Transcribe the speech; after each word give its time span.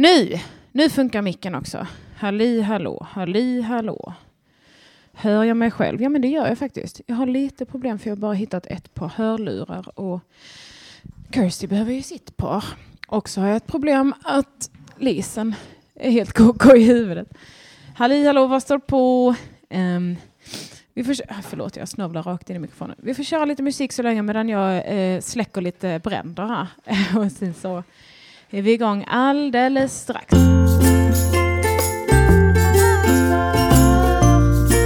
Nu, 0.00 0.38
nu 0.72 0.90
funkar 0.90 1.22
micken 1.22 1.54
också. 1.54 1.86
Halli 2.16 2.60
hallå, 2.60 3.06
halli 3.10 3.60
hallå. 3.60 4.14
Hör 5.12 5.44
jag 5.44 5.56
mig 5.56 5.70
själv? 5.70 6.02
Ja, 6.02 6.08
men 6.08 6.22
det 6.22 6.28
gör 6.28 6.48
jag 6.48 6.58
faktiskt. 6.58 7.00
Jag 7.06 7.16
har 7.16 7.26
lite 7.26 7.64
problem 7.64 7.98
för 7.98 8.10
jag 8.10 8.16
har 8.16 8.20
bara 8.20 8.32
hittat 8.32 8.66
ett 8.66 8.94
par 8.94 9.08
hörlurar 9.08 9.98
och 9.98 10.20
Kirsty 11.34 11.66
behöver 11.66 11.92
ju 11.92 12.02
sitt 12.02 12.36
par. 12.36 12.64
Och 13.08 13.28
så 13.28 13.40
har 13.40 13.48
jag 13.48 13.56
ett 13.56 13.66
problem 13.66 14.14
att 14.22 14.70
Lisen 14.98 15.54
är 15.94 16.10
helt 16.10 16.32
koko 16.32 16.76
i 16.76 16.84
huvudet. 16.84 17.28
Halli 17.96 18.26
hallå, 18.26 18.46
vad 18.46 18.62
står 18.62 18.78
på? 18.78 19.34
Um, 19.70 20.16
vi 20.94 21.04
får, 21.04 21.14
ah, 21.28 21.42
förlåt, 21.42 21.76
jag 21.76 21.88
snövlar 21.88 22.22
rakt 22.22 22.50
in 22.50 22.56
i 22.56 22.58
mikrofonen. 22.58 22.96
Vi 22.98 23.14
får 23.14 23.22
köra 23.22 23.44
lite 23.44 23.62
musik 23.62 23.92
så 23.92 24.02
länge 24.02 24.22
medan 24.22 24.48
jag 24.48 24.82
eh, 24.86 25.20
släcker 25.20 25.60
lite 25.60 26.00
bränder 26.04 26.46
här. 26.46 27.18
och 27.18 27.32
sen 27.32 27.54
så 27.54 27.82
är 28.50 28.62
vi 28.62 28.72
igång 28.72 29.04
alldeles 29.06 30.00
strax. 30.00 30.32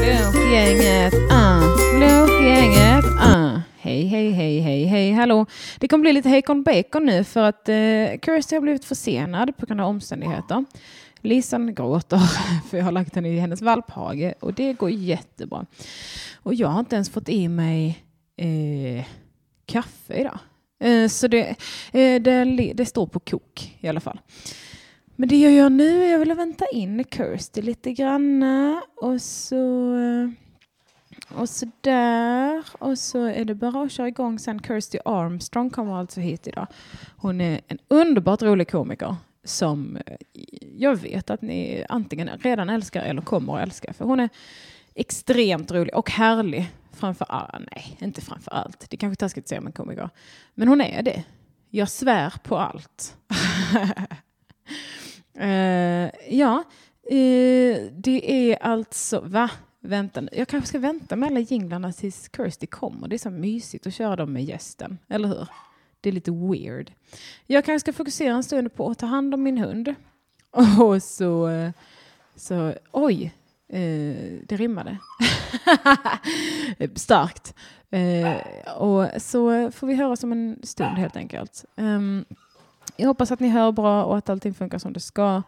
Lunchgänget, 0.06 1.14
ah, 1.30 1.60
lunchgänget, 2.00 3.04
ah. 3.20 3.60
Hej, 3.76 4.06
hej, 4.06 4.30
hej, 4.30 4.60
hej, 4.60 4.84
hej, 4.84 5.12
hallå. 5.12 5.46
Det 5.78 5.88
kommer 5.88 6.02
bli 6.02 6.12
lite 6.12 6.28
hejkon 6.28 6.62
bacon 6.62 7.06
nu 7.06 7.24
för 7.24 7.42
att 7.42 7.68
eh, 7.68 7.74
Kirsty 8.24 8.56
har 8.56 8.60
blivit 8.60 8.84
försenad 8.84 9.56
på 9.56 9.66
grund 9.66 9.80
av 9.80 9.88
omständigheter. 9.88 10.64
Lisan 11.20 11.74
gråter 11.74 12.18
för 12.70 12.76
jag 12.76 12.84
har 12.84 12.92
lagt 12.92 13.14
henne 13.14 13.28
i 13.28 13.38
hennes 13.38 13.62
valphage 13.62 14.34
och 14.40 14.54
det 14.54 14.72
går 14.72 14.90
jättebra. 14.90 15.66
Och 16.34 16.54
jag 16.54 16.68
har 16.68 16.80
inte 16.80 16.94
ens 16.94 17.10
fått 17.10 17.28
i 17.28 17.48
mig 17.48 18.04
eh, 18.36 19.04
kaffe 19.66 20.14
idag. 20.14 20.38
Eh, 20.80 21.08
så 21.08 21.28
det, 21.28 21.48
eh, 21.92 22.22
det, 22.22 22.72
det, 22.74 22.86
står 22.86 23.06
på 23.06 23.20
kok 23.20 23.76
i 23.80 23.88
alla 23.88 24.00
fall. 24.00 24.20
Men 25.16 25.28
det 25.28 25.36
jag 25.36 25.52
gör 25.52 25.70
nu 25.70 26.04
är 26.04 26.20
att 26.20 26.28
jag 26.28 26.36
vänta 26.36 26.64
in 26.72 27.04
Kirsty 27.04 27.62
lite 27.62 27.92
granna 27.92 28.82
och 28.96 29.22
så 29.22 29.94
eh, 29.96 30.28
och 31.28 31.48
så 31.48 31.70
där. 31.80 32.64
Och 32.78 32.98
så 32.98 33.24
är 33.24 33.44
det 33.44 33.54
bara 33.54 33.82
att 33.82 33.92
köra 33.92 34.08
igång 34.08 34.38
sen. 34.38 34.60
Kirsty 34.62 34.98
Armstrong 35.04 35.70
kommer 35.70 35.94
alltså 35.94 36.20
hit 36.20 36.46
idag. 36.46 36.66
Hon 37.16 37.40
är 37.40 37.60
en 37.68 37.78
underbart 37.88 38.42
rolig 38.42 38.70
komiker 38.70 39.16
som 39.44 39.98
jag 40.76 40.96
vet 40.96 41.30
att 41.30 41.42
ni 41.42 41.84
antingen 41.88 42.30
redan 42.38 42.70
älskar 42.70 43.02
eller 43.02 43.22
kommer 43.22 43.56
att 43.56 43.62
älska. 43.62 43.92
För 43.92 44.04
hon 44.04 44.20
är 44.20 44.28
extremt 44.94 45.72
rolig 45.72 45.94
och 45.94 46.10
härlig. 46.10 46.70
Framför 46.94 47.26
allt, 47.28 47.54
ah, 47.54 47.60
nej, 47.72 47.96
inte 48.00 48.20
framför 48.20 48.50
allt. 48.50 48.90
Det 48.90 48.96
är 48.96 48.98
kanske 48.98 49.20
taskigt 49.20 49.44
att 49.44 49.48
säga 49.48 49.60
om 49.60 49.66
en 49.66 49.72
komiker. 49.72 50.10
Men 50.54 50.68
hon 50.68 50.80
är 50.80 51.02
det. 51.02 51.24
Jag 51.70 51.88
svär 51.88 52.34
på 52.42 52.58
allt. 52.58 53.16
uh, 55.40 56.10
ja, 56.30 56.64
uh, 57.12 57.76
det 57.92 58.50
är 58.50 58.62
alltså, 58.62 59.20
va? 59.20 59.50
Vänta 59.80 60.22
Jag 60.32 60.48
kanske 60.48 60.68
ska 60.68 60.78
vänta 60.78 61.16
med 61.16 61.26
alla 61.26 61.40
jinglarna 61.40 61.92
tills 61.92 62.30
Kirsty 62.36 62.66
kommer. 62.66 63.08
Det 63.08 63.16
är 63.16 63.18
så 63.18 63.30
mysigt 63.30 63.86
att 63.86 63.94
köra 63.94 64.16
dem 64.16 64.32
med 64.32 64.44
gästen, 64.44 64.98
eller 65.08 65.28
hur? 65.28 65.48
Det 66.00 66.08
är 66.08 66.12
lite 66.12 66.30
weird. 66.30 66.92
Jag 67.46 67.64
kanske 67.64 67.80
ska 67.80 67.92
fokusera 67.92 68.34
en 68.34 68.44
stund 68.44 68.74
på 68.74 68.90
att 68.90 68.98
ta 68.98 69.06
hand 69.06 69.34
om 69.34 69.42
min 69.42 69.58
hund. 69.58 69.94
Och 70.80 71.02
så, 71.02 71.48
eh, 71.48 71.70
så 72.36 72.74
oj, 72.92 73.34
Eh, 73.74 74.38
det 74.46 74.56
rimmade. 74.56 74.98
Starkt. 76.94 77.54
Eh, 77.90 78.36
och 78.76 79.22
så 79.22 79.70
får 79.70 79.86
vi 79.86 79.94
höra 79.94 80.16
som 80.16 80.32
en 80.32 80.58
stund 80.62 80.98
helt 80.98 81.16
enkelt. 81.16 81.64
Um, 81.76 82.24
jag 82.96 83.06
hoppas 83.08 83.30
att 83.30 83.40
ni 83.40 83.48
hör 83.48 83.72
bra 83.72 84.04
och 84.04 84.18
att 84.18 84.28
allting 84.28 84.54
funkar 84.54 84.78
som 84.78 84.92
det 84.92 85.00
ska. 85.00 85.42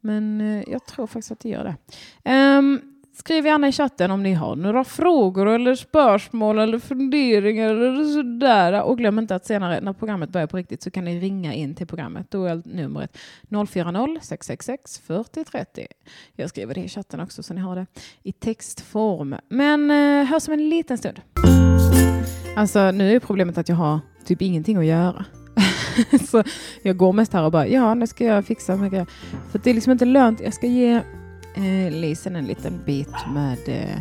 Men 0.00 0.40
eh, 0.40 0.64
jag 0.68 0.86
tror 0.86 1.06
faktiskt 1.06 1.32
att 1.32 1.40
det 1.40 1.48
gör 1.48 1.64
det. 1.64 2.32
Um, 2.58 2.93
Skriv 3.16 3.46
gärna 3.46 3.68
i 3.68 3.72
chatten 3.72 4.10
om 4.10 4.22
ni 4.22 4.34
har 4.34 4.56
några 4.56 4.84
frågor 4.84 5.48
eller 5.48 5.74
spörsmål 5.74 6.58
eller 6.58 6.78
funderingar 6.78 7.70
eller 7.70 8.04
sådär. 8.04 8.82
Och 8.82 8.98
glöm 8.98 9.18
inte 9.18 9.34
att 9.34 9.46
senare 9.46 9.80
när 9.80 9.92
programmet 9.92 10.30
börjar 10.30 10.46
på 10.46 10.56
riktigt 10.56 10.82
så 10.82 10.90
kan 10.90 11.04
ni 11.04 11.20
ringa 11.20 11.54
in 11.54 11.74
till 11.74 11.86
programmet. 11.86 12.30
Då 12.30 12.44
är 12.44 12.62
numret 12.64 13.18
040 13.48 14.20
666 14.20 14.98
4030. 15.06 15.86
Jag 16.36 16.50
skriver 16.50 16.74
det 16.74 16.80
i 16.80 16.88
chatten 16.88 17.20
också 17.20 17.42
så 17.42 17.54
ni 17.54 17.60
har 17.60 17.76
det 17.76 17.86
i 18.22 18.32
textform. 18.32 19.36
Men 19.48 19.90
eh, 19.90 20.26
hörs 20.26 20.48
om 20.48 20.54
en 20.54 20.68
liten 20.68 20.98
stund. 20.98 21.20
Alltså 22.56 22.90
nu 22.90 23.16
är 23.16 23.20
problemet 23.20 23.58
att 23.58 23.68
jag 23.68 23.76
har 23.76 24.00
typ 24.24 24.42
ingenting 24.42 24.76
att 24.76 24.86
göra. 24.86 25.24
så 26.30 26.42
jag 26.82 26.96
går 26.96 27.12
mest 27.12 27.32
här 27.32 27.44
och 27.44 27.52
bara 27.52 27.66
ja, 27.66 27.94
nu 27.94 28.06
ska 28.06 28.24
jag 28.24 28.46
fixa 28.46 28.76
mycket. 28.76 29.08
För 29.52 29.58
det 29.58 29.70
är 29.70 29.74
liksom 29.74 29.92
inte 29.92 30.04
lönt. 30.04 30.40
Jag 30.40 30.54
ska 30.54 30.66
ge 30.66 31.00
eh, 31.54 31.90
Lisen 31.90 32.36
en 32.36 32.46
liten 32.46 32.84
bit 32.86 33.14
med 33.34 33.58
eh, 33.66 33.98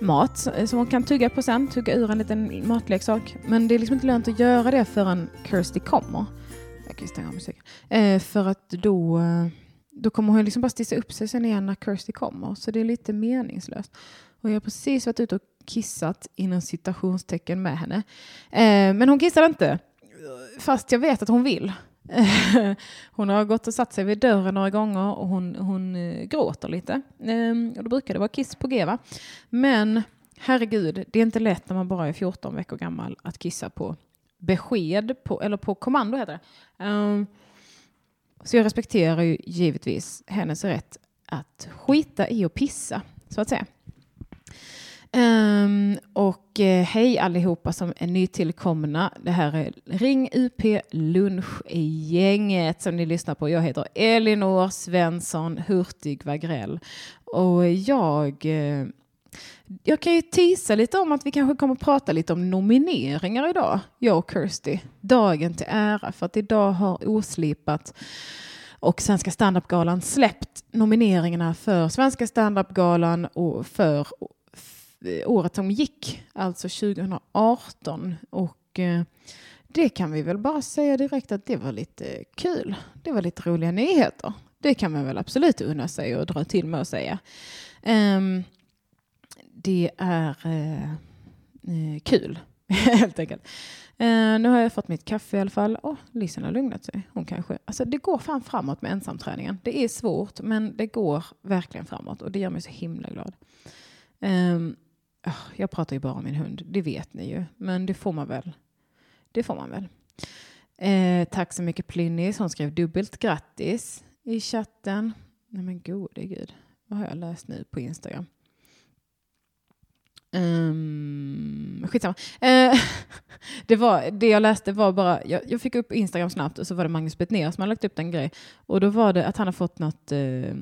mat 0.00 0.46
eh, 0.46 0.66
som 0.66 0.78
hon 0.78 0.86
kan 0.86 1.02
tugga 1.02 1.30
på 1.30 1.42
sen, 1.42 1.68
tugga 1.68 1.94
ur 1.94 2.10
en 2.10 2.18
liten 2.18 2.68
matleksak. 2.68 3.36
Men 3.46 3.68
det 3.68 3.74
är 3.74 3.78
liksom 3.78 3.94
inte 3.94 4.06
lönt 4.06 4.28
att 4.28 4.38
göra 4.38 4.70
det 4.70 4.84
förrän 4.84 5.30
Kirsty 5.50 5.80
kommer. 5.80 6.24
Jag 6.86 6.96
kan 6.96 7.08
stänga 7.08 7.28
av 7.28 7.34
musiken. 7.34 7.62
Eh, 7.88 8.18
för 8.18 8.46
att 8.46 8.70
då, 8.70 9.18
eh, 9.18 9.46
då 9.90 10.10
kommer 10.10 10.32
hon 10.32 10.44
liksom 10.44 10.62
bara 10.62 10.68
stissa 10.68 10.96
upp 10.96 11.12
sig 11.12 11.28
sen 11.28 11.44
igen 11.44 11.66
när 11.66 11.74
Kirsty 11.74 12.12
kommer. 12.12 12.54
Så 12.54 12.70
det 12.70 12.80
är 12.80 12.84
lite 12.84 13.12
meningslöst. 13.12 13.92
Och 14.40 14.50
jag 14.50 14.54
har 14.54 14.60
precis 14.60 15.06
varit 15.06 15.20
ute 15.20 15.34
och 15.34 15.42
kissat 15.64 16.26
inom 16.34 16.60
citationstecken 16.60 17.62
med 17.62 17.78
henne. 17.78 18.02
Eh, 18.50 18.94
men 18.94 19.08
hon 19.08 19.18
kissar 19.18 19.46
inte. 19.46 19.78
Fast 20.58 20.92
jag 20.92 20.98
vet 20.98 21.22
att 21.22 21.28
hon 21.28 21.42
vill. 21.42 21.72
hon 23.12 23.28
har 23.28 23.44
gått 23.44 23.66
och 23.66 23.74
satt 23.74 23.92
sig 23.92 24.04
vid 24.04 24.18
dörren 24.18 24.54
några 24.54 24.70
gånger 24.70 25.14
och 25.14 25.28
hon, 25.28 25.56
hon 25.56 25.96
eh, 25.96 26.24
gråter 26.24 26.68
lite. 26.68 27.02
Ehm, 27.22 27.74
och 27.76 27.84
då 27.84 27.90
brukar 27.90 28.14
det 28.14 28.20
vara 28.20 28.28
kiss 28.28 28.54
på 28.54 28.66
G 28.66 28.84
va? 28.84 28.98
Men 29.50 30.02
herregud, 30.38 31.04
det 31.08 31.18
är 31.18 31.22
inte 31.22 31.40
lätt 31.40 31.68
när 31.68 31.76
man 31.76 31.88
bara 31.88 32.08
är 32.08 32.12
14 32.12 32.54
veckor 32.54 32.76
gammal 32.76 33.16
att 33.22 33.38
kissa 33.38 33.70
på 33.70 33.96
besked, 34.38 35.24
på, 35.24 35.42
eller 35.42 35.56
på 35.56 35.74
kommando 35.74 36.16
heter 36.16 36.38
det. 36.78 36.84
Um, 36.84 37.26
så 38.44 38.56
jag 38.56 38.64
respekterar 38.64 39.22
ju 39.22 39.36
givetvis 39.40 40.22
hennes 40.26 40.64
rätt 40.64 40.98
att 41.26 41.68
skita 41.76 42.28
i 42.28 42.44
och 42.44 42.54
pissa, 42.54 43.02
så 43.28 43.40
att 43.40 43.48
säga. 43.48 43.66
Um, 45.16 45.98
och 46.12 46.60
uh, 46.60 46.66
hej 46.66 47.18
allihopa 47.18 47.72
som 47.72 47.92
är 47.96 48.06
nytillkomna. 48.06 49.12
Det 49.22 49.30
här 49.30 49.56
är 49.56 49.72
Ring 49.84 50.28
UP 50.32 50.82
Lunch-gänget 50.90 52.82
som 52.82 52.96
ni 52.96 53.06
lyssnar 53.06 53.34
på. 53.34 53.48
Jag 53.48 53.62
heter 53.62 53.88
Elinor 53.94 54.68
Svensson 54.68 55.58
Hurtig 55.58 56.24
Wagrell 56.24 56.80
och 57.24 57.68
jag 57.68 58.44
uh, 58.44 58.86
jag 59.82 60.00
kan 60.00 60.14
ju 60.14 60.22
tisa 60.22 60.74
lite 60.74 60.98
om 60.98 61.12
att 61.12 61.26
vi 61.26 61.30
kanske 61.30 61.56
kommer 61.56 61.74
att 61.74 61.80
prata 61.80 62.12
lite 62.12 62.32
om 62.32 62.50
nomineringar 62.50 63.50
idag, 63.50 63.80
jag 63.98 64.18
och 64.18 64.30
Kirsty. 64.32 64.78
Dagen 65.00 65.54
till 65.54 65.66
ära, 65.68 66.12
för 66.12 66.26
att 66.26 66.36
idag 66.36 66.72
har 66.72 67.08
Oslipat 67.08 67.94
och 68.80 69.00
Svenska 69.00 69.30
standupgalan 69.30 70.00
släppt 70.00 70.64
nomineringarna 70.72 71.54
för 71.54 71.88
Svenska 71.88 72.26
standupgalan 72.26 73.26
och 73.26 73.66
för 73.66 74.06
Eh, 75.04 75.30
året 75.30 75.54
som 75.54 75.70
gick, 75.70 76.22
alltså 76.32 76.68
2018. 76.68 78.14
Och 78.30 78.78
eh, 78.78 79.02
det 79.68 79.88
kan 79.88 80.12
vi 80.12 80.22
väl 80.22 80.38
bara 80.38 80.62
säga 80.62 80.96
direkt 80.96 81.32
att 81.32 81.46
det 81.46 81.56
var 81.56 81.72
lite 81.72 82.24
kul. 82.34 82.74
Det 83.02 83.12
var 83.12 83.22
lite 83.22 83.50
roliga 83.50 83.72
nyheter. 83.72 84.32
Det 84.58 84.74
kan 84.74 84.92
man 84.92 85.04
väl 85.04 85.18
absolut 85.18 85.60
unna 85.60 85.88
sig 85.88 86.16
och 86.16 86.26
dra 86.26 86.44
till 86.44 86.66
med 86.66 86.80
att 86.80 86.88
säga. 86.88 87.18
Ehm, 87.82 88.44
det 89.54 89.90
är 89.98 90.36
eh, 90.44 90.88
kul, 92.02 92.38
helt 92.68 93.18
enkelt. 93.18 93.48
Uh, 94.00 94.38
nu 94.38 94.48
har 94.48 94.58
jag 94.58 94.72
fått 94.72 94.88
mitt 94.88 95.04
kaffe 95.04 95.36
i 95.36 95.40
alla 95.40 95.50
fall. 95.50 95.78
Oh, 95.82 95.96
Lisen 96.12 96.44
har 96.44 96.52
lugnat 96.52 96.84
sig. 96.84 97.08
Hon 97.12 97.24
kanske... 97.24 97.58
Alltså, 97.64 97.84
det 97.84 97.96
går 97.96 98.18
fan 98.18 98.40
framåt 98.40 98.82
med 98.82 98.92
ensamträningen. 98.92 99.58
Det 99.62 99.84
är 99.84 99.88
svårt, 99.88 100.40
men 100.40 100.76
det 100.76 100.86
går 100.86 101.24
verkligen 101.42 101.86
framåt 101.86 102.22
och 102.22 102.30
det 102.32 102.38
gör 102.38 102.50
mig 102.50 102.62
så 102.62 102.70
himla 102.70 103.08
glad. 103.08 103.32
Um, 104.20 104.76
Ah, 105.26 105.36
jag 105.56 105.70
pratar 105.70 105.96
ju 105.96 106.00
bara 106.00 106.12
om 106.12 106.24
min 106.24 106.34
hund, 106.34 106.62
det 106.66 106.82
vet 106.82 107.14
ni 107.14 107.30
ju. 107.30 107.44
Men 107.56 107.86
det 107.86 107.94
får 107.94 108.12
man 108.12 108.28
väl. 108.28 108.52
Det 109.32 109.42
får 109.42 109.54
man 109.54 109.70
väl. 109.70 109.88
Eh, 110.78 111.28
tack 111.28 111.52
så 111.52 111.62
mycket 111.62 111.86
Plynnis. 111.86 112.38
Hon 112.38 112.50
skrev 112.50 112.74
dubbelt 112.74 113.18
grattis 113.18 114.04
i 114.22 114.40
chatten. 114.40 115.12
Nej 115.48 115.62
men 115.62 115.80
gode 115.80 116.24
gud. 116.24 116.54
Vad 116.86 116.98
har 116.98 117.06
jag 117.06 117.16
läst 117.16 117.48
nu 117.48 117.64
på 117.70 117.80
Instagram? 117.80 118.26
Um, 120.34 121.86
skitsamma. 121.90 122.14
Uh, 122.42 122.80
det, 123.66 123.76
var, 123.76 124.10
det 124.10 124.28
jag 124.28 124.42
läste 124.42 124.72
var 124.72 124.92
bara, 124.92 125.24
jag, 125.24 125.40
jag, 125.46 125.60
fick 125.60 125.74
upp 125.74 125.92
Instagram 125.92 126.30
snabbt 126.30 126.58
och 126.58 126.66
så 126.66 126.74
var 126.74 126.84
det 126.84 126.88
Magnus 126.88 127.18
Betnér 127.18 127.50
som 127.50 127.62
hade 127.62 127.68
lagt 127.68 127.84
upp 127.84 127.98
en 127.98 128.10
grej. 128.10 128.30
Och 128.66 128.80
då 128.80 128.88
var 128.88 129.12
det 129.12 129.26
att 129.26 129.36
han 129.36 129.46
har 129.46 129.52
fått 129.52 129.78
något 129.78 130.12
uh, 130.12 130.54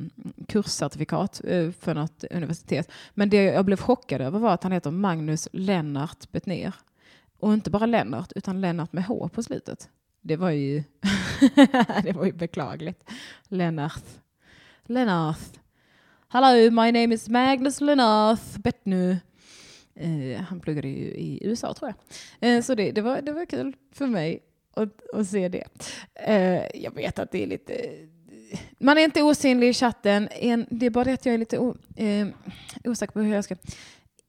kurscertifikat 0.49 1.41
uh, 1.51 1.73
för 1.73 1.95
något 1.95 2.25
universitet. 2.31 2.91
Men 3.15 3.31
det 3.31 3.43
jag 3.43 3.65
blev 3.65 3.77
chockad 3.77 4.21
över 4.21 4.39
var 4.39 4.55
att 4.55 4.63
han 4.63 4.73
heter 4.73 4.91
Magnus 4.91 5.49
Lennart 5.53 6.33
Betnér. 6.33 6.75
Och 7.39 7.53
inte 7.53 7.71
bara 7.71 7.87
Lennart, 7.87 8.33
utan 8.37 8.61
Lennart 8.61 8.93
med 8.93 9.05
H 9.05 9.29
på 9.29 9.43
slutet. 9.43 9.89
Det 10.21 10.37
var 10.37 10.51
ju, 10.51 10.83
det 12.03 12.13
var 12.17 12.25
ju 12.25 12.33
beklagligt. 12.33 13.11
Lennart. 13.49 14.05
Lennart. 14.85 15.39
Hello, 16.29 16.71
my 16.71 16.93
name 16.93 17.15
is 17.15 17.29
Magnus 17.29 17.81
Lennart 17.81 18.57
Betnér. 18.57 19.19
Eh, 19.95 20.41
han 20.41 20.61
pluggade 20.61 20.89
ju 20.89 21.05
i 21.05 21.39
USA 21.43 21.75
tror 21.75 21.93
jag. 22.41 22.57
Eh, 22.57 22.63
så 22.63 22.75
det, 22.75 22.93
det, 22.93 23.01
var, 23.01 23.23
det 23.23 23.33
var 23.33 23.45
kul 23.45 23.77
för 23.93 24.07
mig 24.07 24.43
att, 24.75 25.15
att 25.15 25.27
se 25.27 25.49
det. 25.49 25.65
Eh, 26.15 26.83
jag 26.83 26.95
vet 26.95 27.19
att 27.19 27.31
det 27.31 27.43
är 27.43 27.47
lite... 27.47 27.91
Man 28.79 28.99
är 28.99 29.05
inte 29.05 29.23
osynlig 29.23 29.69
i 29.69 29.73
chatten. 29.73 30.29
En, 30.33 30.67
det 30.71 30.87
är 30.87 30.91
bara 30.91 31.05
det 31.05 31.13
att 31.13 31.27
jag 31.27 31.35
är 31.35 31.39
lite 31.39 31.59
o, 31.59 31.77
osäker 32.85 33.13
på 33.13 33.21
hur 33.21 33.35
jag 33.35 33.45
ska... 33.45 33.57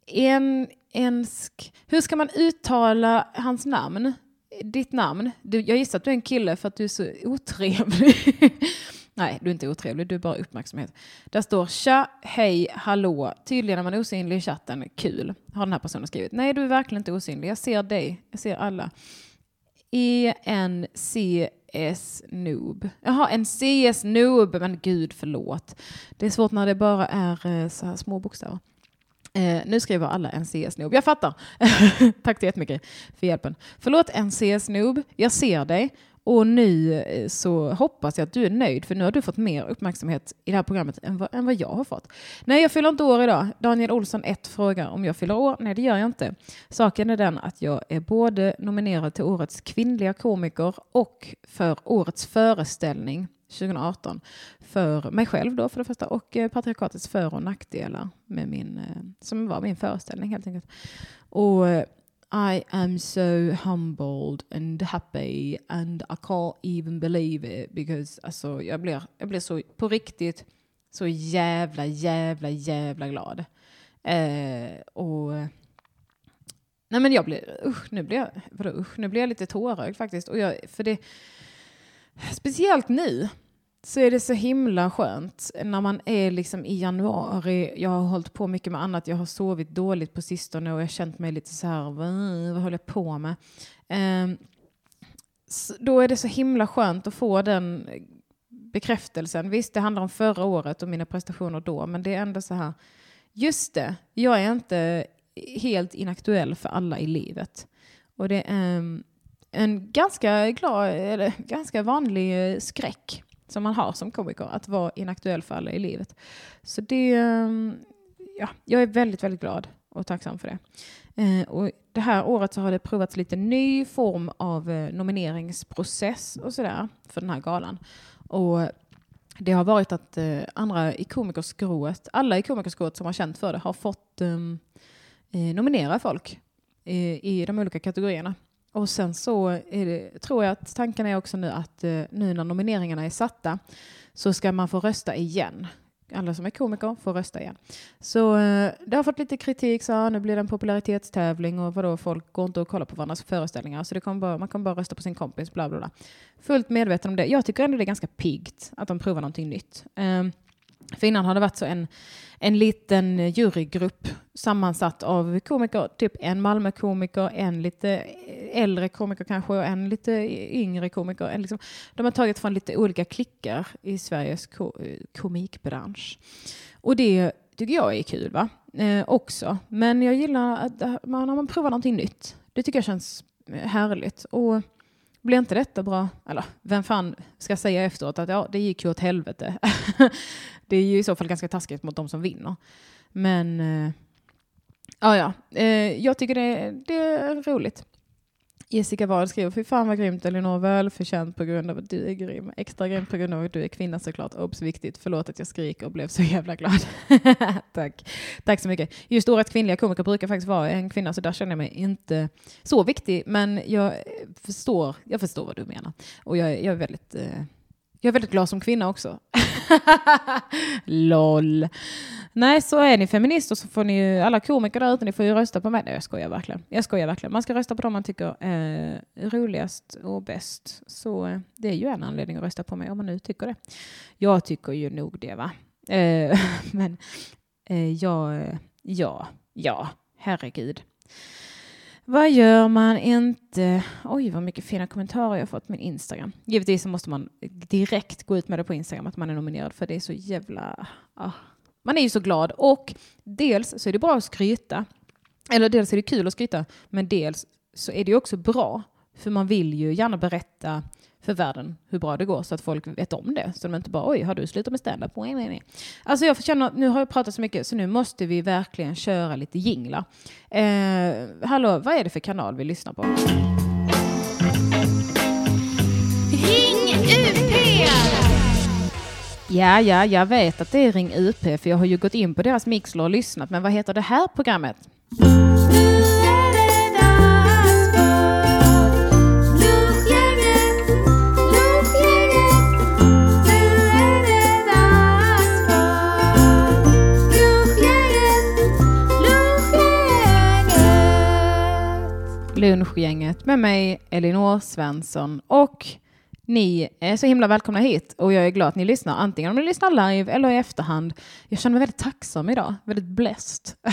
En, 0.08 0.68
ensk, 0.94 1.74
hur 1.88 2.02
ska 2.02 2.16
man 2.16 2.30
uttala 2.36 3.28
hans 3.34 3.66
namn? 3.66 4.14
Ditt 4.62 4.92
namn? 4.92 5.32
Du, 5.42 5.60
jag 5.60 5.78
gissar 5.78 5.98
att 5.98 6.04
du 6.04 6.12
är 6.12 6.16
en 6.16 6.22
kille 6.22 6.56
för 6.56 6.68
att 6.68 6.76
du 6.76 6.84
är 6.84 6.88
så 6.88 7.12
otrevlig. 7.24 8.16
Nej, 9.16 9.38
du 9.42 9.50
är 9.50 9.54
inte 9.54 9.68
otrevlig, 9.68 10.08
du 10.08 10.16
är 10.16 10.20
bara 10.20 10.36
uppmärksamhet. 10.36 10.94
Där 11.26 11.42
står 11.42 11.66
tja, 11.66 12.10
hej, 12.22 12.68
hallå. 12.72 13.34
Tydligen 13.46 13.80
är 13.80 13.84
man 13.84 13.94
osynlig 13.94 14.38
i 14.38 14.42
chatten. 14.42 14.90
Kul, 14.96 15.34
har 15.54 15.66
den 15.66 15.74
här 15.74 15.80
personen 15.80 16.08
skrivit. 16.08 16.32
Nej, 16.32 16.54
du 16.54 16.62
är 16.62 16.68
verkligen 16.68 17.00
inte 17.00 17.12
osynlig. 17.12 17.50
Jag 17.50 17.58
ser 17.58 17.84
dig, 17.84 18.22
jag 18.32 18.40
ser 18.40 18.56
alla. 18.56 18.90
E-N-C-S 19.92 21.44
noob. 22.30 22.90
Jaha, 23.02 23.30
en 23.30 23.46
CS 23.46 24.04
noob. 24.04 24.56
Men 24.60 24.80
gud, 24.82 25.14
förlåt. 25.14 25.76
Det 26.12 26.26
är 26.26 26.30
svårt 26.30 26.52
när 26.52 26.66
det 26.66 26.76
bara 26.76 27.08
är 27.08 27.48
eh, 27.48 27.70
så 27.70 27.86
här 27.86 27.96
små 27.96 28.20
bokstäver. 28.20 28.60
Eh, 29.34 29.62
nu 29.66 29.80
skriver 29.80 30.08
alla 30.08 30.30
en 30.30 30.46
CS-noob. 30.46 30.94
Jag 30.94 31.04
fattar. 31.04 31.34
Tack 32.24 32.40
så 32.40 32.46
jättemycket 32.46 32.86
för 33.20 33.28
hjälpen. 33.28 33.56
Förlåt 33.80 34.10
en 34.10 34.32
CS-noob. 34.32 35.02
Jag 35.16 35.32
ser 35.32 35.66
dig. 35.66 35.90
Och 36.24 36.48
nu 36.48 36.94
eh, 36.94 37.28
så 37.28 37.72
hoppas 37.72 38.18
jag 38.18 38.26
att 38.26 38.34
du 38.34 38.46
är 38.46 38.50
nöjd, 38.50 38.86
för 38.86 38.96
nu 38.96 39.04
har 39.04 39.12
du 39.12 39.22
fått 39.22 39.38
mer 39.38 39.64
uppmärksamhet 39.64 40.34
i 40.46 40.52
det 40.52 40.58
här 40.58 40.64
programmet 40.64 41.00
än 41.04 41.18
vad, 41.18 41.30
än 41.32 41.46
vad 41.46 41.56
jag 41.56 41.70
har 41.70 41.84
fått. 41.84 42.08
Nej, 42.46 42.62
jag 42.62 42.72
fyller 42.72 42.90
inte 42.90 43.04
år 43.04 43.24
idag. 43.24 43.48
Daniel 43.60 43.92
Olsson 43.92 44.24
1 44.24 44.48
frågar 44.48 44.90
om 44.90 45.06
jag 45.06 45.16
fyller 45.16 45.36
år. 45.36 45.58
Nej, 45.60 45.74
det 45.74 45.82
gör 45.82 45.98
jag 45.98 46.06
inte. 46.06 46.36
Saken 46.70 47.10
är 47.10 47.18
den 47.18 47.38
att 47.38 47.62
jag 47.62 47.82
är 47.90 48.00
både 48.00 48.56
nominerad 48.60 49.14
till 49.14 49.24
årets 49.24 49.62
kvinnliga 49.62 50.14
komiker 50.14 50.76
och 50.92 51.36
för 51.48 51.78
årets 51.84 52.26
föreställning 52.26 53.28
2018 53.54 54.22
för 54.60 55.12
mig 55.12 55.26
själv 55.26 55.56
då 55.56 55.70
för 55.70 55.80
det 55.80 55.86
första 55.86 56.08
och 56.08 56.38
eh, 56.38 56.50
patriarkatets 56.50 57.08
för 57.08 57.34
och 57.34 57.44
nackdelar 57.44 58.10
med 58.26 58.48
min, 58.48 58.78
eh, 58.78 59.04
som 59.22 59.48
var 59.48 59.62
min 59.62 59.76
föreställning 59.76 60.30
helt 60.30 60.48
enkelt. 60.48 60.68
Och 61.30 61.68
eh, 61.68 61.86
i 62.34 62.64
am 62.70 63.00
so 63.00 63.52
humbled 63.52 64.44
and 64.52 64.82
happy 64.82 65.58
and 65.70 66.04
I 66.10 66.16
can't 66.16 66.56
even 66.64 67.00
believe 67.00 67.44
it 67.44 67.72
because 67.72 68.20
alltså, 68.24 68.62
jag, 68.62 68.82
blir, 68.82 69.04
jag 69.18 69.30
blir 69.30 69.40
så 69.40 69.62
på 69.78 69.88
riktigt 69.88 70.46
så 70.92 71.08
jävla, 71.08 71.86
jävla, 71.86 72.50
jävla 72.50 73.08
glad. 73.08 73.46
Eh, 74.04 74.82
och 74.94 75.32
Nej 76.90 77.00
men 77.02 77.12
jag 77.14 77.26
blir, 77.26 77.60
usch 77.66 77.94
nu 77.94 78.04
blir 78.04 78.18
jag, 78.18 78.42
vadå 78.52 78.70
usch, 78.70 79.00
nu 79.00 79.08
blir 79.08 79.22
jag 79.22 79.30
lite 79.30 79.46
tårögd 79.46 79.98
faktiskt. 79.98 80.28
Och 80.28 80.38
jag, 80.38 80.56
för 80.68 80.84
det, 80.84 80.98
speciellt 82.32 82.90
nu 82.90 83.30
så 83.86 84.00
är 84.00 84.12
det 84.12 84.20
så 84.20 84.34
himla 84.34 84.92
skönt 84.92 85.52
när 85.64 85.82
man 85.82 86.02
är 86.06 86.32
liksom 86.32 86.66
i 86.66 86.80
januari. 86.80 87.74
Jag 87.78 87.90
har 87.90 88.04
hållit 88.04 88.34
på 88.34 88.48
mycket 88.48 88.72
med 88.72 88.82
annat. 88.82 89.08
Jag 89.08 89.16
har 89.16 89.26
sovit 89.26 89.70
dåligt 89.70 90.14
på 90.14 90.22
sistone 90.22 90.74
och 90.74 90.80
jag 90.80 90.84
har 90.84 90.88
känt 90.88 91.20
mig 91.20 91.32
lite 91.32 91.54
så 91.54 91.68
här, 91.68 91.92
vad, 91.92 92.62
håller 92.64 92.72
jag 92.72 92.86
på 92.86 93.18
med? 93.18 93.36
Ehm, 93.88 94.38
då 95.80 96.00
är 96.00 96.08
det 96.08 96.18
så 96.18 96.28
himla 96.28 96.68
skönt 96.68 97.08
att 97.08 97.14
få 97.14 97.42
den 97.42 97.90
bekräftelsen. 98.50 99.50
Visst, 99.50 99.74
det 99.74 99.80
handlar 99.80 100.02
om 100.02 100.10
förra 100.10 100.46
året 100.46 100.84
och 100.84 100.90
mina 100.90 101.06
prestationer 101.06 101.60
då, 101.60 101.88
men 101.88 102.04
det 102.04 102.14
är 102.14 102.22
ändå 102.22 102.42
så 102.42 102.54
här, 102.54 102.74
just 103.34 103.74
det, 103.74 103.96
jag 104.14 104.40
är 104.40 104.52
inte 104.52 105.08
helt 105.62 105.94
inaktuell 105.94 106.56
för 106.56 106.70
alla 106.70 107.00
i 107.00 107.08
livet. 107.08 107.68
Och 108.16 108.30
det 108.30 108.44
är 108.48 108.78
ehm, 108.78 109.04
en 109.52 109.92
ganska, 109.92 110.52
glad, 110.52 110.90
eller 110.90 111.34
ganska 111.38 111.84
vanlig 111.84 112.54
eh, 112.54 112.60
skräck 112.60 113.24
som 113.54 113.64
man 113.64 113.74
har 113.74 113.94
som 113.94 114.12
komiker, 114.12 114.46
att 114.46 114.68
vara 114.68 114.92
inaktuell 114.96 115.42
för 115.42 115.56
alla 115.56 115.72
i 115.72 115.80
livet. 115.80 116.16
Så 116.64 116.82
det, 116.82 117.14
ehm, 117.14 117.76
ja, 118.40 118.50
jag 118.66 118.82
är 118.82 118.88
väldigt, 118.88 119.24
väldigt 119.24 119.42
glad 119.42 119.68
och 119.90 120.08
tacksam 120.08 120.40
för 120.40 120.48
det. 120.48 120.58
Eh, 121.24 121.50
och 121.50 121.72
det 121.92 122.02
här 122.02 122.26
året 122.26 122.54
så 122.54 122.62
har 122.62 122.72
det 122.72 122.80
provats 122.80 123.18
lite 123.18 123.36
ny 123.36 123.86
form 123.86 124.32
av 124.38 124.72
eh, 124.72 124.94
nomineringsprocess 124.94 126.36
och 126.36 126.54
sådär 126.54 126.88
för 127.10 127.22
den 127.22 127.30
här 127.30 127.40
galan. 127.40 127.80
Och 128.28 128.60
det 129.38 129.52
har 129.52 129.64
varit 129.64 129.92
att 129.92 130.18
eh, 130.18 130.40
andra 130.56 130.96
i 130.96 131.04
komikerskrået, 131.04 132.08
alla 132.14 132.38
i 132.38 132.42
komikerskrået 132.42 132.98
som 132.98 133.06
har 133.06 133.14
känt 133.14 133.38
för 133.38 133.54
det, 133.54 133.60
har 133.60 133.74
fått 133.74 134.22
ehm, 134.22 134.60
eh, 135.32 135.56
nominera 135.56 136.00
folk 136.00 136.40
eh, 136.84 137.26
i 137.26 137.46
de 137.48 137.60
olika 137.60 137.80
kategorierna. 137.80 138.36
Och 138.74 138.90
sen 138.90 139.14
så 139.14 139.50
det, 139.72 140.20
tror 140.22 140.44
jag 140.44 140.52
att 140.52 140.76
tanken 140.76 141.06
är 141.06 141.16
också 141.16 141.38
nu 141.38 141.50
att 141.50 141.84
eh, 141.84 142.02
nu 142.10 142.34
när 142.34 142.44
nomineringarna 142.44 143.06
är 143.06 143.10
satta 143.10 143.60
så 144.14 144.34
ska 144.34 144.52
man 144.52 144.68
få 144.68 144.80
rösta 144.80 145.16
igen. 145.16 145.68
Alla 146.14 146.34
som 146.34 146.46
är 146.46 146.50
komiker 146.50 146.96
får 147.04 147.14
rösta 147.14 147.42
igen. 147.42 147.58
Så 148.00 148.38
eh, 148.38 148.72
det 148.86 148.96
har 148.96 149.04
fått 149.04 149.20
lite 149.20 149.38
kritik, 149.38 149.84
så 149.84 149.94
ah, 149.94 150.10
nu 150.10 150.20
blir 150.20 150.36
det 150.36 150.40
en 150.40 150.48
popularitetstävling 150.48 151.60
och 151.60 151.74
vadå, 151.74 151.98
folk 151.98 152.34
går 152.34 152.46
inte 152.46 152.62
och 152.62 152.68
kollar 152.68 152.86
på 152.86 152.96
varandras 152.96 153.24
föreställningar 153.24 153.84
så 153.84 153.96
det 153.96 154.02
kommer 154.02 154.22
bara, 154.22 154.38
man 154.38 154.48
kan 154.48 154.64
bara 154.64 154.76
rösta 154.76 154.96
på 154.96 155.02
sin 155.02 155.16
kompis, 155.16 155.54
bla 155.54 155.70
bla 155.70 155.78
bla. 155.78 155.90
Fullt 156.40 156.70
medveten 156.70 157.10
om 157.10 157.16
det. 157.16 157.26
Jag 157.26 157.46
tycker 157.46 157.64
ändå 157.64 157.78
det 157.78 157.84
är 157.84 157.86
ganska 157.86 158.08
piggt 158.08 158.72
att 158.78 158.88
de 158.88 159.00
provar 159.00 159.22
någonting 159.22 159.50
nytt. 159.50 159.86
Eh, 159.96 160.24
för 160.98 161.08
innan 161.08 161.26
har 161.26 161.34
det 161.34 161.40
varit 161.40 161.58
så 161.58 161.66
en, 161.66 161.88
en 162.40 162.58
liten 162.58 163.30
jurygrupp 163.30 164.08
sammansatt 164.34 165.04
av 165.04 165.40
komiker, 165.40 165.88
typ 165.98 166.14
en 166.20 166.42
Malmö-komiker, 166.42 167.30
en 167.34 167.62
lite 167.62 167.90
äldre 168.54 168.90
komiker 168.90 169.24
kanske 169.24 169.54
och 169.54 169.66
en 169.66 169.90
lite 169.90 170.12
yngre 170.56 170.90
komiker. 170.90 171.26
En 171.26 171.42
liksom, 171.42 171.60
de 171.94 172.04
har 172.04 172.12
tagit 172.12 172.40
från 172.40 172.54
lite 172.54 172.78
olika 172.78 173.06
klickar 173.06 173.68
i 173.82 173.98
Sveriges 173.98 174.48
ko 174.48 174.74
komikbransch. 175.18 176.20
Och 176.82 176.96
det 176.96 177.32
tycker 177.56 177.74
jag 177.74 177.96
är 177.98 178.04
kul 178.04 178.32
va? 178.32 178.50
Eh, 178.74 179.04
också. 179.08 179.58
Men 179.68 180.02
jag 180.02 180.16
gillar 180.16 180.66
att 180.66 181.04
man, 181.04 181.28
när 181.28 181.36
man 181.36 181.48
provar 181.48 181.70
någonting 181.70 181.96
nytt. 181.96 182.36
Det 182.54 182.64
tycker 182.64 182.78
jag 182.78 182.86
känns 182.86 183.24
härligt. 183.52 184.24
Och 184.24 184.62
blir 185.24 185.38
inte 185.38 185.56
detta 185.56 185.84
bra? 185.84 186.10
Eller 186.30 186.46
vem 186.62 186.84
fan 186.84 187.16
ska 187.38 187.58
säga 187.58 187.84
efteråt 187.84 188.20
att 188.20 188.30
ja, 188.30 188.48
det 188.52 188.60
gick 188.60 188.84
ju 188.84 188.90
åt 188.90 189.00
helvete. 189.00 189.58
det 190.68 190.78
är 190.78 190.84
ju 190.84 190.98
i 190.98 191.04
så 191.04 191.16
fall 191.16 191.28
ganska 191.28 191.48
taskigt 191.48 191.84
mot 191.84 191.96
de 191.96 192.10
som 192.10 192.22
vinner. 192.22 192.56
Men 193.10 193.60
äh, 193.60 193.92
ja, 195.00 195.18
ja. 195.18 195.34
Eh, 195.60 196.06
jag 196.06 196.18
tycker 196.18 196.36
det, 196.36 196.72
det 196.88 196.98
är 196.98 197.44
roligt. 197.44 197.86
Jessica 198.74 199.08
Wahl 199.08 199.28
skriver, 199.28 199.52
fy 199.52 199.64
fan 199.64 199.88
vad 199.88 199.98
grymt 199.98 200.26
Elinor, 200.26 200.60
välförtjänt 200.60 201.36
på 201.36 201.46
grund 201.46 201.72
av 201.72 201.78
att 201.78 201.90
du 201.90 202.08
är 202.08 202.14
grym. 202.14 202.52
Extra 202.58 202.88
grymt 202.88 203.10
på 203.10 203.18
grund 203.18 203.34
av 203.34 203.46
att 203.46 203.54
du 203.54 203.64
är 203.64 203.68
kvinna 203.68 204.00
såklart. 204.00 204.36
Obs 204.36 204.62
viktigt, 204.62 204.98
förlåt 204.98 205.30
att 205.30 205.40
jag 205.40 205.48
skriker 205.48 205.86
och 205.86 205.92
blev 205.92 206.08
så 206.08 206.22
jävla 206.22 206.56
glad. 206.56 206.86
Tack. 207.74 208.10
Tack 208.44 208.60
så 208.60 208.68
mycket. 208.68 208.94
Just 209.08 209.30
årets 209.30 209.50
kvinnliga 209.50 209.76
komiker 209.76 210.04
brukar 210.04 210.28
faktiskt 210.28 210.48
vara 210.48 210.70
en 210.70 210.90
kvinna, 210.90 211.14
så 211.14 211.22
där 211.22 211.32
känner 211.32 211.52
jag 211.52 211.58
mig 211.58 211.68
inte 211.68 212.30
så 212.64 212.84
viktig. 212.84 213.24
Men 213.26 213.62
jag 213.66 213.86
eh, 213.86 214.02
förstår, 214.42 214.96
jag 215.04 215.20
förstår 215.20 215.46
vad 215.46 215.56
du 215.56 215.66
menar. 215.66 215.94
Och 216.24 216.38
jag, 216.38 216.64
jag 216.64 216.74
är 216.74 216.76
väldigt 216.76 217.16
eh, 217.16 217.44
jag 218.04 218.10
är 218.10 218.14
väldigt 218.14 218.32
glad 218.32 218.50
som 218.50 218.60
kvinna 218.60 218.90
också. 218.90 219.20
LOL. 220.86 221.68
Nej, 222.34 222.62
så 222.62 222.80
är 222.80 222.98
ni 222.98 223.08
feminister 223.08 223.56
så 223.56 223.68
får 223.68 223.84
ni 223.84 223.98
ju, 223.98 224.20
alla 224.20 224.40
komiker 224.40 224.80
där 224.80 224.94
ute, 224.94 225.06
ni 225.06 225.12
får 225.12 225.26
ju 225.26 225.34
rösta 225.34 225.62
på 225.62 225.70
mig. 225.70 225.82
Nej, 225.86 225.94
jag 225.94 226.04
skojar 226.04 226.30
verkligen. 226.30 226.64
Jag 226.70 226.84
skojar 226.84 227.08
verkligen. 227.08 227.34
Man 227.34 227.44
ska 227.44 227.54
rösta 227.54 227.76
på 227.76 227.82
dem 227.82 227.94
man 227.94 228.04
tycker 228.04 228.36
är 228.40 229.02
roligast 229.16 229.96
och 230.04 230.22
bäst. 230.22 230.82
Så 230.88 231.28
eh, 231.28 231.40
det 231.56 231.68
är 231.68 231.74
ju 231.74 231.88
en 231.88 232.04
anledning 232.04 232.38
att 232.38 232.44
rösta 232.44 232.64
på 232.64 232.76
mig 232.76 232.92
om 232.92 232.98
man 232.98 233.06
nu 233.06 233.20
tycker 233.20 233.48
det. 233.48 233.56
Jag 234.18 234.46
tycker 234.46 234.74
ju 234.74 234.90
nog 234.90 235.20
det, 235.20 235.36
va. 235.36 235.52
Eh, 235.96 236.40
men 236.72 236.98
eh, 237.66 237.92
ja, 237.92 238.40
ja, 239.54 239.88
herregud. 240.18 240.82
Vad 242.06 242.32
gör 242.32 242.68
man 242.68 242.98
inte? 242.98 243.84
Oj, 244.04 244.30
vad 244.30 244.44
mycket 244.44 244.64
fina 244.64 244.88
kommentarer 244.88 245.40
jag 245.40 245.50
fått 245.50 245.68
på 245.68 245.72
min 245.72 245.82
Instagram. 245.82 246.32
Givetvis 246.46 246.82
så 246.82 246.90
måste 246.90 247.10
man 247.10 247.30
direkt 247.70 248.24
gå 248.24 248.38
ut 248.38 248.48
med 248.48 248.60
det 248.60 248.64
på 248.64 248.74
Instagram 248.74 249.08
att 249.08 249.18
man 249.18 249.30
är 249.30 249.34
nominerad 249.34 249.74
för 249.74 249.88
det 249.88 249.96
är 249.96 250.00
så 250.00 250.14
jävla... 250.14 250.88
Ah. 251.14 251.32
Man 251.84 251.98
är 251.98 252.02
ju 252.02 252.10
så 252.10 252.20
glad 252.20 252.52
och 252.52 252.96
dels 253.24 253.74
så 253.78 253.90
är 253.90 253.94
det 253.94 254.00
bra 254.00 254.16
att 254.16 254.24
skryta. 254.24 254.86
Eller 255.50 255.70
dels 255.70 255.94
är 255.94 255.98
det 255.98 256.04
kul 256.04 256.28
att 256.28 256.34
skryta, 256.34 256.66
men 256.90 257.08
dels 257.08 257.46
så 257.74 257.92
är 257.92 258.04
det 258.04 258.16
också 258.16 258.38
bra 258.38 258.84
för 259.16 259.32
man 259.32 259.48
vill 259.48 259.74
ju 259.74 259.94
gärna 259.94 260.18
berätta 260.18 260.84
för 261.26 261.34
världen 261.34 261.78
hur 261.90 262.00
bra 262.00 262.18
det 262.18 262.26
går 262.26 262.44
så 262.44 262.56
att 262.56 262.62
folk 262.62 262.88
vet 262.88 263.14
om 263.14 263.34
det. 263.34 263.54
Så 263.56 263.68
de 263.68 263.76
inte 263.76 263.90
bara 263.90 264.10
oj, 264.10 264.22
har 264.22 264.36
du 264.36 264.48
slutat 264.48 264.72
med 264.72 264.80
standup? 264.80 265.12
Alltså 266.04 266.26
jag 266.26 266.44
känner, 266.44 266.72
nu 266.76 266.88
har 266.88 267.00
jag 267.00 267.10
pratat 267.10 267.36
så 267.36 267.42
mycket 267.42 267.68
så 267.68 267.76
nu 267.76 267.88
måste 267.88 268.26
vi 268.26 268.42
verkligen 268.42 268.96
köra 268.96 269.36
lite 269.36 269.60
jinglar. 269.60 270.04
Eh, 270.50 271.28
hallå, 271.42 271.80
vad 271.80 271.96
är 271.96 272.04
det 272.04 272.10
för 272.10 272.20
kanal 272.20 272.56
vi 272.56 272.64
lyssnar 272.64 272.94
på? 272.94 273.02
Ring 276.32 276.96
UP! 276.96 277.44
Ja, 279.50 279.82
ja, 279.82 280.06
jag 280.06 280.26
vet 280.26 280.62
att 280.62 280.72
det 280.72 280.80
är 280.80 280.92
Ring 280.92 281.14
UP 281.16 281.42
för 281.62 281.70
jag 281.70 281.78
har 281.78 281.86
ju 281.86 281.98
gått 281.98 282.14
in 282.14 282.36
på 282.36 282.42
deras 282.42 282.66
mixler 282.66 283.04
och 283.04 283.10
lyssnat. 283.10 283.50
Men 283.50 283.64
vad 283.64 283.72
heter 283.72 283.94
det 283.94 284.02
här 284.02 284.28
programmet? 284.36 284.78
Lunchgänget 302.64 303.46
med 303.46 303.60
mig, 303.60 304.02
Elinor 304.10 304.60
Svensson 304.60 305.42
och 305.48 305.88
ni 306.46 306.90
är 307.00 307.18
så 307.18 307.26
himla 307.26 307.48
välkomna 307.48 307.80
hit 307.80 308.16
och 308.18 308.34
jag 308.34 308.46
är 308.46 308.50
glad 308.50 308.68
att 308.68 308.76
ni 308.76 308.86
lyssnar, 308.86 309.16
antingen 309.18 309.52
om 309.52 309.56
ni 309.56 309.64
lyssnar 309.64 310.12
live 310.12 310.32
eller 310.32 310.50
i 310.50 310.58
efterhand. 310.58 311.14
Jag 311.50 311.60
känner 311.60 311.74
mig 311.74 311.80
väldigt 311.80 311.98
tacksam 311.98 312.50
idag, 312.50 312.76
väldigt 312.84 313.06
blessed. 313.06 313.76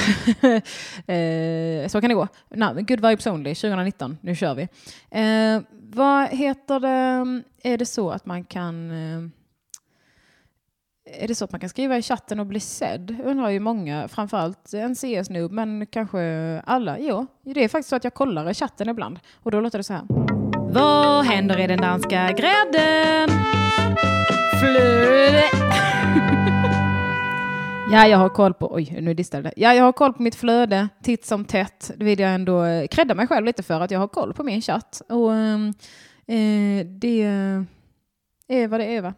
eh, 1.07 1.89
så 1.89 2.01
kan 2.01 2.09
det 2.09 2.15
gå. 2.15 2.29
No, 2.55 2.75
good 2.75 3.01
vibes 3.01 3.27
only, 3.27 3.55
2019, 3.55 4.19
nu 4.21 4.37
kör 4.37 4.55
vi. 4.55 4.63
Eh, 5.11 5.63
vad 5.73 6.29
heter 6.29 6.81
det, 6.81 7.43
är 7.71 7.79
det 7.79 7.87
så 7.87 8.11
att 8.11 8.27
man 8.27 8.45
kan 8.45 8.91
eh, 8.91 9.31
är 11.13 11.29
det 11.29 11.35
så 11.35 11.45
att 11.45 11.53
man 11.53 11.61
kan 11.61 11.69
skriva 11.69 11.99
i 11.99 12.03
chatten 12.03 12.41
och 12.41 12.47
bli 12.47 12.61
sedd? 12.61 13.17
undrar 13.25 13.49
ju 13.49 13.61
många, 13.61 14.09
framförallt 14.09 14.75
en 14.75 14.95
CS 14.95 15.31
nu, 15.31 15.49
men 15.49 15.87
kanske 15.87 16.21
alla. 16.67 16.99
Jo, 16.99 17.27
det 17.43 17.65
är 17.65 17.69
faktiskt 17.69 17.89
så 17.89 17.97
att 17.97 18.05
jag 18.05 18.15
kollar 18.15 18.51
i 18.51 18.55
chatten 18.55 18.89
ibland 18.89 19.21
och 19.43 19.51
då 19.51 19.61
låter 19.61 19.79
det 19.79 19.85
så 19.85 19.93
här. 19.93 20.03
Vad 20.73 21.25
händer 21.25 21.61
i 21.61 21.67
den 21.67 21.81
danska 21.81 22.33
grädden? 22.33 23.29
Flöde. 24.61 25.43
ja, 27.93 28.07
jag 28.07 28.19
har 28.19 28.29
koll 28.29 28.55
på... 28.55 28.75
Oj, 28.75 28.99
nu 29.01 29.15
distade 29.15 29.43
det. 29.43 29.53
Ja, 29.57 29.75
jag 29.75 29.85
har 29.85 29.93
koll 29.93 30.13
på 30.13 30.23
mitt 30.23 30.35
flöde 30.35 30.89
titt 31.03 31.27
som 31.27 31.45
tätt. 31.45 31.91
Det 31.97 32.05
vill 32.05 32.21
jag 32.21 32.35
ändå 32.35 32.65
eh, 32.65 32.87
credda 32.87 33.15
mig 33.15 33.27
själv 33.27 33.47
lite 33.47 33.63
för 33.63 33.81
att 33.81 33.91
jag 33.91 34.01
har 34.01 34.09
koll 34.09 34.35
på 34.35 34.43
min 34.43 34.63
chatt. 34.63 35.03
Och 35.09 35.35
ehm, 35.35 35.69
eh, 36.27 36.87
det 36.87 37.65
Eva, 38.53 38.79
det 38.79 38.85
är 38.85 38.91
Eva. 38.91 39.15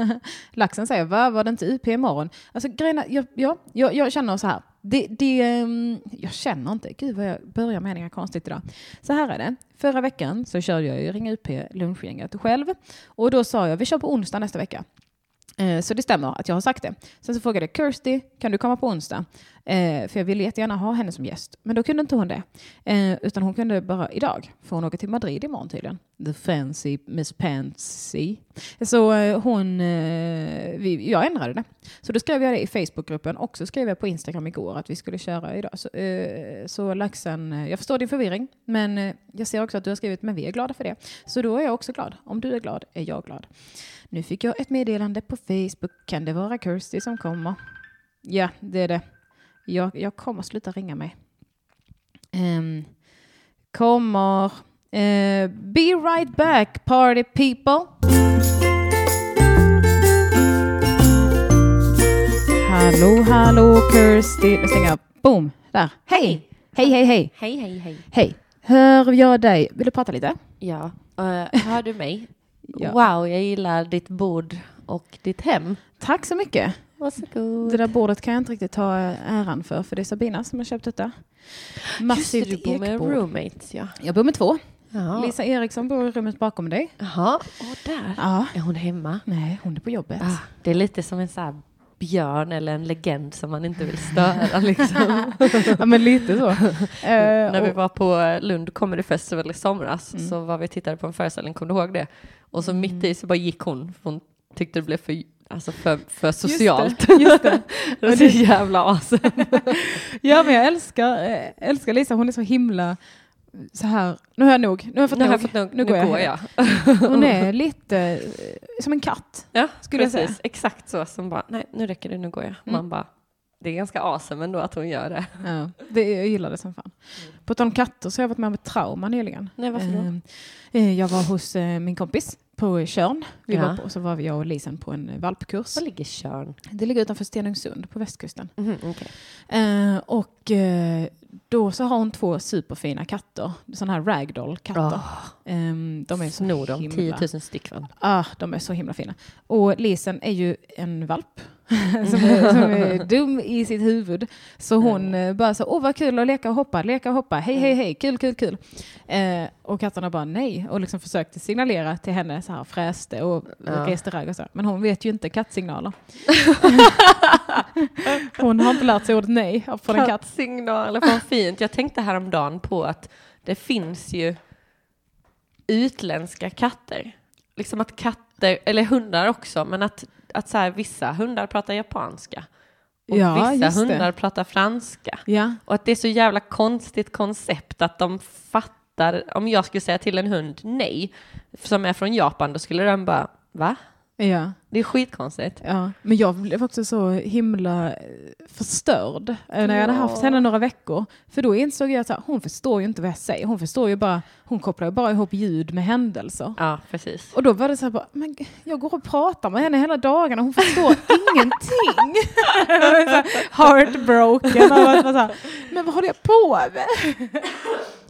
Laxen 0.50 0.86
säger, 0.86 1.04
va? 1.04 1.30
Var 1.30 1.44
det 1.44 1.50
inte 1.50 1.66
UP 1.66 1.86
imorgon? 1.86 2.30
Alltså 2.52 2.68
grejerna, 2.68 3.04
ja, 3.08 3.24
ja, 3.34 3.58
jag, 3.72 3.94
jag 3.94 4.12
känner 4.12 4.36
så 4.36 4.46
här. 4.46 4.62
Det, 4.80 5.06
det, 5.10 5.62
um, 5.62 6.00
jag 6.12 6.32
känner 6.32 6.72
inte, 6.72 6.92
gud 6.92 7.16
vad 7.16 7.26
jag 7.26 7.48
börjar 7.48 7.80
meningar 7.80 8.08
konstigt 8.08 8.46
idag. 8.46 8.60
Så 9.02 9.12
här 9.12 9.28
är 9.28 9.38
det, 9.38 9.54
förra 9.76 10.00
veckan 10.00 10.46
så 10.46 10.60
körde 10.60 10.86
jag 10.86 11.02
ju 11.02 11.12
Ring 11.12 11.30
UP 11.30 11.48
lunchgänget 11.70 12.34
själv 12.34 12.66
och 13.06 13.30
då 13.30 13.44
sa 13.44 13.68
jag 13.68 13.76
vi 13.76 13.84
kör 13.84 13.98
på 13.98 14.12
onsdag 14.12 14.38
nästa 14.38 14.58
vecka. 14.58 14.84
Eh, 15.56 15.80
så 15.80 15.94
det 15.94 16.02
stämmer 16.02 16.40
att 16.40 16.48
jag 16.48 16.56
har 16.56 16.60
sagt 16.60 16.82
det. 16.82 16.94
Sen 17.20 17.34
så 17.34 17.40
frågade 17.40 17.64
jag 17.66 17.76
Kirsty, 17.76 18.20
kan 18.38 18.52
du 18.52 18.58
komma 18.58 18.76
på 18.76 18.88
onsdag? 18.88 19.24
Eh, 19.64 20.08
för 20.08 20.20
jag 20.20 20.24
ville 20.24 20.42
jättegärna 20.42 20.76
ha 20.76 20.92
henne 20.92 21.12
som 21.12 21.24
gäst. 21.24 21.58
Men 21.62 21.76
då 21.76 21.82
kunde 21.82 22.00
inte 22.00 22.16
hon 22.16 22.28
det. 22.28 22.42
Eh, 22.84 23.12
utan 23.22 23.42
hon 23.42 23.54
kunde 23.54 23.80
bara 23.80 24.12
idag. 24.12 24.52
För 24.62 24.76
hon 24.76 24.84
åker 24.84 24.98
till 24.98 25.08
Madrid 25.08 25.44
imorgon 25.44 25.68
tydligen. 25.68 25.98
The 26.24 26.32
fancy 26.32 26.98
Miss 27.06 27.32
Pansy. 27.32 28.36
Så 28.80 29.12
eh, 29.12 29.40
hon, 29.40 29.80
eh, 29.80 30.78
vi, 30.78 31.10
jag 31.10 31.26
ändrade 31.26 31.52
det. 31.52 31.64
Så 32.00 32.12
då 32.12 32.20
skrev 32.20 32.42
jag 32.42 32.52
det 32.52 32.60
i 32.60 32.66
Facebookgruppen 32.66 33.36
och 33.36 33.56
så 33.58 33.66
skrev 33.66 33.88
jag 33.88 33.98
på 33.98 34.08
Instagram 34.08 34.46
igår 34.46 34.78
att 34.78 34.90
vi 34.90 34.96
skulle 34.96 35.18
köra 35.18 35.56
idag. 35.56 35.78
Så, 35.78 35.88
eh, 35.88 36.66
så 36.66 36.94
laxen, 36.94 37.52
jag 37.68 37.78
förstår 37.78 37.98
din 37.98 38.08
förvirring. 38.08 38.48
Men 38.64 39.14
jag 39.32 39.46
ser 39.46 39.62
också 39.62 39.78
att 39.78 39.84
du 39.84 39.90
har 39.90 39.96
skrivit 39.96 40.22
men 40.22 40.34
vi 40.34 40.46
är 40.46 40.52
glada 40.52 40.74
för 40.74 40.84
det. 40.84 40.96
Så 41.26 41.42
då 41.42 41.56
är 41.56 41.62
jag 41.62 41.74
också 41.74 41.92
glad. 41.92 42.14
Om 42.24 42.40
du 42.40 42.54
är 42.54 42.60
glad 42.60 42.84
är 42.94 43.08
jag 43.08 43.24
glad. 43.24 43.46
Nu 44.08 44.22
fick 44.22 44.44
jag 44.44 44.60
ett 44.60 44.70
meddelande 44.70 45.20
på 45.20 45.36
Facebook. 45.36 45.92
Kan 46.06 46.24
det 46.24 46.32
vara 46.32 46.58
Kirsty 46.58 47.00
som 47.00 47.18
kommer? 47.18 47.54
Ja, 48.22 48.48
det 48.60 48.80
är 48.80 48.88
det. 48.88 49.00
Jag, 49.66 49.96
jag 49.96 50.16
kommer 50.16 50.42
sluta 50.42 50.70
ringa 50.70 50.94
mig. 50.94 51.16
Um, 52.32 52.84
kommer. 53.70 54.52
Uh, 54.94 55.48
be 55.48 55.92
right 55.94 56.36
back 56.36 56.84
party 56.84 57.24
people. 57.24 57.86
Hallå, 62.70 63.22
hallå 63.22 63.80
Kirsty. 63.92 64.58
Nu 64.58 64.68
stänger 64.68 64.88
jag. 64.88 64.98
Boom, 65.22 65.50
där. 65.70 65.90
Hej! 66.04 66.48
Hej, 66.76 66.90
hej, 66.90 67.04
hej. 67.04 67.32
Hej, 67.34 67.56
hej, 67.56 67.78
hej. 67.78 67.98
Hej. 68.10 68.34
Hör 68.60 69.12
jag 69.12 69.40
dig? 69.40 69.68
Vill 69.74 69.84
du 69.84 69.90
prata 69.90 70.12
lite? 70.12 70.34
Ja. 70.58 70.90
Uh, 71.18 71.60
hör 71.60 71.82
du 71.82 71.94
mig? 71.94 72.26
Ja. 72.60 72.92
Wow, 72.92 73.28
jag 73.28 73.42
gillar 73.42 73.84
ditt 73.84 74.08
bord 74.08 74.56
och 74.86 75.18
ditt 75.22 75.40
hem. 75.40 75.76
Tack 75.98 76.26
så 76.26 76.34
mycket. 76.34 76.74
Varsågod. 76.96 77.70
Det 77.70 77.76
där 77.76 77.86
bordet 77.86 78.20
kan 78.20 78.34
jag 78.34 78.40
inte 78.40 78.52
riktigt 78.52 78.72
ta 78.72 78.94
äran 79.26 79.64
för, 79.64 79.82
för 79.82 79.96
det 79.96 80.02
är 80.02 80.04
Sabina 80.04 80.44
som 80.44 80.58
har 80.58 80.64
köpt 80.64 80.84
detta. 80.84 81.10
Massivt 82.00 82.46
Just 82.46 82.64
det, 82.64 82.70
du 82.72 82.78
bor 82.78 82.86
med 82.86 83.00
roommates, 83.00 83.74
ja. 83.74 83.88
Jag 84.02 84.14
bor 84.14 84.24
med 84.24 84.34
två. 84.34 84.58
Jaha. 84.94 85.20
Lisa 85.20 85.44
Eriksson 85.44 85.88
bor 85.88 86.08
i 86.08 86.10
rummet 86.10 86.38
bakom 86.38 86.68
dig. 86.68 86.90
Jaha, 86.98 87.34
och 87.36 87.78
där. 87.84 88.14
Ja. 88.16 88.46
Är 88.54 88.60
hon 88.60 88.74
hemma? 88.74 89.20
Nej, 89.24 89.60
hon 89.62 89.76
är 89.76 89.80
på 89.80 89.90
jobbet. 89.90 90.22
Ah, 90.22 90.38
det 90.62 90.70
är 90.70 90.74
lite 90.74 91.02
som 91.02 91.18
en 91.18 91.28
så 91.28 91.40
här 91.40 91.54
björn 91.98 92.52
eller 92.52 92.74
en 92.74 92.84
legend 92.84 93.34
som 93.34 93.50
man 93.50 93.64
inte 93.64 93.84
vill 93.84 93.98
störa. 93.98 94.58
Liksom. 94.58 95.32
ja, 95.78 95.86
men 95.86 96.04
lite 96.04 96.38
så. 96.38 96.46
När 97.02 97.62
vi 97.62 97.70
var 97.70 97.88
på 97.88 98.38
Lund 98.46 98.74
Comedy 98.74 99.02
Festival 99.02 99.50
i 99.50 99.54
somras 99.54 100.14
mm. 100.14 100.28
så 100.28 100.40
var 100.40 100.58
vi 100.58 100.66
och 100.66 100.70
tittade 100.70 100.96
på 100.96 101.06
en 101.06 101.12
föreställning, 101.12 101.54
kommer 101.54 101.74
du 101.74 101.80
ihåg 101.80 101.92
det? 101.92 102.06
Och 102.40 102.64
så 102.64 102.70
mm. 102.70 102.80
mitt 102.80 103.04
i 103.04 103.14
så 103.14 103.26
bara 103.26 103.34
gick 103.34 103.58
hon, 103.58 103.92
för 103.92 104.10
hon 104.10 104.20
tyckte 104.54 104.78
det 104.78 104.86
blev 104.86 104.96
för 104.96 105.22
Alltså 105.48 105.72
för, 105.72 105.98
för 106.08 106.32
socialt. 106.32 107.08
Just 107.08 107.08
det. 107.08 107.22
Just 107.22 107.42
det. 107.42 107.62
det 108.00 108.06
är 108.06 108.16
så 108.16 108.24
jävla 108.24 108.84
awesome. 108.84 109.46
ja 110.20 110.42
men 110.42 110.54
jag 110.54 110.66
älskar, 110.66 111.30
eh, 111.30 111.68
älskar 111.68 111.92
Lisa, 111.92 112.14
hon 112.14 112.28
är 112.28 112.32
så 112.32 112.40
himla 112.40 112.96
så 113.72 113.86
här, 113.86 114.18
nu 114.36 114.44
har 114.44 114.52
jag 114.52 114.60
nog, 114.60 114.84
nu 114.84 114.92
har 114.94 115.00
jag 115.00 115.10
fått, 115.10 115.18
nu 115.18 115.24
nog. 115.24 115.34
Jag 115.34 115.40
fått 115.40 115.52
nog, 115.52 115.68
nu, 115.72 115.84
nu 115.84 115.84
går 115.84 115.96
jag. 115.96 116.20
jag. 116.20 116.38
hon 117.08 117.24
är 117.24 117.52
lite 117.52 117.98
eh, 117.98 118.82
som 118.82 118.92
en 118.92 119.00
katt. 119.00 119.46
Ja, 119.52 119.68
skulle 119.80 120.04
precis. 120.04 120.20
jag 120.20 120.28
säga. 120.28 120.40
Exakt 120.42 120.88
så, 120.88 121.06
som 121.06 121.28
bara, 121.28 121.42
nej 121.48 121.66
nu 121.72 121.86
räcker 121.86 122.08
det, 122.08 122.18
nu 122.18 122.30
går 122.30 122.42
jag. 122.42 122.54
Mm. 122.64 122.72
Man 122.72 122.88
bara, 122.88 123.06
det 123.64 123.70
är 123.70 123.74
ganska 123.74 124.00
awesome 124.00 124.44
ändå 124.44 124.58
att 124.58 124.74
hon 124.74 124.88
gör 124.88 125.10
det. 125.10 125.26
Ja, 125.44 125.70
det 125.88 126.10
jag 126.10 126.28
gillar 126.28 126.50
det 126.50 126.56
som 126.56 126.74
fan. 126.74 126.90
Mm. 127.22 127.34
På 127.44 127.54
tal 127.54 127.66
om 127.66 127.70
katter 127.70 128.10
så 128.10 128.20
har 128.20 128.22
jag 128.22 128.28
varit 128.28 128.38
med 128.38 128.46
om 128.46 128.54
ett 128.54 128.64
trauma 128.64 129.08
nyligen. 129.08 129.50
Nej, 129.56 129.70
varför 129.70 129.86
då? 129.86 129.98
Ehm, 129.98 130.20
eh, 130.72 130.98
jag 130.98 131.08
var 131.08 131.22
hos 131.22 131.56
eh, 131.56 131.80
min 131.80 131.96
kompis 131.96 132.38
på 132.56 132.86
Körn. 132.86 133.24
Vi 133.46 133.54
ja. 133.54 133.68
var 133.68 133.76
på, 133.76 133.82
och 133.82 133.92
så 133.92 134.00
var 134.00 134.18
jag 134.18 134.36
och 134.36 134.46
Lisen 134.46 134.78
på 134.78 134.92
en 134.92 135.20
valpkurs. 135.20 135.76
Var 135.76 135.82
ligger 135.82 136.04
Körn? 136.04 136.54
Det 136.70 136.86
ligger 136.86 137.02
utanför 137.02 137.24
Stenungsund 137.24 137.90
på 137.90 137.98
västkusten. 137.98 138.48
Mm, 138.56 138.76
okay. 138.82 139.08
eh, 139.48 139.98
och 140.06 140.50
eh, 140.50 141.06
då 141.48 141.70
så 141.70 141.84
har 141.84 141.98
hon 141.98 142.10
två 142.10 142.38
superfina 142.38 143.04
katter, 143.04 143.52
sådana 143.72 143.92
här 143.92 144.02
ragdoll-katter. 144.02 144.96
Oh. 144.96 145.30
Um, 145.44 146.04
de 146.04 146.20
är 146.20 146.26
så 146.26 146.32
Snor 146.32 146.66
de 146.66 146.90
10 146.90 147.16
000 147.32 147.40
styck 147.40 147.72
ah, 147.98 148.24
de 148.38 148.54
är 148.54 148.58
så 148.58 148.72
himla 148.72 148.92
fina. 148.92 149.14
Och 149.46 149.80
Lisen 149.80 150.22
är 150.22 150.32
ju 150.32 150.56
en 150.76 151.06
valp 151.06 151.40
som, 152.10 152.24
är, 152.24 152.48
som, 152.48 152.62
är, 152.62 153.04
dum 153.08 153.40
i 153.40 153.64
sitt 153.64 153.80
huvud. 153.80 154.26
Så 154.58 154.76
hon 154.76 155.14
mm. 155.14 155.36
bara 155.36 155.54
så, 155.54 155.64
åh 155.64 155.82
vad 155.82 155.96
kul 155.96 156.18
att 156.18 156.26
leka 156.26 156.48
och 156.48 156.54
hoppa, 156.54 156.82
leka 156.82 157.08
och 157.08 157.14
hoppa, 157.14 157.36
hej 157.36 157.56
hej 157.56 157.72
mm. 157.72 157.84
hej, 157.84 157.94
kul 157.94 158.18
kul 158.18 158.34
kul. 158.34 158.56
Eh, 159.06 159.44
och 159.62 159.80
katterna 159.80 160.10
bara 160.10 160.24
nej 160.24 160.66
och 160.70 160.80
liksom 160.80 161.00
försökte 161.00 161.40
signalera 161.40 161.96
till 161.96 162.12
henne 162.12 162.42
så 162.42 162.52
här 162.52 162.64
fräste 162.64 163.22
och 163.22 163.44
ja. 163.66 163.72
reste 163.72 164.10
ragg 164.10 164.28
och 164.28 164.36
så. 164.36 164.46
Men 164.52 164.64
hon 164.64 164.82
vet 164.82 165.04
ju 165.04 165.10
inte 165.10 165.28
kattsignaler. 165.28 165.92
hon 168.38 168.60
har 168.60 168.70
inte 168.70 168.84
lärt 168.84 169.06
sig 169.06 169.14
ordet 169.14 169.30
nej 169.30 169.66
från 169.82 169.96
en 169.96 170.06
katt. 170.06 170.20
Kattsignaler, 170.20 171.00
vad 171.00 171.22
fint. 171.22 171.60
Jag 171.60 171.72
tänkte 171.72 172.00
häromdagen 172.00 172.60
på 172.60 172.84
att 172.84 173.08
det 173.44 173.54
finns 173.54 174.14
ju 174.14 174.34
utländska 175.66 176.50
katter. 176.50 177.16
Liksom 177.56 177.80
att 177.80 177.96
katter, 177.96 178.58
eller 178.64 178.84
hundar 178.84 179.26
också, 179.26 179.64
men 179.64 179.82
att, 179.82 180.04
att 180.34 180.48
så 180.48 180.58
här, 180.58 180.70
vissa 180.70 181.12
hundar 181.12 181.46
pratar 181.46 181.74
japanska. 181.74 182.44
Och 183.10 183.18
ja, 183.18 183.50
vissa 183.50 183.80
hundar 183.80 184.06
det. 184.06 184.12
pratar 184.12 184.44
franska. 184.44 185.18
Ja. 185.26 185.54
Och 185.64 185.74
att 185.74 185.84
det 185.84 185.92
är 185.92 185.96
så 185.96 186.08
jävla 186.08 186.40
konstigt 186.40 187.12
koncept 187.12 187.82
att 187.82 187.98
de 187.98 188.18
fattar, 188.50 189.36
om 189.36 189.48
jag 189.48 189.64
skulle 189.64 189.80
säga 189.80 189.98
till 189.98 190.18
en 190.18 190.26
hund 190.26 190.60
nej, 190.64 191.12
som 191.62 191.84
är 191.84 191.92
från 191.92 192.14
Japan, 192.14 192.52
då 192.52 192.58
skulle 192.58 192.82
den 192.82 193.04
bara, 193.04 193.28
va? 193.52 193.76
Ja. 194.16 194.52
Det 194.70 194.78
är 194.80 194.82
skitkonstigt. 194.84 195.60
Ja. 195.64 195.90
Men 196.02 196.16
jag 196.16 196.34
blev 196.34 196.62
också 196.64 196.84
så 196.84 197.10
himla 197.10 197.90
eh, 197.90 197.96
förstörd 198.48 199.28
eh, 199.30 199.36
när 199.48 199.74
jag 199.74 199.80
hade 199.80 199.92
haft 199.92 200.22
henne 200.22 200.40
några 200.40 200.58
veckor. 200.58 201.04
För 201.28 201.42
då 201.42 201.54
insåg 201.54 201.90
jag 201.90 202.00
att 202.10 202.20
hon 202.26 202.40
förstår 202.40 202.80
ju 202.80 202.86
inte 202.86 203.02
vad 203.02 203.10
jag 203.10 203.18
säger. 203.18 203.46
Hon 203.46 203.58
förstår 203.58 203.88
ju 203.88 203.96
bara, 203.96 204.22
hon 204.44 204.58
kopplar 204.58 204.86
ju 204.86 204.90
bara 204.90 205.10
ihop 205.10 205.32
ljud 205.32 205.74
med 205.74 205.84
händelser. 205.84 206.54
Ja, 206.58 206.78
precis. 206.90 207.32
Och 207.34 207.42
då 207.42 207.52
var 207.52 207.68
det 207.68 207.76
så 207.76 207.84
här 207.84 207.90
bara, 207.90 208.06
men 208.12 208.36
jag 208.64 208.80
går 208.80 208.94
och 208.94 209.04
pratar 209.04 209.50
med 209.50 209.62
henne 209.62 209.78
hela 209.78 209.96
dagarna, 209.96 210.42
hon 210.42 210.54
förstår 210.54 210.94
ingenting. 211.34 212.14
heartbroken. 213.50 214.62
Och 214.72 215.02
så 215.02 215.12
här, 215.12 215.34
men 215.72 215.84
vad 215.84 215.94
håller 215.94 216.08
jag 216.08 216.22
på 216.22 216.58
med? 216.74 216.86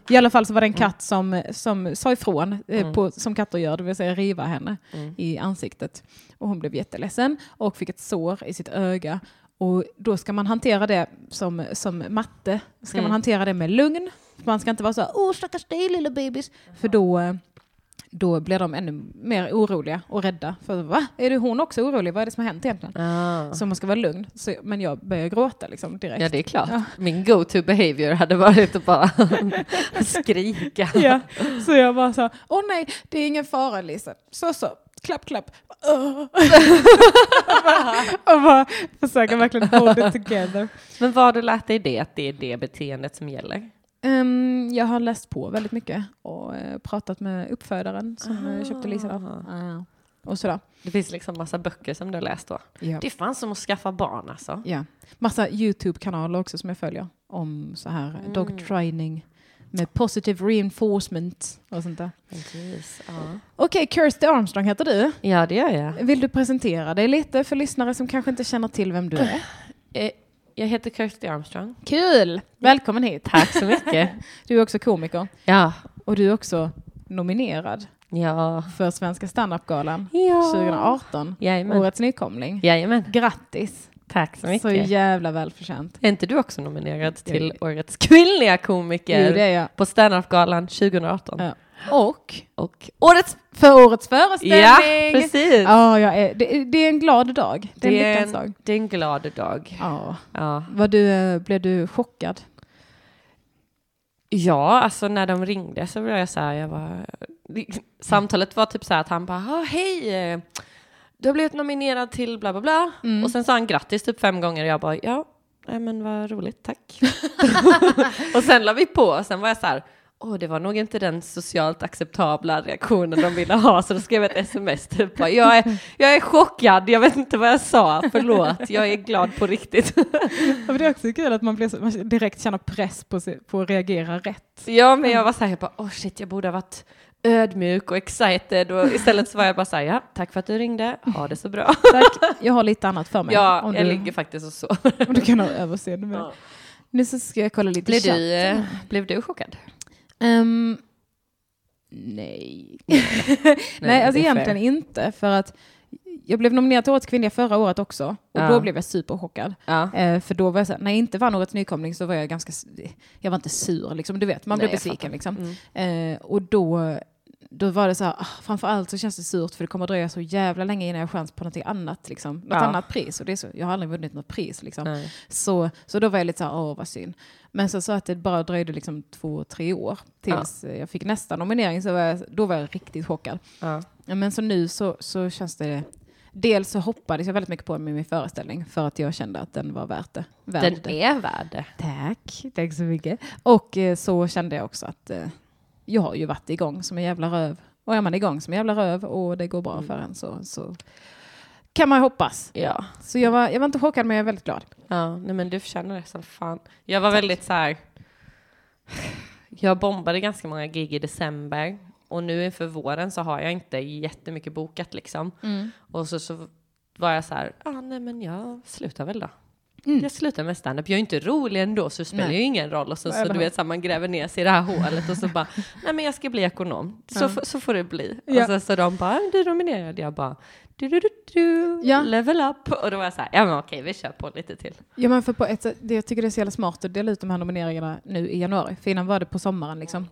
I 0.08 0.16
alla 0.16 0.30
fall 0.30 0.46
så 0.46 0.54
var 0.54 0.60
det 0.60 0.66
en 0.66 0.72
katt 0.72 1.02
som, 1.02 1.42
som 1.50 1.96
sa 1.96 2.12
ifrån, 2.12 2.52
eh, 2.68 2.80
Mm. 2.80 2.92
på, 2.92 3.10
som 3.10 3.34
katter 3.34 3.58
gör, 3.58 3.76
det 3.76 3.82
vill 3.82 3.96
säga 3.96 4.14
riva 4.14 4.44
henne 4.44 4.76
Mm. 4.92 5.14
i 5.18 5.38
ansiktet. 5.38 6.02
Och 6.38 6.48
hon 6.48 6.58
blev 6.58 6.74
jätteledsen 6.74 7.36
och 7.48 7.76
fick 7.76 7.88
ett 7.88 8.00
sår 8.00 8.44
i 8.46 8.54
sitt 8.54 8.68
öga. 8.68 9.20
Och 9.58 9.84
då 9.96 10.16
ska 10.16 10.32
man 10.32 10.46
hantera 10.46 10.86
det 10.86 11.06
som, 11.28 11.64
som 11.72 12.04
matte, 12.08 12.60
ska 12.82 12.98
Mm. 12.98 13.04
man 13.04 13.12
hantera 13.12 13.44
det 13.44 13.54
med 13.54 13.70
lugn. 13.70 14.10
Man 14.44 14.60
ska 14.60 14.70
inte 14.70 14.82
vara 14.82 14.92
så 14.92 15.06
åh 15.14 15.32
stackars 15.32 15.64
dig 15.64 15.88
lilla 15.88 16.10
bebis, 16.10 16.50
för 16.80 16.88
då, 16.88 17.18
eh, 17.18 17.34
då 18.16 18.40
blir 18.40 18.58
de 18.58 18.74
ännu 18.74 19.02
mer 19.14 19.50
oroliga 19.52 20.00
och 20.08 20.22
rädda. 20.22 20.56
För 20.66 20.82
va? 20.82 21.06
Är 21.16 21.30
det 21.30 21.36
hon 21.36 21.60
också 21.60 21.82
orolig? 21.82 22.14
Vad 22.14 22.20
är 22.20 22.24
det 22.24 22.30
som 22.32 22.44
har 22.44 22.52
hänt 22.52 22.64
egentligen? 22.64 23.00
Ah. 23.00 23.54
Så 23.54 23.66
man 23.66 23.76
ska 23.76 23.86
vara 23.86 23.94
lugn. 23.94 24.26
Så, 24.34 24.54
men 24.62 24.80
jag 24.80 24.98
börjar 24.98 25.28
gråta 25.28 25.66
liksom 25.66 25.98
direkt. 25.98 26.22
Ja, 26.22 26.28
det 26.28 26.38
är 26.38 26.42
klart. 26.42 26.68
Ja. 26.72 26.82
Min 26.98 27.24
go-to 27.24 27.62
behavior 27.62 28.12
hade 28.12 28.36
varit 28.36 28.76
att 28.76 28.84
bara 28.84 29.10
skrika. 30.04 30.88
Ja, 30.94 31.20
så 31.66 31.72
jag 31.72 31.94
bara 31.94 32.12
sa, 32.12 32.30
åh 32.48 32.60
nej, 32.68 32.86
det 33.08 33.18
är 33.18 33.26
ingen 33.26 33.44
fara 33.44 33.80
Lisa. 33.80 34.14
Så 34.30 34.54
så, 34.54 34.68
klapp 35.02 35.24
klapp. 35.24 35.50
Åh. 35.84 36.22
och 38.24 38.42
bara 38.42 38.66
försöka 39.00 39.36
verkligen 39.36 39.68
hold 39.68 39.98
it 39.98 40.12
together. 40.12 40.68
Men 41.00 41.12
vad 41.12 41.34
du 41.34 41.42
lärt 41.42 41.66
dig 41.66 41.78
det, 41.78 41.98
att 41.98 42.16
det 42.16 42.28
är 42.28 42.32
det 42.32 42.56
beteendet 42.56 43.16
som 43.16 43.28
gäller? 43.28 43.70
Ehm, 44.04 44.68
jag 44.72 44.84
har 44.84 45.00
läst 45.00 45.30
på 45.30 45.48
väldigt 45.50 45.72
mycket 45.72 46.04
och 46.22 46.56
eh, 46.56 46.78
pratat 46.78 47.20
med 47.20 47.50
uppfödaren 47.50 48.16
som 48.20 48.46
uh, 48.46 48.64
köpte 48.64 48.88
Lisa. 48.88 49.18
Då. 49.18 49.26
Ah. 49.50 49.84
Och 50.30 50.38
sådär. 50.38 50.60
Det 50.82 50.90
finns 50.90 51.10
liksom 51.10 51.34
massa 51.38 51.58
böcker 51.58 51.94
som 51.94 52.10
du 52.10 52.16
har 52.16 52.22
läst 52.22 52.48
då. 52.48 52.58
Ja. 52.80 52.98
Det 53.00 53.06
är 53.06 53.10
fan 53.10 53.34
som 53.34 53.52
att 53.52 53.58
skaffa 53.58 53.92
barn 53.92 54.28
alltså. 54.28 54.62
ja. 54.64 54.84
Massa 55.18 55.48
YouTube-kanaler 55.50 56.38
också 56.38 56.58
som 56.58 56.68
jag 56.68 56.78
följer 56.78 57.08
om 57.26 57.72
så 57.76 57.88
här 57.88 58.10
Mm. 58.20 58.32
dog 58.32 58.66
training 58.66 59.26
med 59.70 59.92
positive 59.94 60.46
reinforcement 60.46 61.60
och 61.70 61.82
sånt 61.82 61.98
där. 61.98 62.10
Precis, 62.28 63.02
ja. 63.06 63.12
Okej, 63.56 63.86
Kirsty 63.90 64.26
Armstrong 64.26 64.64
heter 64.64 64.84
du. 64.84 65.12
ja, 65.28 65.46
det 65.46 65.54
gör 65.54 65.70
jag. 65.70 65.92
Vill 65.92 66.20
du 66.20 66.28
presentera 66.28 66.94
dig 66.94 67.08
lite 67.08 67.44
för 67.44 67.56
lyssnare 67.56 67.94
som 67.94 68.08
kanske 68.08 68.30
inte 68.30 68.44
känner 68.44 68.68
till 68.68 68.92
vem 68.92 69.10
du 69.10 69.16
är? 69.16 69.40
Jag 70.54 70.66
heter 70.66 70.90
Kirsty 70.90 71.26
Armstrong. 71.26 71.74
Kul! 71.86 72.40
Välkommen 72.58 73.02
hit. 73.02 73.24
Tack 73.24 73.52
så 73.52 73.64
mycket. 73.64 74.10
Du 74.46 74.58
är 74.58 74.62
också 74.62 74.78
komiker 74.78 75.28
ja. 75.44 75.72
och 76.04 76.16
du 76.16 76.28
är 76.28 76.32
också 76.34 76.70
nominerad 77.06 77.86
Ja. 78.08 78.62
för 78.76 78.90
Svenska 78.90 79.28
standup-galan 79.28 80.08
Ja. 80.12 80.42
2018. 80.54 81.36
Jajamän. 81.40 81.78
Årets 81.78 82.00
nykomling. 82.00 82.60
Jajamän. 82.62 83.04
Grattis! 83.08 83.90
Tack 84.08 84.36
så 84.36 84.46
mycket. 84.46 84.62
Så 84.62 84.70
jävla 84.70 85.30
välförtjänt. 85.30 85.98
Är 86.00 86.08
inte 86.08 86.26
du 86.26 86.38
också 86.38 86.62
nominerad 86.62 87.14
till 87.16 87.52
Årets 87.60 87.96
kvinnliga 87.96 88.56
komiker 88.56 89.28
Jo, 89.28 89.34
det 89.34 89.40
är 89.42 89.58
jag. 89.60 89.76
på 89.76 89.86
Standup-galan 89.86 90.66
2018? 90.66 91.38
Ja. 91.38 91.54
Och 91.90 92.34
Och 92.54 92.90
Årets... 92.98 93.36
för 93.52 93.86
årets 93.86 94.08
föreställning! 94.08 94.60
Ja, 94.60 94.78
precis! 95.12 95.62
Ja, 95.64 96.00
jag 96.00 96.18
är, 96.18 96.34
det, 96.34 96.64
det 96.64 96.78
är 96.78 96.88
en 96.88 96.98
glad 96.98 97.34
dag. 97.34 97.72
Det 97.74 97.88
är 97.88 98.20
en 98.20 98.28
det, 98.28 98.30
är 98.30 98.32
dag. 98.32 98.44
en, 98.44 98.54
det 98.62 98.72
är 98.72 98.76
en 98.76 98.88
glad 98.88 99.30
dag. 99.36 99.76
Ja. 99.80 100.16
Ja. 100.32 100.64
Var 100.70 100.88
du, 100.88 101.10
eh, 101.10 101.38
blev 101.38 101.60
du 101.60 101.86
chockad? 101.86 102.40
Ja, 104.28 104.80
alltså 104.80 105.08
när 105.08 105.26
de 105.26 105.46
ringde 105.46 105.86
så 105.86 106.00
var 106.00 106.08
jag 106.08 106.28
så 106.28 106.40
här, 106.40 106.52
jag 106.52 106.68
var... 106.68 107.06
Samtalet 108.00 108.56
var 108.56 108.66
typ 108.66 108.84
så 108.84 108.94
här 108.94 109.00
att 109.00 109.08
han 109.08 109.26
bara, 109.26 109.38
ah, 109.38 109.64
hej, 109.68 110.14
eh, 110.14 110.40
du 111.18 111.28
har 111.28 111.34
blivit 111.34 111.52
nominerad 111.52 112.10
till 112.10 112.38
bla 112.38 112.52
bla 112.52 112.60
bla. 112.60 112.90
Mm. 113.04 113.24
Och 113.24 113.30
sen 113.30 113.44
sa 113.44 113.52
han 113.52 113.66
grattis 113.66 114.02
typ 114.02 114.20
fem 114.20 114.40
gånger 114.40 114.62
och 114.62 114.68
jag 114.68 114.80
bara, 114.80 114.96
ja, 115.02 115.24
nej 115.66 115.78
men 115.78 116.04
vad 116.04 116.30
roligt, 116.30 116.62
tack. 116.62 117.00
och 118.34 118.44
sen 118.44 118.64
la 118.64 118.72
vi 118.72 118.86
på 118.86 119.02
och 119.02 119.26
sen 119.26 119.40
var 119.40 119.48
jag 119.48 119.56
så 119.56 119.66
här, 119.66 119.84
åh, 120.24 120.38
det 120.38 120.46
var 120.46 120.60
nog 120.60 120.76
inte 120.76 120.98
den 120.98 121.22
socialt 121.22 121.82
acceptabla 121.82 122.60
reaktionen 122.60 123.20
de 123.20 123.34
ville 123.34 123.54
ha, 123.54 123.82
så 123.82 123.94
då 123.94 124.00
skrev 124.00 124.24
ett 124.24 124.36
sms 124.36 124.86
typ, 124.86 125.16
bara, 125.16 125.30
jag 125.30 125.58
är, 125.58 125.78
jag 125.96 126.14
är 126.14 126.20
chockad, 126.20 126.88
jag 126.88 127.00
vet 127.00 127.16
inte 127.16 127.38
vad 127.38 127.48
jag 127.48 127.60
sa, 127.60 128.02
förlåt, 128.12 128.70
jag 128.70 128.88
är 128.88 128.96
glad 128.96 129.36
på 129.38 129.46
riktigt. 129.46 129.92
Ja, 130.68 130.72
det 130.78 130.86
är 130.86 130.90
också 130.90 131.12
kul 131.12 131.32
att 131.32 131.42
man, 131.42 131.56
blir 131.56 131.68
så, 131.68 131.76
man 131.76 132.08
direkt 132.08 132.42
känner 132.42 132.58
press 132.58 133.04
på, 133.04 133.20
sig, 133.20 133.38
på 133.40 133.60
att 133.60 133.70
reagera 133.70 134.18
rätt. 134.18 134.62
Ja, 134.64 134.96
men 134.96 135.10
jag 135.10 135.24
var 135.24 135.32
så 135.32 135.44
här, 135.44 135.50
jag 135.50 135.58
bara, 135.58 135.72
oh 135.76 135.90
shit, 135.90 136.20
jag 136.20 136.28
borde 136.28 136.48
ha 136.48 136.52
varit 136.52 136.84
ödmjuk 137.22 137.90
och 137.90 137.96
excited 137.96 138.70
och 138.72 138.86
istället 138.86 139.28
så 139.28 139.38
var 139.38 139.44
jag 139.44 139.56
bara 139.56 139.64
så 139.64 139.76
här, 139.76 139.82
ja, 139.82 140.02
tack 140.14 140.32
för 140.32 140.40
att 140.40 140.46
du 140.46 140.58
ringde, 140.58 140.96
ha 141.14 141.28
det 141.28 141.36
så 141.36 141.48
bra. 141.48 141.74
Tack, 141.92 142.34
jag 142.40 142.52
har 142.52 142.62
lite 142.62 142.88
annat 142.88 143.08
för 143.08 143.22
mig. 143.22 143.34
Ja, 143.34 143.62
om, 143.62 143.74
jag 143.74 143.84
du, 143.84 143.88
ligger 143.88 144.12
faktiskt 144.12 144.46
och 144.46 144.52
sover. 144.52 145.08
om 145.08 145.14
du 145.14 145.20
kan 145.20 145.40
ha 145.40 145.48
överseende 145.48 146.06
med. 146.06 146.18
Ja. 146.18 146.32
Nu 146.90 147.04
så 147.04 147.18
ska 147.18 147.40
jag 147.40 147.52
kolla 147.52 147.70
lite 147.70 147.82
Blev, 147.82 148.00
chatt. 148.00 148.16
du, 148.16 148.32
eh, 148.34 148.60
blev 148.88 149.06
du 149.06 149.22
chockad? 149.22 149.56
Ehm, 150.24 150.76
nej. 151.90 152.78
nej, 153.80 154.02
alltså 154.02 154.20
det 154.20 154.26
är 154.26 154.32
egentligen 154.32 154.44
fair. 154.56 154.56
inte. 154.66 155.12
För 155.12 155.26
att 155.30 155.54
jag 156.26 156.38
blev 156.38 156.52
nominerad 156.52 156.84
till 156.84 156.90
Årets 156.92 157.06
kvinnliga 157.06 157.30
förra 157.30 157.56
året 157.56 157.78
också. 157.78 158.06
Och 158.08 158.40
Ja. 158.40 158.48
då 158.48 158.60
blev 158.60 158.74
jag 158.74 158.84
superchockad. 158.84 159.54
Ja. 159.66 159.92
Eh, 159.94 160.20
för 160.20 160.34
då 160.34 160.50
var 160.50 160.60
jag 160.60 160.66
så 160.66 160.72
här, 160.72 160.80
när 160.80 160.90
jag 160.90 160.98
inte 160.98 161.18
vann 161.18 161.34
Årets 161.34 161.54
nykomling 161.54 161.94
så 161.94 162.06
var 162.06 162.14
jag 162.14 162.28
ganska, 162.28 162.52
jag 163.20 163.30
var 163.30 163.36
inte 163.36 163.48
sur 163.48 163.94
liksom. 163.94 164.18
Du 164.18 164.26
vet, 164.26 164.46
man 164.46 164.58
Nej, 164.58 164.66
blev 164.68 164.76
besviken 164.76 165.12
liksom. 165.12 165.36
Mm. 165.74 166.12
Eh, 166.14 166.18
och 166.20 166.42
då, 166.42 166.98
då 167.56 167.70
var 167.70 167.88
det 167.88 167.94
så 167.94 168.04
här, 168.04 168.14
ah, 168.18 168.26
framförallt 168.42 168.90
så 168.90 168.98
känns 168.98 169.16
det 169.16 169.22
surt 169.22 169.54
för 169.54 169.64
det 169.64 169.68
kommer 169.68 169.86
dröja 169.86 170.08
så 170.08 170.20
jävla 170.20 170.64
länge 170.64 170.86
innan 170.88 171.00
jag 171.00 171.06
har 171.06 171.12
chans 171.12 171.30
på 171.32 171.44
något 171.44 171.56
annat. 171.56 172.08
Liksom. 172.08 172.36
Något 172.36 172.46
Ja. 172.50 172.56
annat 172.56 172.88
pris. 172.88 173.20
Och 173.20 173.26
det 173.26 173.32
är 173.32 173.36
så, 173.36 173.46
jag 173.54 173.66
har 173.66 173.72
aldrig 173.72 173.90
vunnit 173.90 174.12
något 174.14 174.28
pris. 174.28 174.62
Liksom. 174.62 174.84
Nej. 174.84 175.12
Så, 175.28 175.70
så 175.86 175.98
då 175.98 176.08
var 176.08 176.18
jag 176.18 176.26
lite 176.26 176.38
så 176.38 176.44
här, 176.44 176.54
åh 176.54 176.76
vad 176.76 176.88
synd. 176.88 177.14
Men 177.52 177.68
så, 177.68 177.80
så 177.80 177.92
att 177.92 178.04
det 178.04 178.14
bara 178.16 178.42
dröjde 178.42 178.72
liksom 178.72 179.02
två, 179.02 179.44
tre 179.44 179.72
år 179.72 179.98
tills 180.20 180.64
eh, 180.64 180.78
jag 180.78 180.90
fick 180.90 181.04
nästa 181.04 181.36
nominering. 181.36 181.82
Så 181.82 181.92
var 181.92 181.98
jag, 182.00 182.18
då 182.28 182.46
var 182.46 182.56
jag 182.56 182.68
riktigt 182.74 183.06
chockad. 183.06 183.38
Ja. 183.60 183.82
Ja, 184.04 184.14
Men 184.14 184.32
så 184.32 184.42
nu 184.42 184.68
så, 184.68 184.96
så 185.00 185.30
känns 185.30 185.56
det... 185.56 185.82
Dels 186.36 186.70
så 186.70 186.78
hoppades 186.78 187.26
jag 187.26 187.34
väldigt 187.34 187.48
mycket 187.48 187.66
på 187.66 187.78
med 187.78 187.94
min 187.94 188.04
föreställning 188.04 188.64
för 188.64 188.86
att 188.86 188.98
jag 188.98 189.14
kände 189.14 189.40
att 189.40 189.52
den 189.52 189.74
var 189.74 189.86
värt 189.86 190.14
det. 190.14 190.24
Värd 190.44 190.62
Den 190.62 190.80
det. 190.82 191.02
är 191.02 191.20
värd 191.20 191.48
det. 191.50 191.64
Tack, 191.78 192.44
tack 192.54 192.72
så 192.72 192.82
mycket. 192.82 193.20
Och 193.42 193.76
eh, 193.78 193.96
så 193.96 194.26
kände 194.28 194.56
jag 194.56 194.64
också 194.64 194.86
att 194.86 195.10
eh, 195.10 195.26
jag 195.84 196.02
har 196.02 196.14
ju 196.14 196.26
varit 196.26 196.50
igång 196.50 196.82
som 196.82 196.98
en 196.98 197.04
jävla 197.04 197.28
röv. 197.30 197.60
Och 197.84 197.94
är 197.94 198.00
man 198.00 198.14
igång 198.14 198.40
som 198.40 198.52
en 198.52 198.56
jävla 198.56 198.74
röv 198.76 199.04
och 199.04 199.36
det 199.36 199.46
går 199.46 199.62
bra 199.62 199.72
Mm. 199.72 199.86
för 199.86 199.98
en 199.98 200.14
så, 200.14 200.38
så 200.44 200.74
kan 201.72 201.88
man 201.88 202.00
hoppas. 202.00 202.50
Ja. 202.54 202.84
Så 203.00 203.18
jag 203.18 203.30
var, 203.30 203.48
jag 203.48 203.60
var 203.60 203.64
inte 203.66 203.78
chockad 203.78 204.06
men 204.06 204.16
jag 204.16 204.20
är 204.22 204.24
väldigt 204.26 204.44
glad. 204.44 204.64
ja, 204.88 205.16
nej 205.16 205.34
men 205.34 205.50
du 205.50 205.60
förtjänar 205.60 205.94
det 205.94 206.06
som 206.06 206.22
fan. 206.22 206.58
Jag 206.84 207.00
var 207.00 207.10
väldigt 207.10 207.42
så 207.44 207.52
här. 207.52 207.76
Jag 209.48 209.78
bombade 209.78 210.20
ganska 210.20 210.48
många 210.48 210.66
gig 210.66 210.92
i 210.92 210.98
december 210.98 211.78
och 212.08 212.24
nu 212.24 212.44
inför 212.44 212.66
våren 212.66 213.10
så 213.10 213.22
har 213.22 213.40
jag 213.40 213.52
inte 213.52 213.78
jättemycket 213.78 214.52
bokat 214.52 214.94
liksom. 214.94 215.30
Och 215.92 216.08
så, 216.08 216.18
så 216.20 216.48
var 216.98 217.10
jag 217.12 217.24
så 217.24 217.34
här, 217.34 217.52
ah, 217.64 217.80
nej 217.80 218.00
men 218.00 218.22
jag 218.22 218.60
slutar 218.64 219.04
väl 219.04 219.20
då. 219.20 219.28
Mm. 219.86 220.00
Jag 220.02 220.12
slutar 220.12 220.44
med 220.44 220.56
stand-up. 220.56 220.88
Jag 220.88 220.96
är 220.96 221.00
inte 221.00 221.20
rolig 221.20 221.62
ändå 221.62 221.90
så 221.90 222.02
det 222.02 222.06
spelar 222.06 222.26
Nej. 222.28 222.36
ju 222.36 222.42
ingen 222.42 222.70
roll. 222.70 222.90
Och 222.90 222.98
så, 222.98 223.12
så 223.12 223.24
du 223.24 223.38
vet, 223.38 223.54
så 223.54 223.60
här, 223.60 223.66
man 223.66 223.80
gräver 223.80 224.08
ner 224.08 224.28
sig 224.28 224.40
i 224.40 224.44
det 224.44 224.50
här 224.50 224.62
hålet 224.62 225.10
och 225.10 225.16
så 225.16 225.28
bara, 225.28 225.46
nej 225.84 225.92
men 225.94 226.04
jag 226.04 226.14
ska 226.14 226.30
bli 226.30 226.42
ekonom. 226.42 227.02
Så, 227.06 227.24
f- 227.24 227.38
så 227.42 227.60
får 227.60 227.74
det 227.74 227.84
bli. 227.84 228.20
Ja. 228.26 228.40
Och 228.42 228.46
så, 228.50 228.60
så 228.66 228.76
de 228.76 228.96
bara, 228.96 229.20
du 229.32 229.38
är 229.40 229.44
nominerad. 229.44 229.98
Jag 229.98 230.12
bara, 230.14 230.36
du, 230.76 230.88
du, 230.88 231.00
du, 231.00 231.08
du, 231.32 231.80
Ja. 231.88 232.02
level 232.02 232.40
up. 232.40 232.72
Och 232.82 232.90
då 232.90 232.96
var 232.96 233.04
jag 233.04 233.12
så 233.12 233.20
här, 233.20 233.28
ja 233.32 233.44
men 233.46 233.58
okej, 233.58 233.82
vi 233.82 233.94
kör 233.94 234.08
på 234.10 234.30
lite 234.34 234.56
till. 234.56 234.74
Ja, 234.94 235.08
men 235.08 235.22
för 235.22 235.32
på 235.32 235.46
ett 235.46 235.62
sätt, 235.62 235.76
det, 235.80 235.94
jag 235.94 236.06
tycker 236.06 236.22
det 236.22 236.28
är 236.28 236.30
så 236.30 236.40
jävla 236.40 236.50
smart 236.50 236.84
att 236.84 236.94
dela 236.94 237.12
ut 237.12 237.20
de 237.20 237.30
här 237.30 237.38
nomineringarna 237.38 237.96
nu 238.04 238.28
i 238.30 238.38
januari. 238.38 238.76
För 238.82 238.90
innan 238.90 239.06
var 239.06 239.20
det 239.20 239.26
på 239.26 239.38
sommaren 239.38 239.80
liksom. 239.80 240.08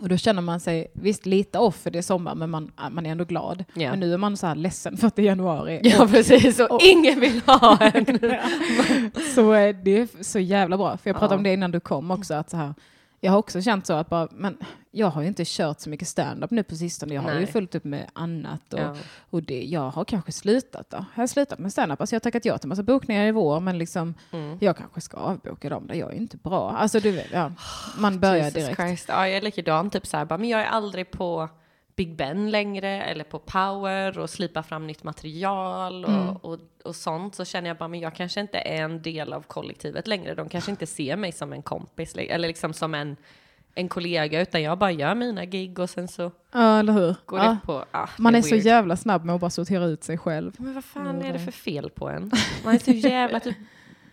Och 0.00 0.08
då 0.08 0.16
känner 0.16 0.42
man 0.42 0.60
sig, 0.60 0.86
visst 0.92 1.26
lite 1.26 1.58
off 1.58 1.76
för 1.76 1.90
det 1.90 1.98
är 1.98 2.02
sommar, 2.02 2.34
men 2.34 2.50
man, 2.50 2.72
man 2.90 3.06
är 3.06 3.10
ändå 3.10 3.24
glad. 3.24 3.64
Ja. 3.74 3.90
Men 3.90 4.00
nu 4.00 4.12
är 4.14 4.18
man 4.18 4.36
så 4.36 4.46
här 4.46 4.54
ledsen 4.54 4.96
för 4.96 5.06
att 5.06 5.16
det 5.16 5.22
är 5.22 5.26
januari. 5.26 5.80
Ja 5.84 6.06
precis, 6.10 6.60
och, 6.60 6.70
och- 6.70 6.80
ingen 6.82 7.20
vill 7.20 7.40
ha 7.46 7.78
en. 7.80 8.04
Så 9.34 9.54
eh, 9.54 9.76
det 9.84 9.98
är 9.98 10.08
så 10.24 10.38
jävla 10.38 10.76
bra. 10.76 10.96
För 10.96 11.10
jag 11.10 11.16
pratade 11.16 11.34
Ja. 11.34 11.36
om 11.38 11.42
det 11.42 11.52
innan 11.52 11.70
du 11.70 11.80
kom 11.80 12.10
också. 12.10 12.34
Att 12.34 12.50
så 12.50 12.56
här, 12.56 12.74
jag 13.20 13.30
har 13.32 13.38
också 13.38 13.62
känt 13.62 13.86
så 13.86 13.92
att 13.92 14.08
bara, 14.08 14.28
men 14.30 14.58
jag 14.90 15.06
har 15.06 15.22
ju 15.22 15.28
inte 15.28 15.42
kört 15.46 15.80
så 15.80 15.90
mycket 15.90 16.08
stand-up 16.08 16.50
nu 16.50 16.62
på 16.62 16.76
sistone. 16.76 17.14
Jag 17.14 17.22
har 17.22 17.30
ju 17.32 17.36
Nej. 17.38 17.46
fullt 17.46 17.74
upp 17.74 17.84
med 17.84 18.10
annat. 18.12 18.72
Och, 18.74 18.80
Ja. 18.80 18.96
och 19.30 19.42
det, 19.42 19.62
jag 19.64 19.90
har 19.90 20.04
kanske 20.04 20.32
slutat 20.32 20.90
då. 20.90 21.04
Jag 21.14 21.22
har 21.22 21.26
slutat 21.26 21.58
med 21.58 21.72
stand-up. 21.72 22.00
Alltså 22.00 22.14
jag 22.14 22.20
har 22.20 22.22
tackat 22.22 22.44
ja 22.44 22.58
till 22.58 22.68
massa 22.68 22.82
bokningar 22.82 23.26
i 23.26 23.32
vår, 23.32 23.60
men 23.60 23.78
liksom, 23.78 24.14
Mm. 24.30 24.58
jag 24.60 24.76
kanske 24.76 25.00
ska 25.00 25.16
avboka 25.16 25.68
dem. 25.68 25.86
Där 25.86 25.94
jag 25.94 26.12
är 26.12 26.16
inte 26.16 26.36
bra. 26.36 26.70
Alltså 26.70 27.00
du 27.00 27.10
vet, 27.10 27.32
ja, 27.32 27.52
man 27.98 28.20
börjar 28.20 28.36
Jesus 28.44 28.54
direkt. 28.54 28.76
Christ. 28.80 29.04
Ja, 29.08 29.28
jag 29.28 29.36
är 29.36 29.42
likadan, 29.42 29.90
typ 29.90 30.06
så 30.06 30.16
här, 30.16 30.24
bara, 30.24 30.38
men 30.38 30.48
jag 30.48 30.60
är 30.60 30.66
aldrig 30.66 31.10
på 31.10 31.48
Big 31.98 32.16
Ben 32.16 32.50
längre 32.50 33.02
eller 33.02 33.24
på 33.24 33.38
Power 33.38 34.18
och 34.18 34.30
slipa 34.30 34.62
fram 34.62 34.86
nytt 34.86 35.04
material 35.04 36.04
och, 36.04 36.10
Mm. 36.10 36.36
och, 36.36 36.58
och 36.84 36.96
sånt 36.96 37.34
så 37.34 37.44
känner 37.44 37.68
jag 37.70 37.76
bara, 37.76 37.88
men 37.88 38.00
jag 38.00 38.14
kanske 38.14 38.40
inte 38.40 38.58
är 38.58 38.82
en 38.82 39.02
del 39.02 39.32
av 39.32 39.42
kollektivet 39.42 40.06
längre. 40.06 40.34
De 40.34 40.48
kanske 40.48 40.70
inte 40.70 40.86
ser 40.86 41.16
mig 41.16 41.32
som 41.32 41.52
en 41.52 41.62
kompis 41.62 42.14
eller 42.14 42.48
liksom 42.48 42.72
som 42.72 42.94
en, 42.94 43.16
en 43.74 43.88
kollega 43.88 44.40
utan 44.40 44.62
jag 44.62 44.78
bara 44.78 44.90
gör 44.90 45.14
mina 45.14 45.44
gig 45.44 45.78
och 45.78 45.90
sen 45.90 46.08
så 46.08 46.30
Ja, 46.52 46.78
eller 46.78 46.92
hur? 46.92 47.16
går 47.26 47.38
Ja. 47.38 47.44
det 47.50 47.58
på, 47.66 47.84
ah, 47.90 48.08
Man 48.18 48.32
det 48.32 48.38
är 48.38 48.42
så 48.42 48.54
weird. 48.54 48.66
jävla 48.66 48.96
snabb 48.96 49.24
med 49.24 49.34
att 49.34 49.40
bara 49.40 49.50
sortera 49.50 49.84
ut 49.84 50.04
sig 50.04 50.18
själv. 50.18 50.52
Men 50.58 50.74
vad 50.74 50.84
fan 50.84 51.06
är 51.18 51.22
det 51.22 51.28
Mm. 51.28 51.44
för 51.44 51.52
fel 51.52 51.90
på 51.90 52.08
en? 52.08 52.30
Man 52.64 52.74
är 52.74 52.78
så 52.78 52.90
jävla 52.90 53.40
typ 53.40 53.56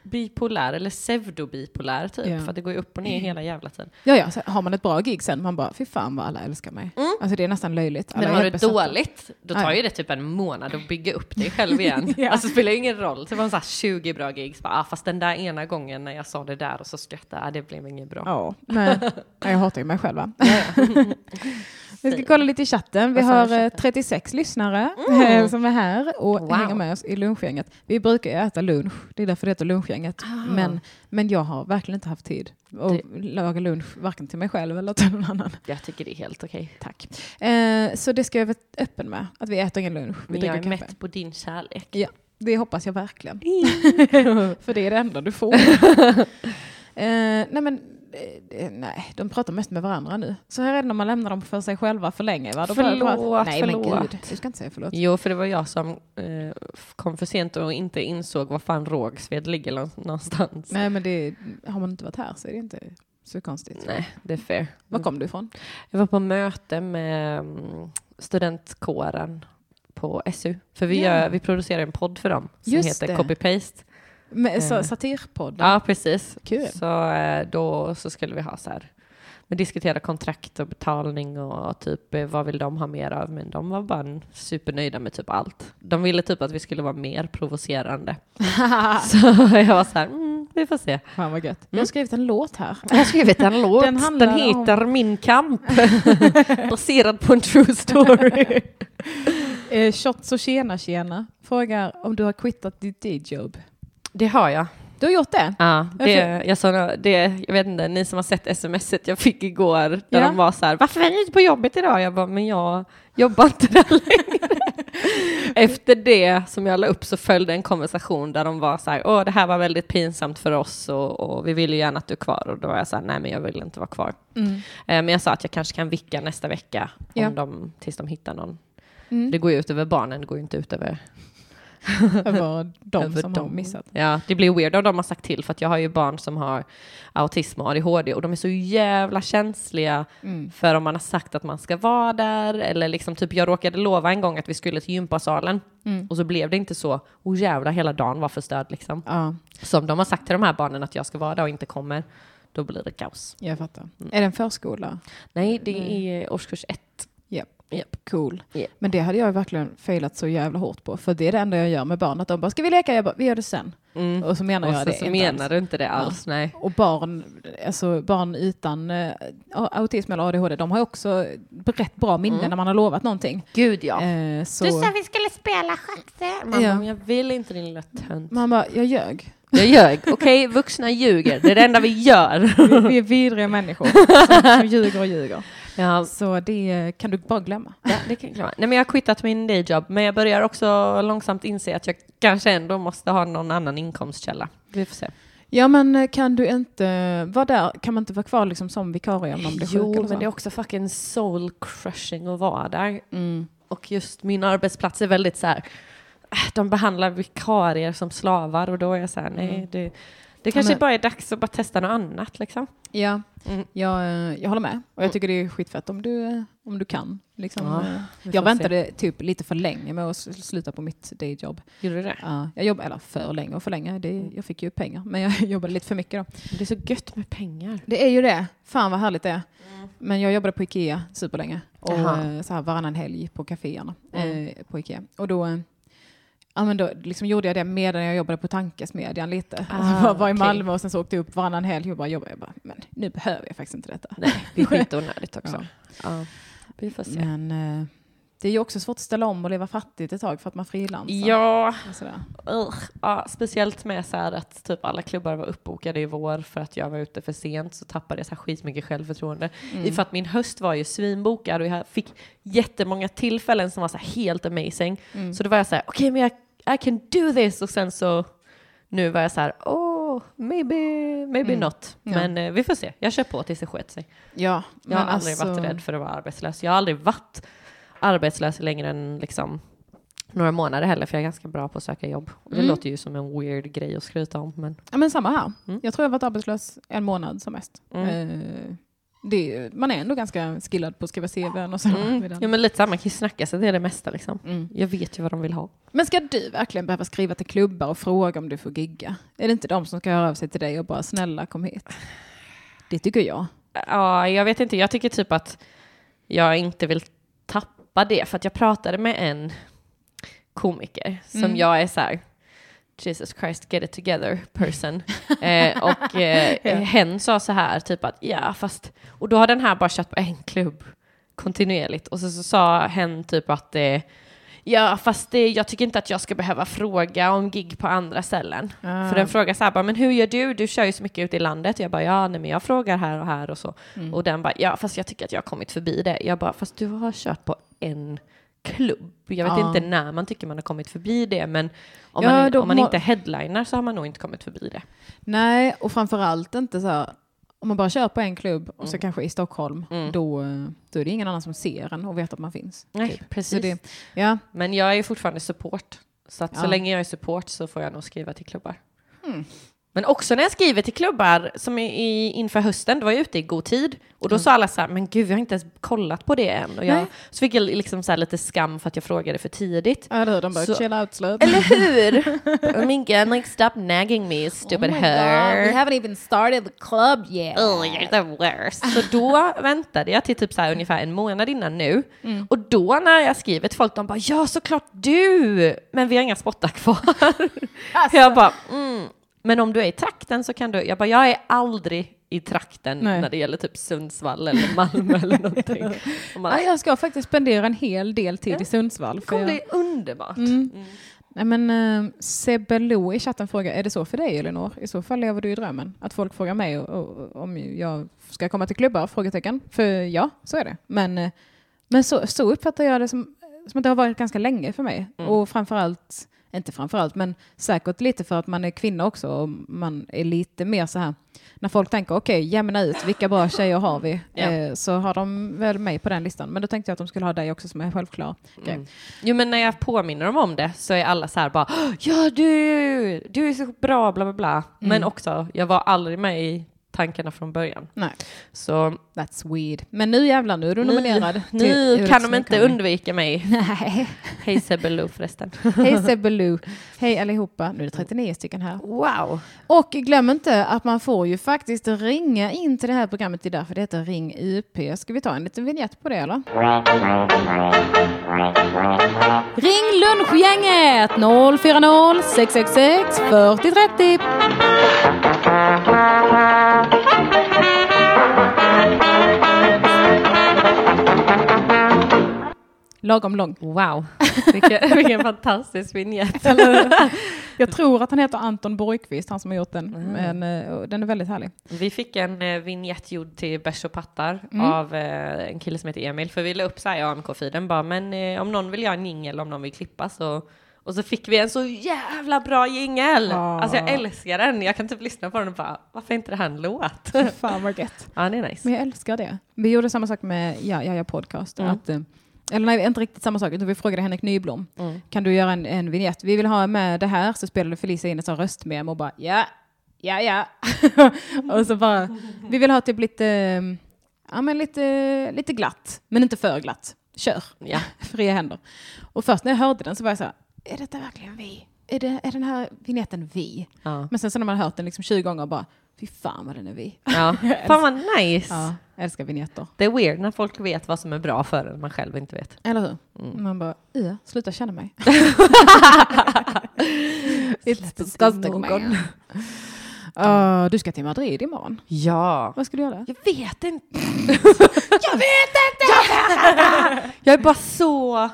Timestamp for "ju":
2.74-2.80, 9.78-9.84, 12.72-12.78, 19.82-19.86, 121.74-121.80, 129.52-129.58, 130.38-130.42, 135.78-135.90, 224.64-224.70, 228.10-228.22, 248.52-248.60, 260.74-260.84, 282.90-282.98, 293.04-293.10, 295.20-295.24, 330.84-330.92, 451.28-451.38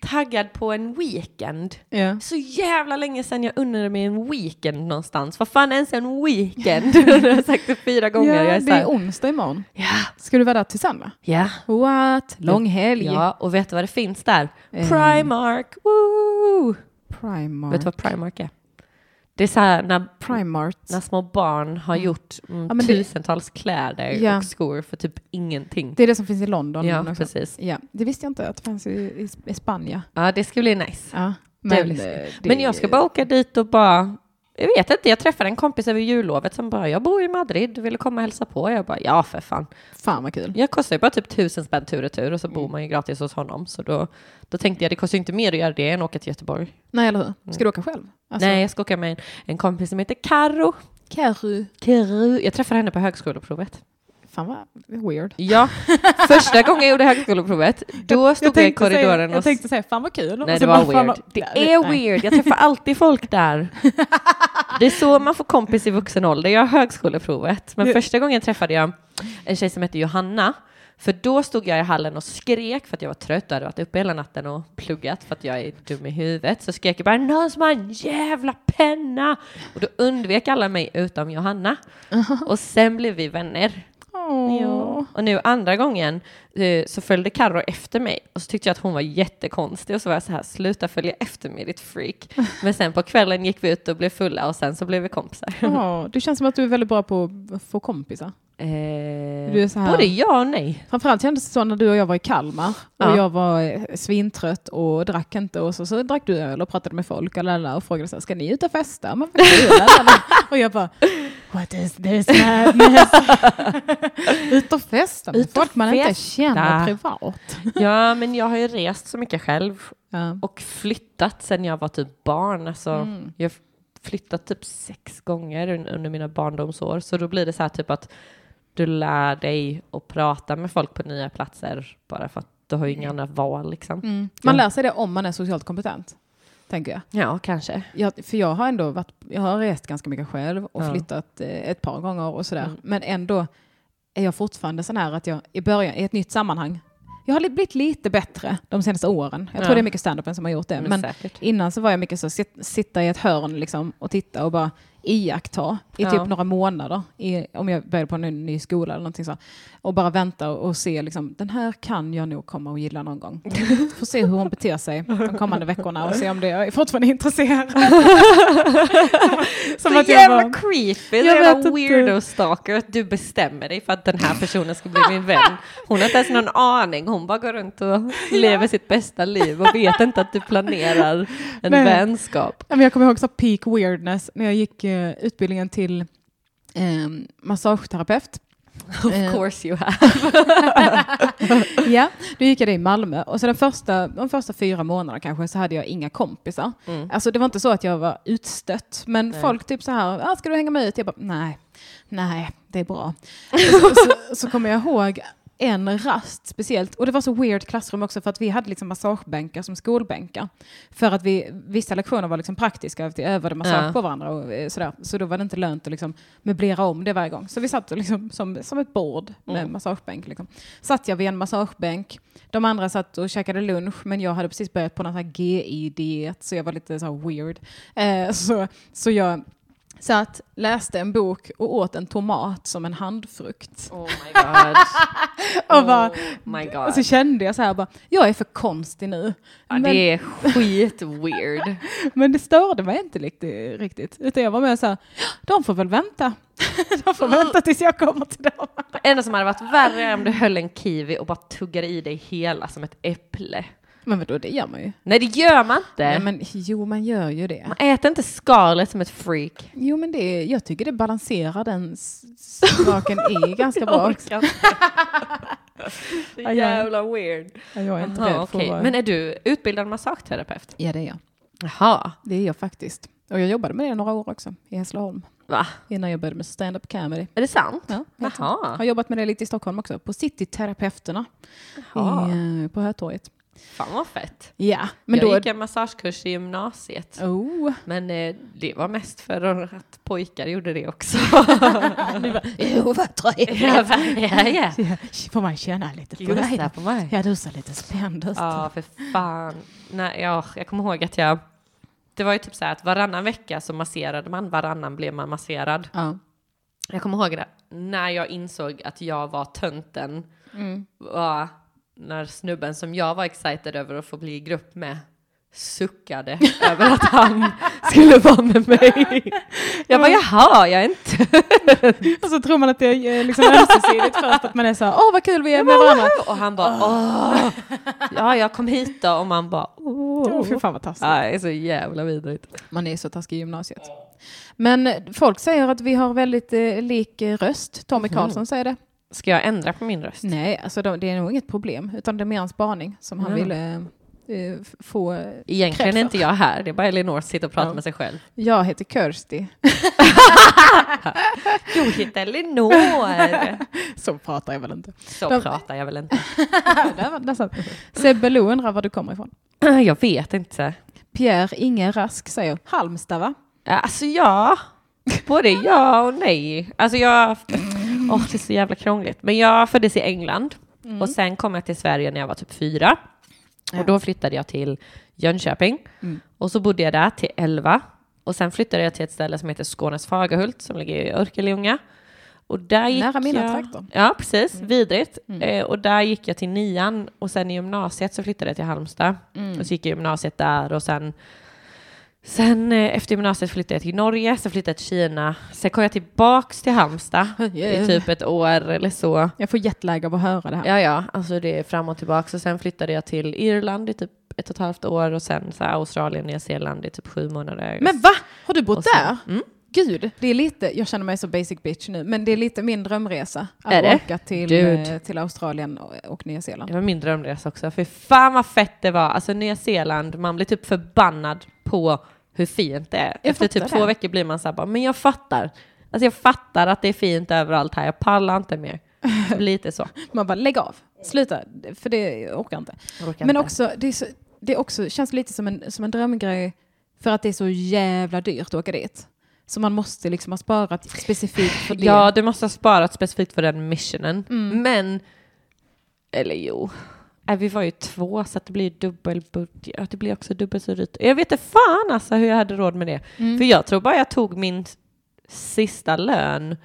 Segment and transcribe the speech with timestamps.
[0.00, 1.74] taggad på en weekend.
[1.90, 2.20] Ja.
[2.20, 5.38] Så jävla länge sedan jag unnade mig en weekend någonstans.
[5.38, 6.94] Vad fan är ens en weekend?
[7.24, 8.34] jag har sagt det fyra gånger.
[8.34, 9.64] Ja, jag är det är onsdag imorgon.
[9.72, 9.84] ja,
[10.16, 11.10] Ska du vara där till Sanna?
[11.20, 11.48] ja.
[11.66, 12.36] What?
[12.38, 13.04] Lång helg.
[13.04, 14.48] Ja, och vet du vad det finns där?
[14.70, 14.88] Eh.
[14.88, 15.74] Primark!
[15.84, 16.74] Woo!
[17.20, 17.74] Primark.
[17.74, 18.48] Vet du vad Primark är?
[19.38, 20.76] Det är så här när, Primark.
[20.90, 24.36] när små barn har gjort mm, Ja, men det- tusentals kläder Ja.
[24.36, 25.94] och skor för typ ingenting.
[25.96, 26.86] Det är det som finns i London.
[26.86, 27.14] ja, också.
[27.14, 27.56] precis.
[27.60, 30.00] Ja, det visste jag inte att det fanns i, i, i Spanien.
[30.14, 31.16] Ja, det ska bli nice.
[31.16, 34.16] Ja, Men, eh, det- men jag ska bara åka dit och bara
[34.58, 37.78] Jag vet inte, jag träffade en kompis över jullovet som bara, jag bor i Madrid,
[37.78, 38.70] vill du komma och hälsa på?
[38.70, 39.66] Jag bara, ja för fan.
[39.92, 40.52] Fan vad kul.
[40.56, 42.88] Jag kostar ju bara typ tusen spänn tur och tur och så bor man ju
[42.88, 43.66] gratis hos honom.
[43.66, 44.06] Så då,
[44.48, 46.28] då tänkte jag, det kostar ju inte mer att göra det än att åka till
[46.28, 46.72] Göteborg.
[46.90, 47.52] Nej, eller hur?
[47.52, 48.08] Ska du åka själv?
[48.30, 50.72] Alltså, Nej, jag ska åka med en, en kompis som heter Karo.
[51.08, 51.64] Carro.
[51.80, 52.38] Karo.
[52.40, 53.82] Jag träffade henne på högskoleprovet.
[54.36, 55.34] Fan vad weird.
[55.36, 55.68] Ja,
[56.28, 59.44] första gången jag gjorde högskoleprovet, då stod jag, i tänkte säga- korridoren Jag och...
[59.44, 60.40] tänkte säga fan vad kul.
[60.42, 61.06] Och Nej, det bara, var fan weird.
[61.06, 61.40] vad- Det
[61.74, 61.90] är nej.
[62.08, 62.24] weird.
[62.24, 63.68] Jag träffar alltid folk där.
[64.80, 66.50] Det är så man får kompis i vuxen ålder.
[66.50, 67.76] Jag har högskoleprovet.
[67.76, 68.92] Men första gången träffade jag
[69.44, 70.52] en tjej som hette Johanna.
[70.98, 73.64] För då stod jag i hallen och skrek för att jag var trött och hade
[73.64, 76.62] varit uppe hela natten och pluggat för att jag är dum i huvudet.
[76.62, 79.36] Så skrek jag bara någon som har en jävla penna!
[79.74, 81.76] Och då undvek alla mig utom Johanna.
[82.46, 83.72] Och sen blev vi vänner.
[84.60, 85.04] Ja.
[85.12, 86.20] Och nu andra gången
[86.56, 90.02] eh, så följde Carro efter mig och så tyckte jag att hon var jättekonstig och
[90.02, 92.28] så var jag så här, sluta följa efter mig ditt freak.
[92.62, 95.08] Men sen på kvällen gick vi ut och blev fulla och sen så blev vi
[95.08, 95.54] kompisar.
[95.60, 98.32] Ja, du känns som att du är väldigt bra på att få kompisar.
[98.58, 98.66] Eh,
[99.52, 100.84] Du är så här- Både ja och nej.
[100.90, 103.16] Framförallt kändes det så när du och jag var i Kalmar och Ja.
[103.16, 106.96] jag var eh, svintrött och drack inte och så, så drack du öl och pratade
[106.96, 107.44] med folk och,
[107.76, 109.14] och frågade så här, ska ni ut och festa?
[109.16, 109.28] Men
[110.50, 110.88] och jag bara,
[111.52, 113.10] what is this madness?
[114.52, 116.22] ut och festa med folk man inte festa.
[116.30, 117.56] känner privat.
[117.74, 120.38] Ja, men jag har ju rest så mycket själv Ja.
[120.42, 122.66] och flyttat sen jag var typ barn.
[122.68, 123.32] Alltså, Mm.
[123.36, 123.52] Jag har
[124.02, 127.00] flyttat typ sex gånger un- under mina barndomsår.
[127.00, 128.12] Så då blir det så här typ att
[128.74, 132.86] du lär dig att prata med folk på nya platser bara för att du har
[132.86, 133.98] ju inga andra val liksom.
[134.00, 134.28] Mm.
[134.42, 136.16] Man lär sig det om man är socialt kompetent,
[136.68, 137.00] tänker jag.
[137.10, 137.82] Ja, kanske.
[137.94, 138.12] jag.
[138.24, 140.90] För jag har ändå varit, jag har rest ganska mycket själv och Ja.
[140.92, 142.64] flyttat eh, ett par gånger och sådär.
[142.64, 142.76] Mm.
[142.82, 143.46] Men ändå
[144.14, 146.80] är jag fortfarande sån här att jag i början, i ett nytt sammanhang,
[147.26, 149.50] jag har li- blivit lite bättre de senaste åren.
[149.52, 149.74] Jag tror Ja.
[149.74, 150.80] det är mycket standupen som har gjort det.
[150.80, 154.10] Men, Men innan så var jag mycket så, sit, sitta i ett hörn liksom och
[154.10, 154.70] titta och bara
[155.06, 156.10] iaktta i Ja.
[156.10, 159.36] typ några månader, i, om jag började på en ny, skola eller någonting så.
[159.82, 163.02] Och bara vänta och, och se, liksom, den här kan jag nog komma och gilla
[163.02, 163.40] någon gång.
[163.98, 166.70] Får se hur hon beter sig de kommande veckorna och se om det, jag är
[166.70, 167.70] fortfarande intresserad.
[169.78, 173.92] så att jag jävla bara- creepy, Jag jävla weirdo stalker att du bestämmer dig för
[173.92, 175.52] att den här personen ska bli min vän.
[175.88, 178.00] Hon har inte ens någon aning, hon bara går runt och
[178.32, 181.26] lever sitt bästa liv och vet inte att du planerar
[181.62, 181.84] en Nej.
[181.84, 182.64] vänskap.
[182.68, 186.00] Jag kommer ihåg så peak weirdness när jag gick eh, utbildningen till
[186.74, 187.08] eh,
[187.42, 188.40] massageterapeut.
[189.04, 189.32] Of Eh.
[189.34, 189.96] course you have.
[191.86, 195.20] ja, då gick jag det i Malmö och så den första, de första fyra månaderna
[195.20, 196.72] kanske så hade jag inga kompisar.
[196.86, 197.10] Mm.
[197.12, 199.40] Alltså det var inte så att jag var utstött, men Nej.
[199.40, 200.98] folk typ så här, ah, ska du hänga med ut?
[200.98, 201.58] Jag bara, nej,
[202.08, 203.14] nej, det är bra.
[203.70, 205.20] så, så, så kommer jag ihåg
[205.58, 208.88] en rast speciellt, och det var så weird klassrum också för att vi hade liksom
[208.88, 210.48] massagebänkar som skolbänkar.
[210.90, 213.92] För att vi, vissa lektioner var liksom praktiska, att vi övade massage Ja.
[213.92, 214.92] på varandra och eh, sådär.
[215.02, 217.48] Så då var det inte lönt att liksom möblera om det varje gång.
[217.48, 219.72] Så vi satt liksom som, som ett bord med Mm.
[219.72, 220.28] massagebänk.
[220.28, 220.46] Liksom.
[220.80, 222.18] Satt jag vid en massagebänk,
[222.50, 226.54] de andra satt och käkade lunch, men jag hade precis börjat på någon GI-diet, så
[226.54, 227.58] jag var lite så weird.
[227.94, 229.44] Eh, så, så jag
[230.00, 233.88] satt, läste en bok och åt en tomat som en handfrukt.
[233.90, 234.76] Oh my god.
[235.78, 236.10] Och, bara,
[236.44, 239.34] oh och så kände jag så här, bara, jag är för konstig nu.
[239.68, 241.76] ja, men, det är skit weird.
[242.14, 244.16] men det störde mig inte riktigt, riktigt.
[244.20, 244.96] Utan jag var med så här,
[245.42, 246.32] de får väl vänta.
[247.04, 248.66] de får vänta tills jag kommer till dem.
[248.92, 251.86] Det enda som hade varit värre är om du höll en kiwi och bara tuggade
[251.86, 253.64] i dig hela som ett äpple.
[254.08, 254.92] Men vadå, det gör man ju.
[255.02, 256.02] Nej, det gör man inte.
[256.02, 257.64] Ja, men, jo, man gör ju det.
[257.68, 259.70] Man äter inte skalet som ett freak.
[259.74, 262.24] Jo, men det, jag tycker det balanserar den s-
[262.84, 264.12] smaken i ganska Jag bra.
[266.36, 267.50] Det är jävla weird.
[267.74, 268.82] Ja, Jag är inte Aha, rädd för vara...
[268.82, 270.74] Men är du utbildad massageterapeut?
[270.76, 271.16] Ja, det är jag.
[271.62, 273.08] Jaha, Det är jag faktiskt.
[273.30, 275.22] Och jag jobbade med det några år också, i Hässleholm.
[275.46, 275.66] va?
[275.88, 277.26] Innan jag började med stand-up comedy.
[277.34, 277.84] Är det sant?
[277.86, 278.04] Ja.
[278.16, 278.76] Jaha.
[278.76, 281.24] har jobbat med det lite i Stockholm också, på Cityterapeuterna
[281.76, 281.98] i,
[282.64, 283.30] eh, på Hötorget.
[283.56, 284.52] Fan vad fett.
[284.56, 285.36] Ja, men jag då...
[285.36, 287.20] gick en massagekurs i gymnasiet.
[287.22, 287.72] Oh.
[287.84, 291.18] Men eh, det var mest för att pojkar gjorde det också.
[292.58, 293.60] Jo, vad trevligt.
[293.60, 294.96] ja, ja, ja.
[295.32, 296.70] Får man känna lite på dig?
[296.74, 297.08] på mig.
[297.12, 298.36] Ja, du ser lite spänd ut.
[298.36, 299.54] Ja, för fan.
[299.90, 301.38] Nej, ja, jag kommer ihåg att jag...
[302.14, 305.28] Det var ju typ så här att varannan vecka så masserade man, varannan blev man
[305.28, 305.88] masserad.
[305.92, 306.18] Ja.
[306.88, 310.86] Jag kommer ihåg det, när jag insåg att jag var tönten Mm.
[310.98, 311.48] var
[311.96, 314.96] när snubben som jag var excited över att få bli i grupp med
[315.54, 316.38] suckade
[316.70, 317.50] över att han
[317.90, 319.32] skulle vara med mig.
[319.86, 321.26] Jag bara, jaha, jag är inte...
[322.22, 324.94] Och så tror man att det är liksom ömsesidigt först, att man är så här,
[324.96, 326.08] åh vad kul vi är med varandra.
[326.26, 327.48] Och han bara, åh,
[328.16, 329.12] ja, jag kom hit då.
[329.12, 330.22] Och man bara, åh.
[330.40, 331.00] Oh, fy fan vad taskigt.
[331.00, 332.46] Det är så jävla vidrigt.
[332.70, 333.82] Man är så taskig i gymnasiet.
[334.56, 337.86] Men folk säger att vi har väldigt eh, lik eh, röst.
[337.86, 338.14] Tommy Mhm.
[338.16, 338.76] Karlsson säger det.
[339.16, 340.22] Ska jag ändra på min röst?
[340.24, 343.18] Nej, alltså de, det är nog inget problem, utan det är mer en spaning som
[343.20, 343.36] han Ja.
[343.36, 343.74] ville
[344.28, 345.12] eh, f- få.
[345.46, 347.74] Egentligen Cred är inte jag här, det är bara Elinor som sitter och pratar Ja.
[347.74, 348.18] med sig själv.
[348.34, 349.44] Jag heter Kirsty.
[351.76, 352.72] Jag heter Elinor!
[354.00, 354.92] Så pratar jag väl inte.
[355.06, 356.18] Så De- pratar jag väl inte.
[357.92, 359.30] Sebbe Lo undrar var du kommer ifrån.
[359.84, 360.74] Jag vet inte.
[361.12, 363.34] Pierre Inge Rask säger Halmstad va?
[363.66, 364.56] Alltså ja,
[365.26, 366.70] både ja och nej.
[366.76, 367.36] Alltså jag,
[368.10, 369.18] åh det är så jävla krångligt.
[369.20, 370.54] Men jag föddes i England
[371.00, 372.96] och sen kom jag till Sverige när jag var typ fyra.
[373.72, 373.80] Ja.
[373.80, 374.78] Och då flyttade jag till
[375.14, 376.20] Jönköping Mm.
[376.38, 377.80] och så bodde jag där till elva.
[378.24, 381.78] Och sen flyttade jag till ett ställe som heter Skånes Fagerhult som ligger i Örkelljunga.
[382.46, 383.52] Och där gick Nära mina jag...
[383.52, 383.84] trakter.
[383.92, 384.54] Ja, precis.
[384.60, 385.18] Vidrigt.
[385.28, 385.42] Mm.
[385.42, 388.64] Eh, och där gick jag till nian och sen i gymnasiet så flyttade jag till
[388.64, 389.14] Halmstad.
[389.34, 389.60] Mm.
[389.60, 391.12] Och så gick jag gymnasiet där och sen
[392.26, 395.34] Sen eh, efter gymnasiet flyttade jag till Norge, sen flyttade jag till Kina.
[395.52, 399.30] Sen kom jag tillbaks till Halmstad i typ ett år eller så.
[399.36, 400.66] Jag får jetlag av att höra det här.
[400.66, 402.34] Ja, ja, alltså det är fram och tillbaks.
[402.34, 405.52] Och sen flyttade jag till Irland i typ ett och ett halvt år och sen
[405.52, 407.78] så här Australien, Nya Zeeland i typ sju månader.
[407.80, 408.10] Men va?
[408.46, 409.32] Har du bott sen- där?
[409.32, 409.42] Mm.
[409.70, 412.62] Gud, det är lite, jag känner mig så basic bitch nu, men det är lite
[412.62, 413.46] min drömresa.
[413.64, 413.94] Att Är det?
[413.94, 414.72] åka till, Dude.
[414.94, 416.70] eh, till Australien och, och Nya Zeeland.
[416.70, 417.70] Det var min drömresa också.
[417.70, 419.00] För fan vad fett det var.
[419.10, 422.04] Alltså Nya Zeeland, man blir typ förbannad på
[422.36, 423.16] hur fint det är.
[423.22, 423.86] Jag Efter typ fattar två det.
[423.86, 425.50] veckor blir man så här bara, men jag fattar.
[425.90, 428.80] Alltså jag fattar att det är fint överallt här, jag pallar inte mer.
[429.38, 429.88] Lite så.
[430.12, 431.40] Man bara, lägg av, sluta,
[431.74, 432.74] för det orkar inte.
[433.00, 433.44] Jag orkar Men inte.
[433.44, 434.06] också, det, är så,
[434.40, 436.52] det också känns lite som en, som en drömgrej
[437.00, 439.06] för att det är så jävla dyrt att åka dit.
[439.46, 441.84] Så man måste liksom ha sparat specifikt för det.
[441.84, 444.24] Ja, du måste ha sparat specifikt för den missionen.
[444.30, 444.62] Mm.
[444.62, 445.00] Men,
[446.10, 446.70] eller jo.
[447.26, 449.90] Nej, vi var ju två så det blir dubbel budget.
[449.90, 450.96] Det blir också dubbelt så dyrt.
[451.00, 453.00] Jag vet inte fan alltså hur jag hade råd med det.
[453.16, 453.38] Mm.
[453.38, 454.64] För jag tror bara jag tog min
[455.28, 456.56] sista lön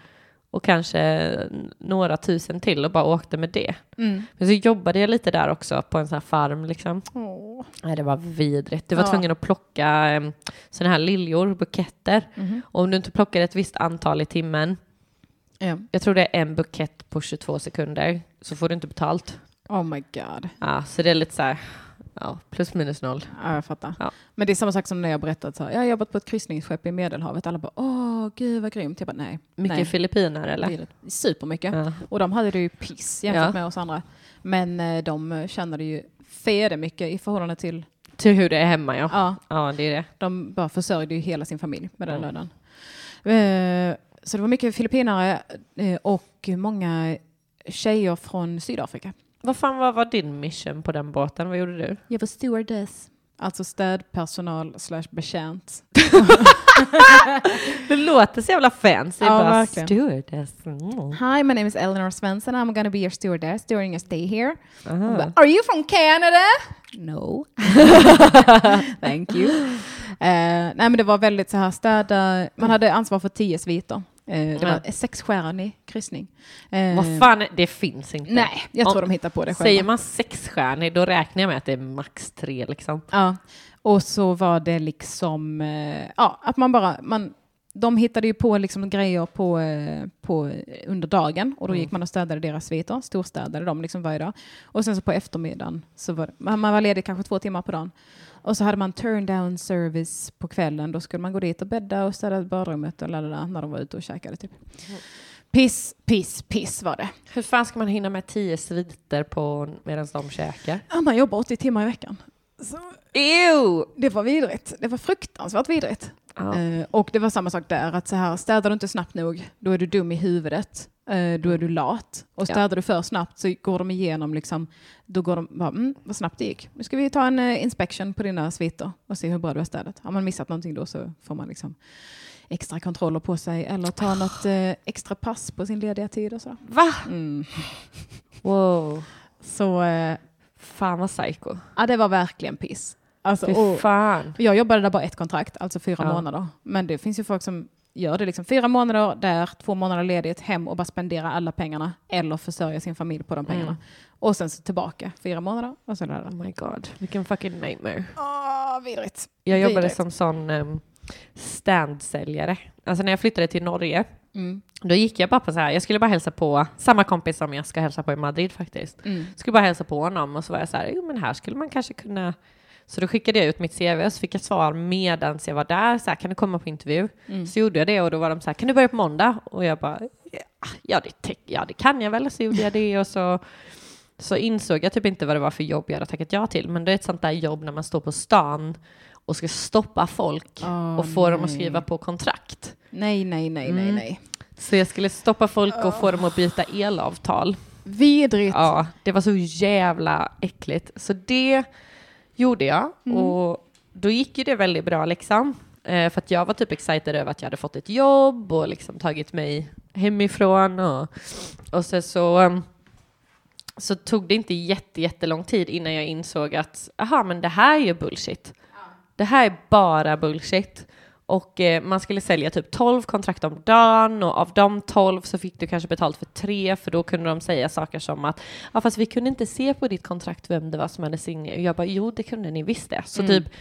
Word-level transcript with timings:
och 0.51 0.63
kanske 0.63 1.31
några 1.77 2.17
tusen 2.17 2.59
till 2.59 2.85
och 2.85 2.91
bara 2.91 3.03
åkte 3.03 3.37
med 3.37 3.49
det. 3.49 3.75
Mm. 3.97 4.23
Men 4.37 4.47
så 4.47 4.53
jobbade 4.53 4.99
jag 4.99 5.09
lite 5.09 5.31
där 5.31 5.49
också 5.49 5.81
på 5.89 5.97
en 5.97 6.07
sån 6.07 6.15
här 6.15 6.19
farm 6.21 6.65
liksom. 6.65 7.01
Åh. 7.13 7.65
Nej, 7.83 7.95
det 7.95 8.03
var 8.03 8.17
vidrigt. 8.17 8.89
Du 8.89 8.95
var 8.95 9.03
Ja. 9.03 9.07
tvungen 9.09 9.31
att 9.31 9.41
plocka 9.41 10.17
um, 10.17 10.33
såna 10.69 10.89
här 10.89 10.99
liljor, 10.99 11.55
buketter. 11.55 12.27
Mhm. 12.35 12.61
Och 12.65 12.81
om 12.81 12.91
du 12.91 12.97
inte 12.97 13.11
plockade 13.11 13.45
ett 13.45 13.55
visst 13.55 13.75
antal 13.75 14.21
i 14.21 14.25
timmen, 14.25 14.77
Ja. 15.59 15.77
jag 15.91 16.01
tror 16.01 16.13
det 16.13 16.21
är 16.37 16.41
en 16.41 16.55
bukett 16.55 17.09
på 17.09 17.21
22 17.21 17.59
sekunder, 17.59 18.21
så 18.41 18.55
får 18.55 18.69
du 18.69 18.75
inte 18.75 18.87
betalt. 18.87 19.39
Oh 19.71 19.83
my 19.83 19.99
god. 20.13 20.49
Ja, 20.59 20.83
så 20.83 21.01
det 21.01 21.09
är 21.09 21.15
lite 21.15 21.35
så 21.35 21.41
här, 21.41 21.57
ja, 22.13 22.39
plus 22.49 22.73
minus 22.73 23.01
noll. 23.01 23.25
Ja, 23.43 23.55
jag 23.55 23.65
fattar. 23.65 23.93
Ja. 23.99 24.11
Men 24.35 24.47
det 24.47 24.53
är 24.53 24.55
samma 24.55 24.71
sak 24.71 24.87
som 24.87 25.01
när 25.01 25.09
jag 25.09 25.19
berättat 25.21 25.55
så 25.55 25.63
här, 25.63 25.71
jag 25.71 25.77
har 25.77 25.85
jobbat 25.85 26.11
på 26.11 26.17
ett 26.17 26.25
kryssningsskepp 26.25 26.85
i 26.85 26.91
Medelhavet. 26.91 27.47
Alla 27.47 27.57
bara, 27.57 27.71
åh 27.75 28.29
gud 28.35 28.61
vad 28.61 28.71
grymt. 28.71 28.99
Jag 28.99 29.07
bara, 29.07 29.13
nej. 29.17 29.39
Mycket 29.55 29.77
nej. 29.77 29.85
filippiner 29.85 30.47
eller? 30.47 30.67
Det 31.01 31.11
Supermycket. 31.11 31.73
Ja. 31.75 31.93
Och 32.09 32.19
de 32.19 32.31
hade 32.31 32.51
det 32.51 32.59
ju 32.59 32.69
piss 32.69 33.23
jämfört 33.23 33.45
Ja. 33.45 33.51
med 33.51 33.65
oss 33.65 33.77
andra. 33.77 34.01
Men 34.41 34.79
eh, 34.79 35.03
de 35.03 35.45
tjänade 35.47 35.83
ju 35.83 36.03
fede 36.27 36.77
mycket 36.77 37.09
i 37.11 37.17
förhållande 37.17 37.55
till, 37.55 37.85
Till 38.15 38.33
hur 38.33 38.49
det 38.49 38.57
är 38.57 38.65
hemma 38.65 38.97
ja. 38.97 39.09
ja, 39.13 39.35
Ja, 39.47 39.73
det 39.77 39.83
är 39.83 39.91
det. 39.95 40.03
de 40.17 40.53
bara 40.53 40.69
försörjde 40.69 41.15
ju 41.15 41.21
hela 41.21 41.45
sin 41.45 41.59
familj 41.59 41.89
med 41.95 42.07
den 42.07 42.21
Ja. 42.21 42.31
lönen. 42.31 42.49
Eh, 43.23 43.95
så 44.23 44.37
det 44.37 44.41
var 44.41 44.47
mycket 44.47 44.75
filippinare 44.75 45.41
eh, 45.75 45.95
och 46.03 46.49
många 46.57 47.17
tjejer 47.65 48.15
från 48.15 48.61
Sydafrika. 48.61 49.13
Vad 49.41 49.57
fan 49.57 49.77
vad 49.77 49.93
var 49.93 50.05
din 50.05 50.39
mission 50.39 50.83
på 50.83 50.91
den 50.91 51.11
båten? 51.11 51.49
Vad 51.49 51.57
gjorde 51.57 51.77
du? 51.77 51.97
Jag 52.07 52.19
var 52.19 52.27
stewardess. 52.27 53.07
Alltså 53.39 53.63
städpersonal 53.63 54.73
slash 54.77 55.03
betjänt. 55.11 55.83
Det 57.87 57.95
låter 57.95 58.41
så 58.41 58.51
jävla 58.51 58.69
fancy. 58.69 59.25
Ja, 59.25 59.29
bara 59.29 59.49
verkligen. 59.49 59.87
stewardess. 59.87 60.53
Mm. 60.65 61.11
Hi, 61.11 61.43
my 61.43 61.53
name 61.53 61.67
is 61.67 61.75
Eleanor 61.75 62.09
Svensson. 62.09 62.55
I'm 62.55 62.73
gonna 62.73 62.89
be 62.89 62.97
your 62.99 63.09
stewardess 63.09 63.65
during 63.65 63.91
your 63.91 63.99
stay 63.99 64.25
here. 64.25 64.55
Aha. 64.89 65.15
But, 65.15 65.37
Are 65.39 65.47
you 65.47 65.63
from 65.63 65.83
Canada? 65.83 66.45
No. 66.93 67.45
Thank 69.01 69.35
you. 69.35 69.49
Eh, 70.19 70.71
nej 70.75 70.75
men 70.75 70.93
det 70.97 71.03
var 71.03 71.17
väldigt 71.17 71.49
så 71.49 71.57
här 71.57 71.71
städa, 71.71 72.49
man 72.55 72.69
hade 72.69 72.93
ansvar 72.93 73.19
för 73.19 73.29
tio 73.29 73.57
sviter. 73.59 74.01
Eh, 74.31 74.59
det 74.59 74.65
var 74.65 74.91
sexstjärnig 74.91 75.77
kryssning. 75.85 76.27
Eh, 76.69 76.95
Vad 76.95 77.19
fan, 77.19 77.43
det 77.57 77.67
finns 77.67 78.15
inte. 78.15 78.33
Nej, 78.33 78.49
jag 78.71 78.87
Om- 78.87 78.93
tror 78.93 79.01
de 79.01 79.09
hittar 79.11 79.29
på 79.29 79.45
det 79.45 79.53
själva. 79.53 79.63
Säger 79.63 79.83
man 79.83 79.97
sexstjärnig, 79.97 80.93
då 80.93 81.05
räknar 81.05 81.41
jag 81.43 81.47
med 81.47 81.57
att 81.57 81.65
det 81.65 81.73
är 81.73 81.77
max 81.77 82.31
tre 82.31 82.65
liksom. 82.65 83.01
Ja, 83.11 83.35
och 83.81 84.03
så 84.03 84.33
var 84.33 84.59
det 84.59 84.79
liksom, 84.79 85.61
eh, 85.61 86.05
ja, 86.17 86.39
att 86.43 86.57
man 86.57 86.71
bara, 86.71 86.97
man, 87.01 87.33
de 87.73 87.97
hittade 87.97 88.27
ju 88.27 88.33
på 88.33 88.57
liksom 88.57 88.89
grejer 88.89 89.25
på, 89.25 89.59
på, 90.21 90.51
under 90.87 91.07
dagen 91.07 91.55
och 91.59 91.67
då 91.67 91.73
Mm. 91.73 91.81
gick 91.83 91.91
man 91.91 92.01
och 92.01 92.09
städade 92.09 92.39
deras 92.41 92.65
sviter, 92.65 93.01
storstädade 93.01 93.65
dem 93.65 93.81
liksom 93.81 94.01
varje 94.01 94.19
dag. 94.19 94.33
Och 94.63 94.85
sen 94.85 94.95
så 94.95 95.01
på 95.01 95.11
eftermiddagen, 95.11 95.85
så 95.95 96.13
var 96.13 96.27
det, 96.27 96.33
man 96.37 96.61
var 96.61 96.81
ledig 96.81 97.05
kanske 97.05 97.23
två 97.23 97.39
timmar 97.39 97.61
på 97.61 97.71
dagen. 97.71 97.91
Och 98.41 98.57
så 98.57 98.63
hade 98.63 98.77
man 98.77 98.93
turn 98.93 99.25
down 99.25 99.57
service 99.57 100.31
på 100.37 100.47
kvällen, 100.47 100.91
då 100.91 100.99
skulle 100.99 101.21
man 101.21 101.33
gå 101.33 101.39
dit 101.39 101.61
och 101.61 101.67
bädda 101.67 102.05
och 102.05 102.15
städa 102.15 102.41
badrummet 102.41 103.01
och 103.01 103.09
ladda 103.09 103.47
när 103.47 103.61
de 103.61 103.71
var 103.71 103.79
ute 103.79 103.97
och 103.97 104.03
käkade 104.03 104.35
typ. 104.35 104.51
Piss, 105.51 105.95
piss, 106.05 106.41
piss 106.41 106.83
var 106.83 106.95
det. 106.95 107.09
Hur 107.33 107.41
fan 107.41 107.65
ska 107.65 107.79
man 107.79 107.87
hinna 107.87 108.09
med 108.09 108.27
tio 108.27 108.57
sviter 108.57 109.23
på 109.23 109.69
medan 109.83 110.07
de 110.13 110.29
käkar? 110.29 110.79
Ja, 110.89 111.01
man 111.01 111.15
jobbar 111.15 111.37
80 111.37 111.57
timmar 111.57 111.81
i 111.81 111.85
veckan. 111.85 112.17
Så 112.61 112.77
Ew! 113.13 113.85
det 113.95 114.09
var 114.09 114.23
vidrigt. 114.23 114.73
Det 114.79 114.87
var 114.87 114.97
fruktansvärt 114.97 115.69
vidrigt. 115.69 116.11
Ja. 116.35 116.57
Eh, 116.57 116.85
och 116.91 117.09
det 117.13 117.19
var 117.19 117.29
samma 117.29 117.49
sak 117.49 117.63
där, 117.67 117.91
att 117.93 118.07
så 118.07 118.15
här, 118.15 118.37
städar 118.37 118.69
du 118.69 118.73
inte 118.73 118.87
snabbt 118.87 119.13
nog, 119.13 119.49
då 119.59 119.71
är 119.71 119.77
du 119.77 119.85
dum 119.85 120.11
i 120.11 120.15
huvudet. 120.15 120.89
Eh, 121.09 121.39
då 121.39 121.49
är 121.49 121.57
du 121.57 121.67
lat. 121.67 122.25
Och 122.35 122.47
städar 122.47 122.75
du 122.75 122.81
för 122.81 123.01
snabbt 123.01 123.39
så 123.39 123.53
går 123.61 123.79
de 123.79 123.91
igenom, 123.91 124.33
liksom, 124.33 124.67
då 125.05 125.21
går 125.21 125.35
de 125.35 125.47
bara, 125.51 125.69
mm, 125.69 125.95
vad 126.03 126.15
snabbt 126.15 126.37
det 126.37 126.45
gick. 126.45 126.69
Nu 126.73 126.83
ska 126.83 126.97
vi 126.97 127.09
ta 127.09 127.25
en 127.27 127.39
uh, 127.39 127.63
inspection 127.63 128.13
på 128.13 128.23
dina 128.23 128.51
sviter 128.51 128.91
och 129.07 129.17
se 129.17 129.29
hur 129.29 129.37
bra 129.37 129.53
du 129.53 129.59
har 129.59 129.65
städat. 129.65 129.99
Har 129.99 130.11
man 130.11 130.23
missat 130.23 130.49
någonting 130.49 130.73
då 130.73 130.85
så 130.85 131.11
får 131.23 131.35
man 131.35 131.47
liksom 131.47 131.75
extra 132.49 132.79
kontroller 132.79 133.19
på 133.19 133.37
sig 133.37 133.65
eller 133.65 133.91
ta 133.91 134.15
något 134.15 134.45
eh, 134.45 134.71
extra 134.85 135.15
pass 135.15 135.51
på 135.51 135.65
sin 135.65 135.79
lediga 135.79 136.07
tid 136.07 136.33
och 136.33 136.41
så. 136.41 136.57
Va? 136.67 136.93
Mm. 137.07 137.45
Wow. 138.41 139.03
Så 139.41 139.83
eh, 139.83 140.17
Fan 140.57 140.99
vad 140.99 141.09
psycho. 141.09 141.57
ja, 141.77 141.87
det 141.87 141.97
var 141.97 142.07
verkligen 142.09 142.57
piss. 142.57 142.97
Alltså, 143.21 143.51
och, 143.51 143.79
fan. 143.79 144.33
Jag 144.37 144.55
jobbade 144.55 144.81
där 144.81 144.89
bara 144.89 145.03
ett 145.03 145.15
kontrakt, 145.15 145.57
alltså 145.59 145.79
fyra 145.79 146.03
Ja. 146.03 146.13
månader. 146.13 146.47
Men 146.63 146.87
det 146.87 146.97
finns 146.97 147.19
ju 147.19 147.23
folk 147.23 147.41
som 147.41 147.67
gör 147.93 148.17
det 148.17 148.25
liksom 148.25 148.45
fyra 148.45 148.67
månader 148.67 149.15
där, 149.15 149.49
två 149.63 149.75
månader 149.75 150.03
ledigt, 150.03 150.39
hem 150.39 150.67
och 150.67 150.77
bara 150.77 150.85
spendera 150.85 151.31
alla 151.31 151.51
pengarna 151.51 151.93
eller 152.09 152.37
försörja 152.37 152.79
sin 152.79 152.95
familj 152.95 153.23
på 153.23 153.35
de 153.35 153.45
pengarna. 153.45 153.71
Mm. 153.71 153.81
Och 154.19 154.35
sen 154.37 154.49
så 154.49 154.61
tillbaka 154.61 155.11
fyra 155.23 155.41
månader 155.41 155.75
och 155.85 155.97
så 155.97 156.05
där. 156.05 156.21
Oh 156.23 156.33
my 156.33 156.51
god, 156.51 156.87
vilken 156.97 157.25
fucking 157.25 157.59
nightmare. 157.59 158.03
Åh, 158.17 158.83
vidrigt. 158.83 159.25
Jag 159.43 159.59
jobbade 159.59 159.75
Vidrigt. 159.75 159.95
som 159.95 160.11
sån 160.11 160.49
um, 160.49 160.79
standsäljare. 161.35 162.57
Alltså 162.85 163.03
när 163.03 163.11
jag 163.11 163.19
flyttade 163.19 163.47
till 163.47 163.63
Norge, 163.63 164.03
Mm. 164.35 164.61
då 164.81 164.95
gick 164.95 165.19
jag 165.19 165.29
bara 165.29 165.39
på 165.39 165.51
så 165.53 165.59
här, 165.59 165.71
jag 165.71 165.81
skulle 165.81 165.99
bara 165.99 166.07
hälsa 166.07 166.31
på 166.31 166.67
samma 166.77 167.03
kompis 167.03 167.37
som 167.37 167.53
jag 167.53 167.65
ska 167.65 167.81
hälsa 167.81 168.03
på 168.03 168.11
i 168.11 168.15
Madrid 168.15 168.51
faktiskt. 168.51 169.05
Mm. 169.05 169.25
Skulle 169.35 169.51
bara 169.51 169.63
hälsa 169.63 169.83
på 169.83 169.99
honom 170.03 170.35
och 170.35 170.45
så 170.45 170.53
var 170.53 170.59
jag 170.59 170.69
så 170.69 170.77
här, 170.77 170.91
jo 170.95 171.07
men 171.07 171.17
här 171.17 171.33
skulle 171.33 171.55
man 171.57 171.69
kanske 171.69 171.93
kunna 171.93 172.33
Så 172.91 173.01
då 173.01 173.07
skickade 173.07 173.39
jag 173.39 173.47
ut 173.47 173.59
mitt 173.59 173.77
CV 173.77 174.05
och 174.05 174.13
så 174.13 174.19
fick 174.19 174.33
jag 174.35 174.41
svar 174.41 174.73
medan 174.73 175.39
jag 175.45 175.55
var 175.55 175.63
där, 175.65 175.97
så 175.97 176.09
här, 176.09 176.15
kan 176.15 176.29
du 176.29 176.35
komma 176.35 176.59
på 176.59 176.69
intervju? 176.69 177.07
Mm. 177.27 177.47
Så 177.47 177.59
gjorde 177.59 177.79
jag 177.79 177.87
det 177.87 178.01
och 178.01 178.11
då 178.11 178.17
var 178.17 178.29
de 178.29 178.41
så 178.41 178.49
här, 178.49 178.53
kan 178.53 178.67
du 178.67 178.73
börja 178.73 178.87
på 178.87 178.95
måndag? 178.95 179.39
Och 179.43 179.65
jag 179.65 179.77
bara, 179.77 179.99
ja 180.81 181.01
det, 181.03 181.35
ja, 181.45 181.65
det 181.67 181.73
kan 181.73 182.01
jag 182.01 182.11
väl. 182.11 182.31
Så 182.31 182.43
gjorde 182.43 182.61
jag 182.61 182.73
det 182.73 182.97
och 182.99 183.07
så, 183.07 183.39
så 184.17 184.35
insåg 184.35 184.83
jag 184.83 184.93
typ 184.93 185.05
inte 185.05 185.25
vad 185.25 185.35
det 185.35 185.39
var 185.39 185.51
för 185.51 185.63
jobb 185.63 185.83
jag 185.87 185.95
hade 185.95 186.05
tackat 186.05 186.33
ja 186.33 186.47
till. 186.47 186.69
Men 186.69 186.85
det 186.85 186.91
är 186.91 186.95
ett 186.95 187.03
sånt 187.03 187.21
där 187.21 187.31
jobb 187.31 187.63
när 187.63 187.71
man 187.71 187.83
står 187.83 187.99
på 187.99 188.11
stan 188.11 188.77
och 189.25 189.35
ska 189.35 189.47
stoppa 189.47 190.07
folk 190.07 190.61
Åh, 190.63 190.99
och 190.99 191.13
få 191.13 191.29
dem 191.29 191.43
att 191.43 191.49
nej. 191.49 191.55
skriva 191.59 191.81
på 191.81 191.97
kontrakt. 191.97 192.75
Nej, 192.89 193.25
nej, 193.25 193.49
nej, 193.49 193.71
nej, 193.71 193.83
Mm. 193.83 193.95
nej. 193.95 194.19
Så 194.57 194.75
jag 194.75 194.87
skulle 194.87 195.09
stoppa 195.09 195.47
folk 195.47 195.85
och 195.85 195.95
få 195.99 196.11
dem 196.11 196.25
att 196.25 196.35
byta 196.35 196.63
elavtal. 196.63 197.55
Vidrigt. 197.83 198.55
Ja, 198.55 198.87
det 199.03 199.11
var 199.11 199.21
så 199.21 199.31
jävla 199.35 200.31
äckligt. 200.41 200.91
Så 200.95 201.13
det 201.13 201.63
gjorde 202.41 202.65
jag 202.65 202.91
Mm. 203.05 203.17
och 203.17 203.67
då 203.93 204.09
gick 204.09 204.37
ju 204.37 204.43
det 204.43 204.55
väldigt 204.55 204.85
bra 204.85 205.05
liksom. 205.05 205.53
Eh, 205.83 206.09
för 206.09 206.21
att 206.21 206.31
jag 206.31 206.45
var 206.45 206.53
typ 206.53 206.71
excited 206.71 207.15
över 207.15 207.31
att 207.31 207.41
jag 207.41 207.45
hade 207.45 207.57
fått 207.57 207.75
ett 207.75 207.89
jobb 207.89 208.51
och 208.51 208.67
liksom 208.67 208.99
tagit 208.99 209.33
mig 209.33 209.69
hemifrån 209.93 210.79
och, 210.79 211.07
och 211.71 211.85
så, 211.85 212.01
så, 212.01 212.39
um, 212.39 212.63
så 213.77 213.95
tog 213.95 214.27
det 214.27 214.35
inte 214.35 214.53
jätte, 214.53 215.01
jättelång 215.01 215.43
tid 215.43 215.69
innan 215.69 215.93
jag 215.93 216.05
insåg 216.05 216.55
att 216.55 216.89
aha, 216.97 217.23
men 217.23 217.41
det 217.41 217.47
här 217.47 217.75
är 217.75 217.85
ju 217.85 217.93
bullshit. 217.93 218.53
Det 219.15 219.23
här 219.23 219.45
är 219.45 219.57
bara 219.69 220.17
bullshit. 220.17 220.87
Och 221.31 221.59
eh, 221.59 221.83
man 221.83 221.99
skulle 221.99 222.21
sälja 222.21 222.49
typ 222.49 222.71
12 222.71 223.01
kontrakt 223.01 223.43
om 223.43 223.61
dagen 223.65 224.23
och 224.23 224.37
av 224.37 224.51
de 224.55 224.81
12 224.81 225.21
så 225.21 225.37
fick 225.37 225.59
du 225.59 225.67
kanske 225.67 225.87
betalt 225.89 226.17
för 226.17 226.25
tre 226.25 226.75
för 226.75 226.91
då 226.91 227.03
kunde 227.03 227.29
de 227.29 227.41
säga 227.41 227.69
saker 227.69 227.99
som 227.99 228.25
att 228.25 228.41
ja 228.73 228.81
fast 228.81 228.97
vi 228.97 229.05
kunde 229.05 229.27
inte 229.29 229.45
se 229.45 229.73
på 229.73 229.87
ditt 229.87 230.03
kontrakt 230.07 230.49
vem 230.49 230.71
det 230.71 230.77
var 230.77 230.87
som 230.87 231.03
hade 231.03 231.17
signerat. 231.17 231.57
Och 231.57 231.63
jag 231.63 231.75
bara 231.75 231.85
jo 231.87 232.11
det 232.11 232.23
kunde 232.23 232.51
ni 232.51 232.63
visst 232.63 232.89
det. 232.89 233.01
Så 233.05 233.21
Mm. 233.21 233.29
typ 233.43 233.53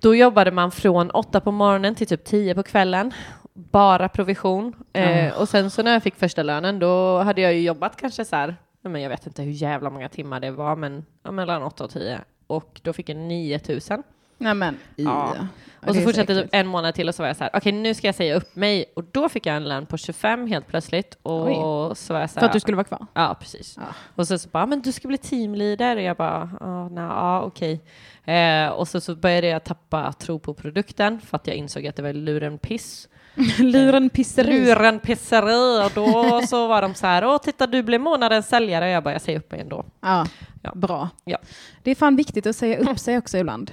då 0.00 0.14
jobbade 0.14 0.50
man 0.50 0.70
från 0.70 1.10
åtta 1.10 1.40
på 1.40 1.50
morgonen 1.52 1.94
till 1.94 2.06
typ 2.06 2.24
10 2.24 2.54
på 2.54 2.62
kvällen. 2.62 3.12
Bara 3.54 4.08
provision. 4.08 4.72
Eh, 4.92 5.40
och 5.40 5.48
sen 5.48 5.70
så 5.70 5.82
när 5.82 5.92
jag 5.92 6.02
fick 6.02 6.14
första 6.16 6.42
lönen 6.42 6.78
då 6.78 7.18
hade 7.18 7.40
jag 7.40 7.54
ju 7.54 7.60
jobbat 7.60 7.96
kanske 7.96 8.24
så 8.24 8.36
här, 8.36 8.56
men 8.82 9.02
jag 9.02 9.10
vet 9.10 9.26
inte 9.26 9.42
hur 9.42 9.52
jävla 9.52 9.90
många 9.90 10.08
timmar 10.08 10.40
det 10.40 10.50
var 10.50 10.76
men 10.76 11.04
ja, 11.22 11.30
mellan 11.30 11.62
8 11.62 11.84
och 11.84 11.90
10. 11.90 12.20
Och 12.46 12.80
då 12.82 12.92
fick 12.92 13.08
jag 13.08 13.16
9000. 13.16 14.02
Nej 14.40 14.54
men, 14.54 14.76
Ja. 14.96 15.34
ja. 15.36 15.46
Och 15.88 15.94
så 15.96 16.00
fortsatte 16.02 16.34
det 16.34 16.42
typ 16.42 16.50
en 16.54 16.66
månad 16.66 16.94
till 16.94 17.08
och 17.08 17.14
så 17.14 17.22
var 17.22 17.26
jag 17.28 17.36
så 17.36 17.44
här, 17.44 17.50
okej 17.54 17.72
nu 17.72 17.94
ska 17.94 18.08
jag 18.08 18.14
säga 18.14 18.34
upp 18.34 18.56
mig. 18.56 18.84
Och 18.96 19.04
då 19.12 19.28
fick 19.28 19.46
jag 19.46 19.56
en 19.56 19.64
lön 19.68 19.86
på 19.86 19.96
25 19.96 20.46
helt 20.46 20.66
plötsligt. 20.66 21.18
Och 21.22 21.46
Oj. 21.90 21.96
så 21.96 22.12
var 22.12 22.20
jag 22.20 22.30
så 22.30 22.34
För 22.34 22.40
här, 22.40 22.46
att 22.48 22.52
du 22.52 22.60
skulle 22.60 22.76
vara 22.76 22.84
kvar? 22.84 23.06
Ja, 23.14 23.36
precis. 23.40 23.74
Ja. 23.76 23.82
Och 24.14 24.26
så, 24.28 24.38
så 24.38 24.48
bara, 24.48 24.66
men 24.66 24.80
du 24.82 24.92
ska 24.92 25.08
bli 25.08 25.18
teamleader. 25.18 25.96
Och 25.96 26.02
jag 26.02 26.16
bara, 26.16 26.50
ja, 26.60 26.88
nej, 26.88 27.04
ja 27.04 27.40
okej. 27.42 27.80
Eh, 28.24 28.68
och 28.68 28.88
så, 28.88 29.00
så 29.00 29.14
började 29.14 29.46
jag 29.46 29.64
tappa 29.64 30.12
tro 30.12 30.38
på 30.38 30.54
produkten 30.54 31.20
för 31.20 31.36
att 31.36 31.46
jag 31.46 31.56
insåg 31.56 31.86
att 31.86 31.96
det 31.96 32.02
var 32.02 32.12
lurenpiss. 32.12 33.08
Luren 33.58 34.10
pisseri. 34.10 34.64
Lurenpisseri. 34.64 35.86
Och 35.86 35.92
då 35.94 36.40
så 36.46 36.66
var 36.66 36.82
de 36.82 36.94
så 36.94 37.06
här, 37.06 37.24
åh 37.26 37.38
titta 37.38 37.66
du 37.66 37.82
blev 37.82 38.00
månadens 38.00 38.48
säljare. 38.48 38.84
Och 38.84 38.90
jag 38.90 39.02
bara, 39.02 39.12
jag 39.14 39.22
säger 39.22 39.38
upp 39.38 39.50
mig 39.52 39.60
ändå. 39.60 39.84
Ja, 40.00 40.26
Ja. 40.62 40.72
bra. 40.74 41.08
Ja. 41.24 41.38
Det 41.82 41.90
är 41.90 41.94
fan 41.94 42.16
viktigt 42.16 42.46
att 42.46 42.56
säga 42.56 42.78
upp 42.78 42.98
sig 42.98 43.18
också 43.18 43.38
ibland. 43.38 43.70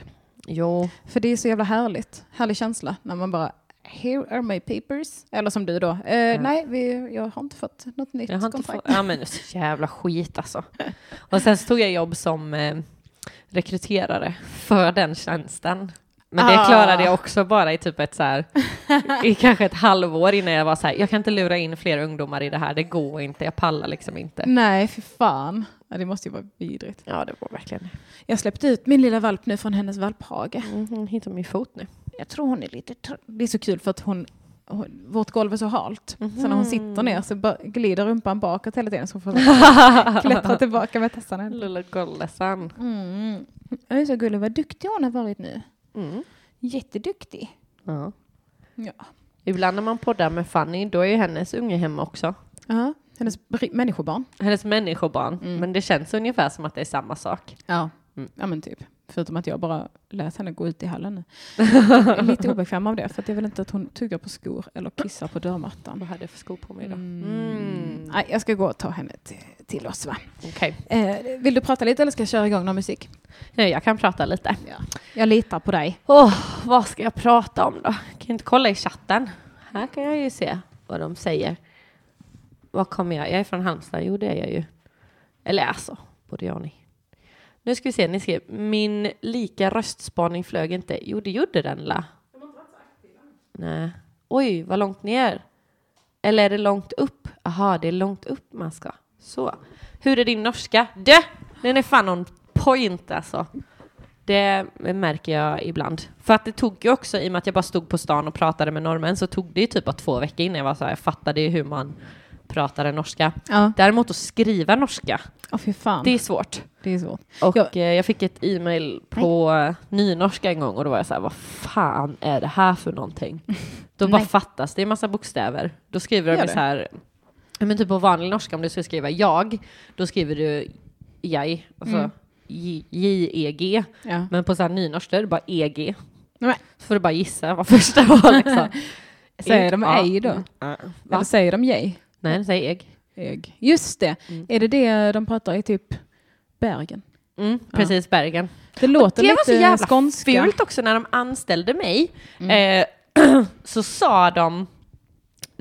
Jo. 0.48 0.90
För 1.06 1.20
det 1.20 1.28
är 1.30 1.38
så 1.38 1.48
jävla 1.48 1.64
härligt. 1.64 2.26
Härlig 2.32 2.58
känsla 2.58 2.96
när 3.04 3.16
man 3.16 3.32
bara 3.32 3.52
Here 3.84 4.26
are 4.32 4.42
my 4.42 4.60
papers. 4.60 5.08
Eller 5.32 5.50
som 5.50 5.66
du 5.66 5.80
då. 5.80 5.90
Eh, 5.90 6.42
Nej, 6.42 6.66
vi, 6.68 7.10
jag 7.16 7.32
har 7.36 7.42
inte 7.42 7.56
fått 7.56 7.86
något 7.98 8.14
nytt 8.14 8.30
Jag 8.30 8.38
har 8.40 8.46
inte 8.46 8.56
kontrakt. 8.56 8.86
fått, 8.88 8.96
ja 8.96 9.04
men 9.04 9.26
så 9.26 9.58
jävla 9.58 9.88
skit 9.88 10.38
alltså. 10.38 10.64
Och 11.18 11.42
sen 11.42 11.58
så 11.58 11.68
tog 11.68 11.80
jag 11.80 11.92
jobb 11.92 12.16
som 12.16 12.54
eh, 12.54 12.78
rekryterare 13.50 14.34
för 14.54 14.92
den 14.92 15.16
tjänsten. 15.16 15.92
Men 16.30 16.48
det 16.48 16.60
Ah. 16.60 16.66
klarade 16.66 17.04
jag 17.04 17.14
också 17.14 17.44
bara 17.46 17.74
i 17.74 17.78
typ 17.78 18.00
ett 18.00 18.16
så 18.16 18.24
här, 18.24 18.46
i 19.24 19.36
kanske 19.40 19.66
ett 19.66 19.74
halvår 19.74 20.34
innan 20.34 20.54
jag 20.54 20.66
var 20.66 20.76
så 20.76 20.88
här, 20.88 20.94
jag 20.94 21.10
kan 21.10 21.18
inte 21.18 21.32
lura 21.32 21.58
in 21.58 21.78
fler 21.78 21.98
ungdomar 21.98 22.44
i 22.44 22.50
det 22.50 22.58
här, 22.58 22.74
det 22.74 22.84
går 22.84 23.22
inte, 23.22 23.44
jag 23.46 23.56
pallar 23.56 23.88
liksom 23.88 24.18
inte. 24.18 24.44
Nej, 24.46 24.88
för 24.88 25.02
fan. 25.02 25.66
Ja, 25.88 25.98
det 25.98 26.06
måste 26.06 26.28
ju 26.30 26.34
vara 26.34 26.44
vidrigt. 26.58 27.02
Ja, 27.06 27.26
det 27.26 27.34
var 27.40 27.50
verkligen 27.52 27.88
Jag 28.26 28.40
släppte 28.40 28.68
ut 28.68 28.86
min 28.88 29.02
lilla 29.02 29.20
valp 29.20 29.46
nu 29.46 29.58
från 29.58 29.74
hennes 29.74 29.98
valphage. 29.98 30.56
mm, 30.56 30.88
Hon 30.90 31.08
hittar 31.08 31.32
min 31.32 31.46
fot 31.46 31.76
nu. 31.76 31.88
Jag 32.18 32.28
tror 32.28 32.48
hon 32.48 32.64
är 32.64 32.68
lite 32.68 32.94
trött. 32.96 33.22
Det 33.26 33.44
är 33.44 33.48
så 33.48 33.60
kul 33.60 33.80
för 33.80 33.92
att 33.92 34.00
hon, 34.00 34.26
hon 34.66 34.86
vårt 35.08 35.32
golv 35.32 35.54
är 35.54 35.58
så 35.58 35.66
halt. 35.66 36.16
Så 36.20 36.48
när 36.48 36.56
hon 36.56 36.66
sitter 36.66 37.04
ner 37.04 37.22
så 37.22 37.56
glider 37.64 38.06
rumpan 38.06 38.40
bakåt 38.40 38.76
hela 38.78 38.90
tiden 38.92 39.08
så 39.08 39.20
får 39.20 39.32
hon 39.32 40.22
klättra 40.22 40.58
tillbaka 40.58 41.00
med 41.00 41.14
tassarna. 41.14 41.50
Lilla 41.50 41.82
gollesan. 41.82 42.74
Mm. 42.80 43.46
Jag 43.88 44.02
är 44.02 44.06
så 44.06 44.16
gullig. 44.16 44.40
Vad 44.40 44.52
duktig 44.52 44.88
hon 44.88 45.04
har 45.04 45.12
varit 45.12 45.38
nu. 45.38 45.62
Mm. 45.96 46.24
Jätteduktig. 46.60 47.58
Ja. 47.84 48.12
Ja. 48.76 48.92
Ibland 49.44 49.76
när 49.76 49.82
man 49.84 49.98
poddar 49.98 50.30
med 50.30 50.48
Fanny, 50.48 50.86
då 50.86 51.00
är 51.00 51.06
ju 51.06 51.16
hennes 51.16 51.54
unge 51.54 51.78
hemma 51.78 52.02
också. 52.04 52.34
Ja. 52.68 52.94
Hennes 53.18 53.40
människobarn. 53.72 54.26
Hennes 54.40 54.66
människobarn. 54.66 55.34
Mm. 55.34 55.58
Men 55.58 55.74
det 55.74 55.82
känns 55.82 56.14
ungefär 56.14 56.50
som 56.50 56.66
att 56.66 56.76
det 56.76 56.82
är 56.82 56.86
samma 56.86 57.16
sak. 57.16 57.58
Ja. 57.66 57.90
Mm. 58.18 58.30
ja, 58.36 58.48
men 58.48 58.62
typ. 58.62 58.84
Förutom 59.10 59.38
att 59.38 59.48
jag 59.48 59.60
bara 59.60 59.88
lät 60.10 60.38
henne 60.38 60.52
gå 60.52 60.68
ut 60.68 60.84
i 60.84 60.86
hallen 60.86 61.16
nu. 61.16 61.24
Jag 61.58 62.20
är 62.20 62.22
lite 62.22 62.52
obekväm 62.52 62.88
av 62.88 62.96
det, 62.96 63.10
för 63.10 63.24
jag 63.28 63.36
vill 63.36 63.46
inte 63.46 63.62
att 63.62 63.70
hon 63.70 63.90
tuggar 63.90 64.18
på 64.18 64.30
skor 64.30 64.66
eller 64.74 64.90
kissar 64.90 65.28
på 65.28 65.40
dörrmattan. 65.40 66.00
Vad 66.00 66.08
hade 66.08 66.24
jag 66.24 66.30
för 66.30 66.40
skor 66.40 66.58
på 66.58 66.74
mig 66.74 66.88
då? 66.88 66.94
Mm. 66.94 67.24
Mm. 67.24 68.04
Nej, 68.14 68.26
jag 68.30 68.42
ska 68.42 68.54
gå 68.54 68.66
och 68.66 68.78
ta 68.78 68.90
henne 68.90 69.12
till, 69.66 69.88
oss 69.88 70.06
va. 70.06 70.18
Okej. 70.48 70.76
Eh, 70.90 71.40
vill 71.40 71.54
du 71.54 71.62
prata 71.62 71.86
lite 71.86 72.02
eller 72.02 72.12
ska 72.12 72.22
jag 72.22 72.30
köra 72.30 72.48
igång 72.48 72.66
någon 72.66 72.76
musik? 72.76 73.10
Nej, 73.54 73.72
jag 73.72 73.84
kan 73.84 73.98
prata 73.98 74.26
lite. 74.26 74.56
Jag 75.14 75.30
litar 75.30 75.60
på 75.60 75.72
dig. 75.72 76.00
Åh, 76.06 76.34
vad 76.66 76.88
ska 76.88 77.04
jag 77.04 77.16
prata 77.16 77.66
om 77.66 77.74
då? 77.74 77.92
Kan 77.92 77.98
jag 78.18 78.30
inte 78.30 78.44
kolla 78.44 78.70
i 78.70 78.76
chatten? 78.76 79.30
Här 79.72 79.88
kan 79.88 80.04
jag 80.04 80.18
ju 80.18 80.30
se 80.30 80.60
vad 80.88 81.00
de 81.00 81.16
säger. 81.16 81.58
Vad 82.78 82.90
kommer 82.90 83.16
jag? 83.16 83.32
Jag 83.32 83.40
är 83.40 83.44
från 83.44 83.62
Halmstad. 83.62 84.04
Jo, 84.04 84.18
det 84.18 84.28
är 84.28 84.36
jag 84.36 84.50
ju. 84.52 84.64
Eller 85.44 85.66
alltså, 85.66 85.98
både 86.30 86.46
jag 86.46 86.56
och 86.56 86.62
ni. 86.62 86.74
Nu 87.64 87.76
ska 87.76 87.90
vi 87.90 87.94
se, 87.94 88.08
ni 88.08 88.20
skrev 88.20 88.42
min 88.48 89.12
lika 89.22 89.70
röstspaning 89.70 90.44
flög 90.44 90.72
inte. 90.72 91.10
Jo, 91.10 91.20
det 91.20 91.32
gjorde 91.32 91.62
den 91.62 91.78
la. 91.78 92.04
Nej. 93.52 93.92
Oj, 94.28 94.64
vad 94.64 94.80
långt 94.80 95.04
ner. 95.04 95.44
Eller 96.22 96.44
är 96.44 96.50
det 96.50 96.58
långt 96.58 96.94
upp? 96.94 97.28
Aha, 97.44 97.78
det 97.78 97.88
är 97.88 97.92
långt 97.92 98.26
upp 98.26 98.54
man 98.54 98.72
ska. 98.72 98.92
Så. 99.20 99.56
Hur 100.02 100.20
är 100.20 100.26
din 100.26 100.44
norska? 100.44 100.88
Dö! 100.96 101.22
Den 101.62 101.78
är 101.78 101.82
fan 101.82 102.10
on 102.10 102.26
point 102.54 103.12
alltså. 103.12 103.46
Det 104.26 104.66
märker 104.78 105.32
jag 105.32 105.64
ibland. 105.64 106.02
För 106.22 106.34
att 106.34 106.46
det 106.46 106.52
tog 106.52 106.86
ju 106.86 106.92
också, 106.92 107.20
i 107.20 107.28
och 107.28 107.32
med 107.32 107.40
att 107.40 107.46
jag 107.46 107.54
bara 107.54 107.64
stod 107.64 107.90
på 107.90 107.98
stan 107.98 108.28
och 108.28 108.34
pratade 108.34 108.72
med 108.72 108.84
norrmän, 108.84 109.18
så 109.18 109.28
tog 109.28 109.54
det 109.54 109.62
ju 109.62 109.68
typ 109.68 109.86
bara 109.86 109.94
två 109.94 110.20
veckor 110.20 110.46
innan 110.46 110.58
jag 110.58 110.66
var 110.66 110.76
så 110.76 110.84
här, 110.84 110.92
jag 110.92 111.00
fattade 111.00 111.42
ju 111.42 111.50
hur 111.50 111.64
man 111.64 111.94
pratade 112.48 112.92
norska. 112.92 113.32
Ja. 113.50 113.72
Däremot 113.78 114.10
att 114.10 114.16
skriva 114.16 114.76
norska, 114.76 115.22
Åh 115.52 115.58
fy 115.60 115.74
fan. 115.74 116.04
det 116.04 116.12
är 116.14 116.18
svårt. 116.20 116.62
det 116.84 116.94
är 116.94 117.00
svårt. 117.00 117.22
Och 117.42 117.58
Ja. 117.58 117.68
eh, 117.74 117.80
jag 117.94 118.06
fick 118.06 118.24
ett 118.24 118.44
e-mail 118.44 119.02
på 119.10 119.52
eh, 119.52 119.76
nynorska 119.90 120.52
en 120.52 120.60
gång 120.60 120.76
och 120.76 120.84
då 120.84 120.90
var 120.90 120.98
jag 120.98 121.06
så 121.06 121.14
här, 121.14 121.22
vad 121.22 121.34
fan 121.34 122.18
är 122.20 122.42
det 122.42 122.48
här 122.48 122.76
för 122.76 122.92
någonting? 122.92 123.42
Då 123.98 124.08
bara 124.08 124.18
Nej. 124.22 124.28
fattas 124.28 124.76
det 124.76 124.82
är 124.82 124.84
en 124.84 124.90
massa 124.90 125.08
bokstäver. 125.08 125.72
Då 125.90 126.00
skriver 126.00 126.38
de 126.38 126.48
så 126.48 126.54
här, 126.60 126.88
men 127.60 127.78
typ 127.78 127.88
på 127.88 127.98
vanlig 128.00 128.30
norska 128.30 128.56
om 128.56 128.62
du 128.62 128.70
ska 128.70 128.84
skriva 128.84 129.10
jag, 129.10 129.58
då 129.96 130.08
skriver 130.08 130.36
du 130.36 130.68
jag, 131.22 131.68
alltså 131.80 131.98
Mm. 131.98 132.12
J-E-G. 132.90 133.84
Ja. 134.04 134.28
Men 134.32 134.44
på 134.44 134.56
så 134.56 134.64
här 134.64 134.70
nynorsk 134.70 135.12
då 135.12 135.18
är 135.18 135.22
det 135.22 135.28
bara 135.28 135.42
EG. 135.48 135.96
Nej. 136.40 136.56
Så 136.78 136.86
får 136.86 136.96
du 136.96 137.00
bara 137.00 137.12
gissa 137.14 137.54
vad 137.56 137.68
första 137.78 138.04
var 138.04 138.32
liksom. 138.34 138.68
Säger 139.40 139.72
de 139.72 139.84
ej 139.84 140.20
då? 140.20 140.30
Mm. 140.30 140.78
Eller 141.12 141.24
säger 141.24 141.52
de 141.52 141.64
jej? 141.64 142.00
Nej, 142.30 142.46
säg 142.46 142.66
EG. 142.66 142.98
Ägg. 143.16 143.56
Just 143.60 144.00
det. 144.00 144.16
Mm. 144.30 144.46
Är 144.50 144.60
det 144.60 144.68
det 144.68 145.12
de 145.12 145.26
pratar 145.26 145.54
i 145.54 145.64
typ 145.64 145.84
Bergen? 146.60 147.02
Mm, 147.40 147.60
precis, 147.74 148.10
Bergen. 148.10 148.50
Det 148.80 148.88
låter 148.88 149.22
det 149.22 149.28
var 149.28 149.34
lite 149.34 149.46
så 149.46 149.52
jävla 149.52 149.88
skånska. 149.88 150.44
Fult 150.44 150.62
också 150.62 150.82
när 150.82 150.94
de 150.94 151.06
anställde 151.10 151.74
mig. 151.74 152.12
Mm. 152.40 152.82
Eh, 153.16 153.44
så 153.64 153.84
sa 153.84 154.32
de 154.32 154.68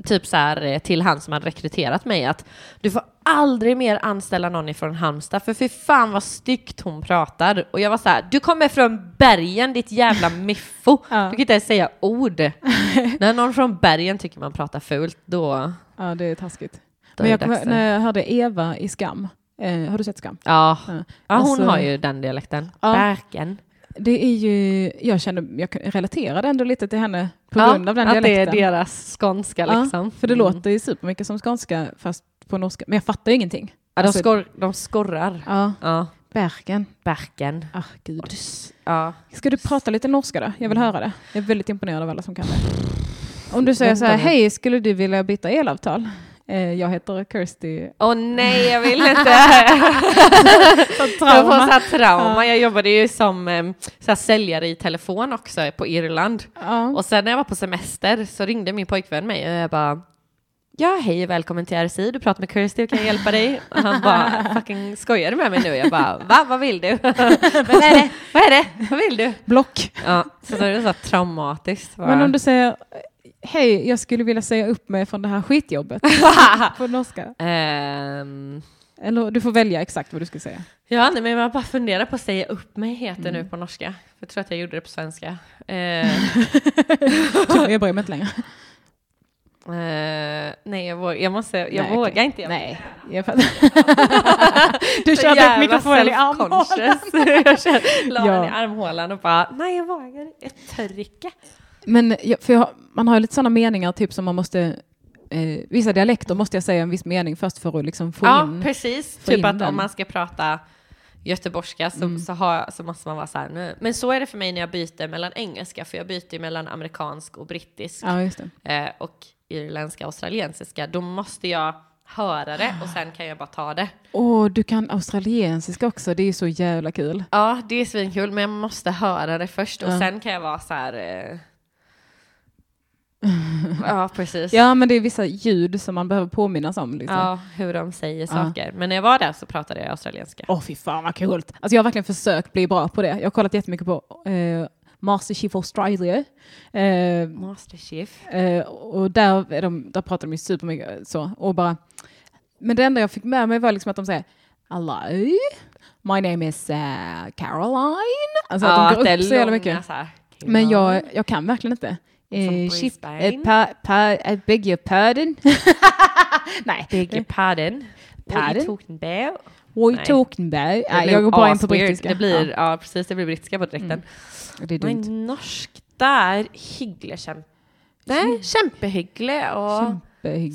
typ 0.07 0.25
så 0.25 0.37
här 0.37 0.61
eh, 0.61 0.79
till 0.79 1.01
han 1.01 1.21
som 1.21 1.33
hade 1.33 1.45
rekryterat 1.45 2.05
mig 2.05 2.25
att 2.25 2.45
du 2.81 2.91
får 2.91 3.01
aldrig 3.23 3.77
mer 3.77 3.99
anställa 4.01 4.49
någon 4.49 4.69
ifrån 4.69 4.95
Halmstad 4.95 5.43
för 5.43 5.53
fy 5.53 5.69
fan 5.69 6.11
vad 6.11 6.23
styggt 6.23 6.81
hon 6.81 7.01
pratar. 7.01 7.67
Och 7.71 7.79
jag 7.79 7.89
var 7.89 7.97
så 7.97 8.09
här, 8.09 8.25
du 8.31 8.39
kommer 8.39 8.67
från 8.67 9.11
bergen 9.17 9.73
ditt 9.73 9.91
jävla 9.91 10.29
miffo. 10.29 10.97
Ja. 11.09 11.15
Du 11.25 11.31
kan 11.31 11.39
inte 11.39 11.53
ens 11.53 11.65
säga 11.65 11.89
ord. 11.99 12.39
när 13.19 13.33
någon 13.33 13.53
från 13.53 13.77
bergen 13.77 14.17
tycker 14.17 14.39
man 14.39 14.51
pratar 14.53 14.79
fult 14.79 15.17
då, 15.25 15.73
Ja, 15.97 16.15
det 16.15 16.25
är 16.25 16.35
taskigt. 16.35 16.81
Men 17.17 17.29
jag 17.29 17.39
för- 17.39 17.65
när 17.65 17.93
jag 17.93 17.99
hörde 17.99 18.33
Eva 18.33 18.77
i 18.77 18.87
Skam, 18.87 19.27
eh, 19.61 19.79
har 19.89 19.97
du 19.97 20.03
sett 20.03 20.17
Skam? 20.17 20.37
Ja, 20.43 20.77
Ja. 20.87 20.93
ja 20.93 21.03
Alltså- 21.27 21.49
hon 21.61 21.69
har 21.69 21.79
ju 21.79 21.97
den 21.97 22.21
dialekten. 22.21 22.71
Ja. 22.81 22.93
Bergen. 22.93 23.57
Det 23.99 24.25
är 24.25 24.35
ju, 24.35 24.91
jag 25.01 25.21
kände, 25.21 25.43
jag 25.61 25.95
relaterade 25.95 26.47
ändå 26.47 26.63
lite 26.63 26.87
till 26.87 26.99
henne 26.99 27.29
på 27.49 27.59
Ja, 27.59 27.71
grund 27.71 27.89
av 27.89 27.95
den 27.95 28.07
att 28.07 28.13
dialekten. 28.13 28.55
det 28.55 28.61
är 28.61 28.71
deras 28.71 29.17
skånska 29.19 29.65
Ja, 29.67 29.81
liksom. 29.81 30.11
För 30.11 30.27
det 30.27 30.33
Mm. 30.33 30.45
låter 30.53 30.69
ju 30.69 30.79
supermycket 30.79 31.27
som 31.27 31.39
skånska 31.39 31.85
fast 31.97 32.23
på 32.47 32.57
norska. 32.57 32.85
Men 32.87 32.95
jag 32.97 33.03
fattar 33.03 33.31
ju 33.31 33.35
ingenting. 33.35 33.75
Ja, 33.95 34.01
de, 34.01 34.07
Alltså- 34.07 34.19
skor, 34.19 34.47
de 34.55 34.73
skorrar. 34.73 35.43
Ja, 35.47 35.73
Ja. 35.81 36.07
Bergen. 36.33 36.85
Bergen. 37.03 37.65
Ah, 37.73 37.83
gud. 38.03 38.33
Ja. 38.83 39.13
Ska 39.33 39.49
du 39.49 39.57
prata 39.57 39.91
lite 39.91 40.07
norska 40.07 40.39
då? 40.39 40.51
Jag 40.57 40.69
vill 40.69 40.77
höra 40.77 40.99
det. 40.99 41.11
Jag 41.33 41.43
är 41.43 41.47
väldigt 41.47 41.69
imponerad 41.69 42.03
av 42.03 42.09
alla 42.09 42.21
som 42.21 42.35
kan 42.35 42.45
det. 42.45 43.57
Om 43.57 43.65
du 43.65 43.75
säger 43.75 43.95
så 43.95 44.05
här, 44.05 44.17
hej, 44.17 44.49
skulle 44.49 44.79
du 44.79 44.93
vilja 44.93 45.23
byta 45.23 45.49
elavtal? 45.49 46.09
Eh, 46.49 46.73
jag 46.73 46.89
heter 46.89 47.25
Kirsty. 47.31 47.89
Åh 47.99 48.15
nej, 48.15 48.65
jag 48.69 48.81
vill 48.81 49.01
inte. 49.07 49.23
Trauma. 51.19 51.35
Jag 51.35 51.45
får 51.45 51.79
så 51.79 51.97
trauma. 51.97 52.45
Jag 52.45 52.57
jobbade 52.57 52.89
ju 52.89 53.07
som 53.07 53.47
eh, 53.47 53.63
så 53.99 54.15
säljare 54.15 54.67
i 54.67 54.75
telefon 54.75 55.33
också 55.33 55.61
på 55.77 55.87
Irland. 55.87 56.43
Ja. 56.61 56.87
Och 56.87 57.05
sen 57.05 57.23
när 57.23 57.31
jag 57.31 57.37
var 57.37 57.43
på 57.43 57.55
semester 57.55 58.25
så 58.25 58.45
ringde 58.45 58.73
min 58.73 58.85
pojkvän 58.85 59.27
mig 59.27 59.45
och 59.49 59.53
jag 59.55 59.69
bara 59.69 60.01
Ja, 60.79 60.99
hej 61.03 61.25
välkommen 61.25 61.65
till 61.65 61.77
RSI, 61.77 62.11
du 62.11 62.19
pratar 62.19 62.39
med 62.41 62.51
Kirsty, 62.51 62.87
kan 62.87 62.97
jag 62.97 63.07
hjälpa 63.07 63.31
dig? 63.31 63.61
Och 63.69 63.77
han 63.81 64.01
bara, 64.01 64.45
fucking 64.53 64.97
skojar 64.97 65.31
du 65.31 65.37
med 65.37 65.51
mig 65.51 65.59
nu? 65.63 65.75
Jag 65.75 65.89
bara, 65.89 66.17
va, 66.17 66.45
vad 66.49 66.59
vill 66.59 66.79
du? 66.79 66.89
vad 67.01 67.19
är 67.19 67.95
det? 67.95 68.09
Vad 68.33 68.43
är 68.43 68.49
det? 68.49 68.65
Vad 68.89 68.99
vill 68.99 69.17
du? 69.17 69.33
Block. 69.45 69.91
Ja, 70.05 70.23
så 70.43 70.55
då 70.57 70.65
är 70.65 70.71
det 70.71 70.81
så 70.81 70.93
traumatiskt. 70.93 71.95
bara. 71.95 72.07
Men 72.07 72.21
om 72.21 72.31
du 72.31 72.39
säger, 72.39 72.75
hej, 73.41 73.89
jag 73.89 73.99
skulle 73.99 74.23
vilja 74.23 74.41
säga 74.41 74.67
upp 74.67 74.89
mig 74.89 75.05
från 75.05 75.21
det 75.21 75.27
här 75.27 75.41
skitjobbet. 75.41 76.01
på 76.77 76.87
norska. 76.87 77.33
Ehm, 77.39 78.61
Eller 79.01 79.31
du 79.31 79.41
får 79.41 79.51
välja 79.51 79.81
exakt 79.81 80.13
vad 80.13 80.21
du 80.21 80.25
ska 80.25 80.39
säga. 80.39 80.63
ja, 80.87 81.09
nej, 81.13 81.21
men 81.21 81.31
jag 81.31 81.51
bara 81.51 81.63
funderar 81.63 82.05
på 82.05 82.15
att 82.15 82.21
säga 82.21 82.45
upp 82.45 82.77
mig 82.77 82.93
heter 82.93 83.31
nu 83.31 83.45
på 83.45 83.57
norska. 83.57 83.93
Jag 84.19 84.29
tror 84.29 84.41
att 84.41 84.51
jag 84.51 84.59
gjorde 84.59 84.77
det 84.77 84.81
på 84.81 84.89
svenska. 84.89 85.37
Tyvärr, 85.67 87.69
jag 87.69 87.81
bryr 87.81 87.93
mig 87.93 88.01
inte 88.01 88.11
längre. 88.11 88.27
eh, 89.67 90.53
nej, 90.63 90.87
jag, 90.87 90.97
vågar, 90.97 91.13
jag 91.15 91.31
måste, 91.31 91.57
jag 91.57 91.85
Nej, 91.85 91.95
vågar 91.95 92.11
okej. 92.11 92.25
inte. 92.25 92.41
Jag 92.41 92.49
Nej, 92.49 92.81
jag 93.11 93.25
fattar. 93.25 93.43
Du 95.05 95.15
körde 95.15 95.53
upp 95.53 95.59
mikrofonen 95.59 96.07
i 96.07 96.11
armhålan. 96.11 96.65
jag 97.45 97.61
kör- 97.61 98.09
la 98.09 98.25
Ja. 98.27 98.31
den 98.33 98.43
i 98.43 98.47
armhålan 98.47 99.11
och 99.11 99.19
bara, 99.19 99.49
nej 99.51 99.77
jag 99.77 99.85
vågar 99.85 100.27
ett 100.41 100.67
trycke. 100.69 101.31
Men 101.85 102.15
för 102.41 102.53
jag, 102.53 102.69
man 102.93 103.07
har 103.07 103.15
ju 103.15 103.19
lite 103.19 103.33
sådana 103.33 103.49
meningar, 103.49 103.91
typ 103.91 104.13
som 104.13 104.25
man 104.25 104.35
måste, 104.35 104.59
eh, 105.29 105.59
vissa 105.69 105.93
dialekter 105.93 106.35
måste 106.35 106.57
jag 106.57 106.63
säga 106.63 106.81
en 106.83 106.89
viss 106.89 107.05
mening 107.05 107.35
först 107.35 107.57
för 107.57 107.79
att 107.79 107.85
liksom 107.85 108.13
få 108.13 108.25
Ja, 108.25 108.43
in. 108.43 108.61
precis. 108.63 109.17
få 109.17 109.31
Typ 109.31 109.37
in 109.39 109.45
att 109.45 109.59
den. 109.59 109.67
om 109.67 109.75
man 109.75 109.89
ska 109.89 110.05
prata 110.05 110.59
göteborgska 111.23 111.89
så, 111.89 112.03
Mm. 112.05 112.19
så, 112.19 112.33
har, 112.33 112.69
så 112.71 112.83
måste 112.83 113.07
man 113.07 113.17
vara 113.17 113.27
så 113.27 113.37
här 113.37 113.49
nu. 113.49 113.75
Men 113.79 113.93
så 113.93 114.11
är 114.11 114.19
det 114.19 114.25
för 114.25 114.37
mig 114.37 114.51
när 114.51 114.61
jag 114.61 114.71
byter 114.71 115.07
mellan 115.07 115.31
engelska, 115.35 115.85
för 115.85 115.97
jag 115.97 116.07
byter 116.07 116.39
mellan 116.39 116.67
amerikansk 116.67 117.37
och 117.37 117.45
brittisk 117.47 118.03
Ja, 118.03 118.21
eh, 118.63 118.89
och 118.97 119.25
irländska 119.49 120.03
och 120.03 120.07
australiensiska. 120.07 120.87
Då 120.87 121.01
måste 121.01 121.47
jag 121.47 121.75
höra 122.05 122.57
det 122.57 122.75
och 122.83 122.89
sen 122.89 123.11
kan 123.11 123.25
jag 123.25 123.37
bara 123.37 123.47
ta 123.47 123.73
det. 123.73 123.89
Åh, 124.11 124.45
du 124.45 124.63
kan 124.63 124.89
australiensiska 124.89 125.87
också, 125.87 126.13
det 126.13 126.23
är 126.23 126.33
så 126.33 126.47
jävla 126.47 126.91
kul. 126.91 127.23
Ja, 127.31 127.61
det 127.69 127.75
är 127.75 127.85
svinkul, 127.85 128.31
men 128.31 128.41
jag 128.41 128.49
måste 128.49 128.91
höra 128.91 129.37
det 129.37 129.47
först 129.47 129.83
och 129.83 129.89
Ja. 129.89 129.99
sen 129.99 130.19
kan 130.19 130.31
jag 130.33 130.39
vara 130.41 130.59
så 130.59 130.73
här... 130.73 130.93
Eh... 130.93 131.37
ja, 133.85 134.09
precis. 134.15 134.53
Ja, 134.53 134.75
men 134.75 134.87
det 134.87 134.95
är 134.95 134.99
vissa 134.99 135.25
ljud 135.25 135.81
som 135.81 135.95
man 135.95 136.07
behöver 136.07 136.27
påminnas 136.27 136.77
om. 136.77 136.97
Liksom. 136.97 137.17
Ja, 137.17 137.39
hur 137.55 137.73
de 137.73 137.91
säger 137.91 138.21
Ja. 138.21 138.27
saker. 138.27 138.71
Men 138.71 138.89
när 138.89 138.95
jag 138.95 139.03
var 139.03 139.19
där 139.19 139.33
så 139.33 139.45
pratade 139.45 139.79
jag 139.79 139.89
australienska. 139.89 140.43
Åh, 140.47 140.61
fy 140.61 140.75
fan 140.75 141.03
vad 141.03 141.15
kul. 141.15 141.33
Alltså 141.33 141.75
jag 141.75 141.79
har 141.79 141.83
verkligen 141.83 142.03
försökt 142.03 142.53
bli 142.53 142.67
bra 142.67 142.87
på 142.87 143.01
det. 143.01 143.07
Jag 143.07 143.23
har 143.25 143.29
kollat 143.29 143.53
jättemycket 143.53 143.85
på 143.87 144.01
eh, 144.25 144.67
Masterchef 144.99 145.55
Australia. 145.55 146.23
Eh, 146.73 147.27
Masterchef. 147.29 148.27
Eh, 148.27 148.61
och 148.67 149.11
där, 149.11 149.53
är 149.53 149.61
de, 149.61 149.91
där 149.91 150.01
pratar 150.01 150.27
de 150.27 150.31
ju 150.33 150.37
supermycket 150.37 151.07
så. 151.07 151.31
Och 151.37 151.55
bara, 151.55 151.77
men 152.59 152.75
det 152.75 152.83
enda 152.83 153.01
jag 153.01 153.11
fick 153.11 153.23
med 153.23 153.49
mig 153.49 153.59
var 153.59 153.71
liksom 153.71 153.89
att 153.89 153.95
de 153.95 154.05
säger 154.05 154.23
Hello, 154.69 154.95
my 156.01 156.21
name 156.21 156.47
is 156.47 156.69
uh, 156.69 156.75
Caroline. 157.35 158.35
Alltså 158.49 158.67
att 158.67 158.93
de 158.95 159.03
går 159.03 159.13
upp 159.17 159.23
så 159.23 159.33
jävla 159.33 159.51
mycket. 159.51 159.85
så 159.85 159.93
här. 159.93 160.07
Men 160.45 160.69
jag, 160.69 161.01
jag 161.13 161.25
kan 161.25 161.45
verkligen 161.47 161.71
inte. 161.73 161.97
Eh, 162.31 162.69
ship, 162.69 162.81
Brisbane. 162.81 163.19
eh, 163.23 163.43
pa, 163.43 163.67
pa, 163.83 164.11
I 164.13 164.35
beg 164.47 164.65
your 164.67 164.77
pardon. 164.77 165.35
Nej. 166.65 166.87
Beg 166.91 167.13
your 167.13 167.23
pardon. 167.23 167.73
What 168.25 168.37
are 168.37 168.41
Pardon? 168.41 168.61
you 168.61 168.65
talking 168.77 168.95
about? 168.95 169.41
What 169.73 169.93
Nej. 169.93 169.99
you 169.99 170.05
talking 170.05 170.53
about? 170.53 170.85
Blir 171.03 171.11
jag 171.13 171.23
går 171.23 171.31
bara 171.31 171.51
in 171.51 171.59
på 171.59 171.67
brittiska. 171.67 172.09
Det 172.09 172.15
blir, 172.15 172.49
ja. 172.57 172.77
precis, 172.77 173.07
det 173.07 173.15
blir 173.15 173.25
brittiska 173.25 173.59
på 173.59 173.65
direkten. 173.65 174.01
Ja, 174.59 174.65
det 174.65 174.75
är 174.75 174.79
dumt. 174.79 175.01
Men 175.05 175.25
norsk, 175.25 175.69
där 175.97 176.47
hyggelig 176.53 177.19
kjempe... 177.19 177.49
Nej, 178.05 178.39
kjempehyggelig 178.43 179.41
og 179.53 179.99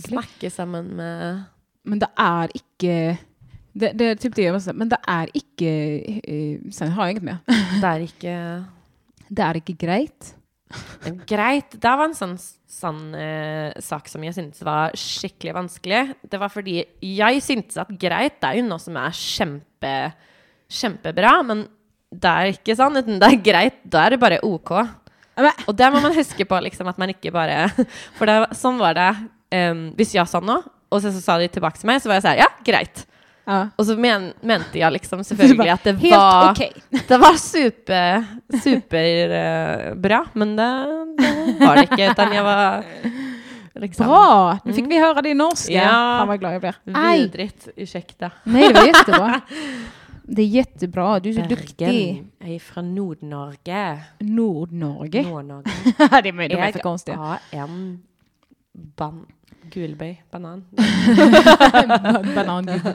snakke 0.08 0.50
sammen 0.50 0.84
med 0.96 1.42
Men 1.84 1.98
det 1.98 2.08
är 2.16 2.48
icke... 2.54 3.16
Det, 3.72 3.92
det 3.92 4.04
är 4.04 4.14
typ 4.16 4.34
det 4.34 4.42
jag 4.42 4.52
måste 4.52 4.64
säga. 4.64 4.74
Men 4.78 4.88
det 4.88 4.96
är 5.06 5.28
icke... 5.34 5.70
Eh, 6.24 6.70
sen 6.72 6.88
har 6.88 7.04
jag 7.04 7.10
inget 7.10 7.22
mer. 7.22 7.36
Det 7.80 7.86
er 7.88 8.00
ikke 8.00 8.64
Det 9.28 9.42
är 9.42 9.56
icke 9.56 9.72
greit. 9.72 10.34
Greit. 11.28 11.74
Det 11.76 11.92
var 11.92 12.06
en 12.06 12.16
sånn, 12.16 12.34
sånn 12.70 13.02
eh, 13.18 13.74
sak 13.82 14.08
som 14.10 14.24
jeg 14.24 14.36
syntes 14.36 14.64
var 14.66 14.94
skikkelig 14.98 15.54
vanskelig. 15.56 16.02
Det 16.30 16.40
var 16.40 16.52
fordi 16.52 16.80
jeg 17.04 17.44
syntes 17.44 17.80
at 17.82 17.92
greit 18.00 18.38
det 18.40 18.50
er 18.50 18.60
jo 18.60 18.66
noe 18.68 18.82
som 18.82 18.98
er 19.00 19.16
kjempe, 19.16 19.94
kjempebra, 20.72 21.36
men 21.46 21.66
det 22.12 22.32
er 22.32 22.52
ikke 22.52 22.76
sånn. 22.78 22.98
uten 23.00 23.20
Det 23.20 23.28
er 23.28 23.44
greit, 23.44 23.78
da 23.84 24.06
er 24.06 24.14
det 24.14 24.22
bare 24.22 24.42
OK. 24.46 24.74
Og 25.66 25.72
det 25.76 25.88
må 25.92 26.02
man 26.04 26.14
huske 26.16 26.44
på, 26.48 26.58
liksom, 26.66 26.90
at 26.90 26.98
man 27.00 27.12
ikke 27.14 27.32
bare 27.32 27.64
For 28.18 28.28
det, 28.28 28.52
sånn 28.58 28.76
var 28.80 28.98
det 28.98 29.08
um, 29.72 29.86
hvis 29.96 30.12
jeg 30.18 30.28
sa 30.28 30.42
noe, 30.44 30.60
og 30.92 31.00
så, 31.00 31.12
så 31.14 31.22
sa 31.24 31.38
de 31.40 31.48
tilbake 31.48 31.80
til 31.80 31.88
meg, 31.88 32.02
så 32.02 32.10
var 32.10 32.20
jeg 32.20 32.26
sånn 32.26 32.42
Ja, 32.42 32.50
greit. 32.66 33.06
Ja. 33.44 33.68
Og 33.76 33.86
så 33.86 33.96
men, 33.96 34.30
mente 34.40 34.78
jeg 34.78 34.92
liksom 34.92 35.24
selvfølgelig 35.24 35.70
at 35.72 35.84
det 35.84 35.96
Helt 35.98 36.16
var 36.16 36.50
okej. 36.50 36.72
Det 37.08 37.18
var 37.18 37.36
super, 37.40 38.24
superbra, 38.62 40.24
men 40.32 40.56
det, 40.56 40.70
det 41.18 41.66
var 41.66 41.80
det 41.80 41.88
ikke. 41.90 42.10
Utan 42.10 42.34
jeg 42.34 42.44
var 42.44 42.84
liksom 43.74 44.06
Bra! 44.06 44.58
Nu 44.64 44.72
fick 44.72 44.86
vi 44.90 44.98
höra 44.98 45.22
din 45.22 45.38
norska. 45.38 45.72
Ja. 45.72 46.18
Fan 46.18 46.28
vad 46.28 46.40
glad 46.40 46.54
jag 46.54 46.60
blir. 46.60 46.74
Vidrigt. 46.84 47.68
Ursäkta. 47.76 48.30
Nej, 48.44 48.68
det 48.68 48.74
var 48.74 48.86
jättebra. 48.86 49.40
Det 50.24 50.42
är 50.42 50.46
jättebra. 50.46 51.20
Du 51.20 51.30
är 51.30 51.34
så 51.34 51.48
duktig. 51.48 51.86
Bergen. 51.86 52.30
Jeg 52.38 52.54
er 52.54 52.58
fra 52.58 52.82
Nord-Norge. 52.82 54.04
Nord-Norge. 54.18 55.22
Nord-Norge. 55.22 55.72
det 56.22 56.28
är, 56.28 56.48
de 56.48 56.56
är 56.56 56.72
för 56.72 56.78
konstiga. 56.78 57.16
har 57.16 57.38
en 57.50 58.02
ban 59.62 59.70
gulbøy. 59.70 60.14
Banan. 60.32 60.64
Banangubbe. 62.34 62.94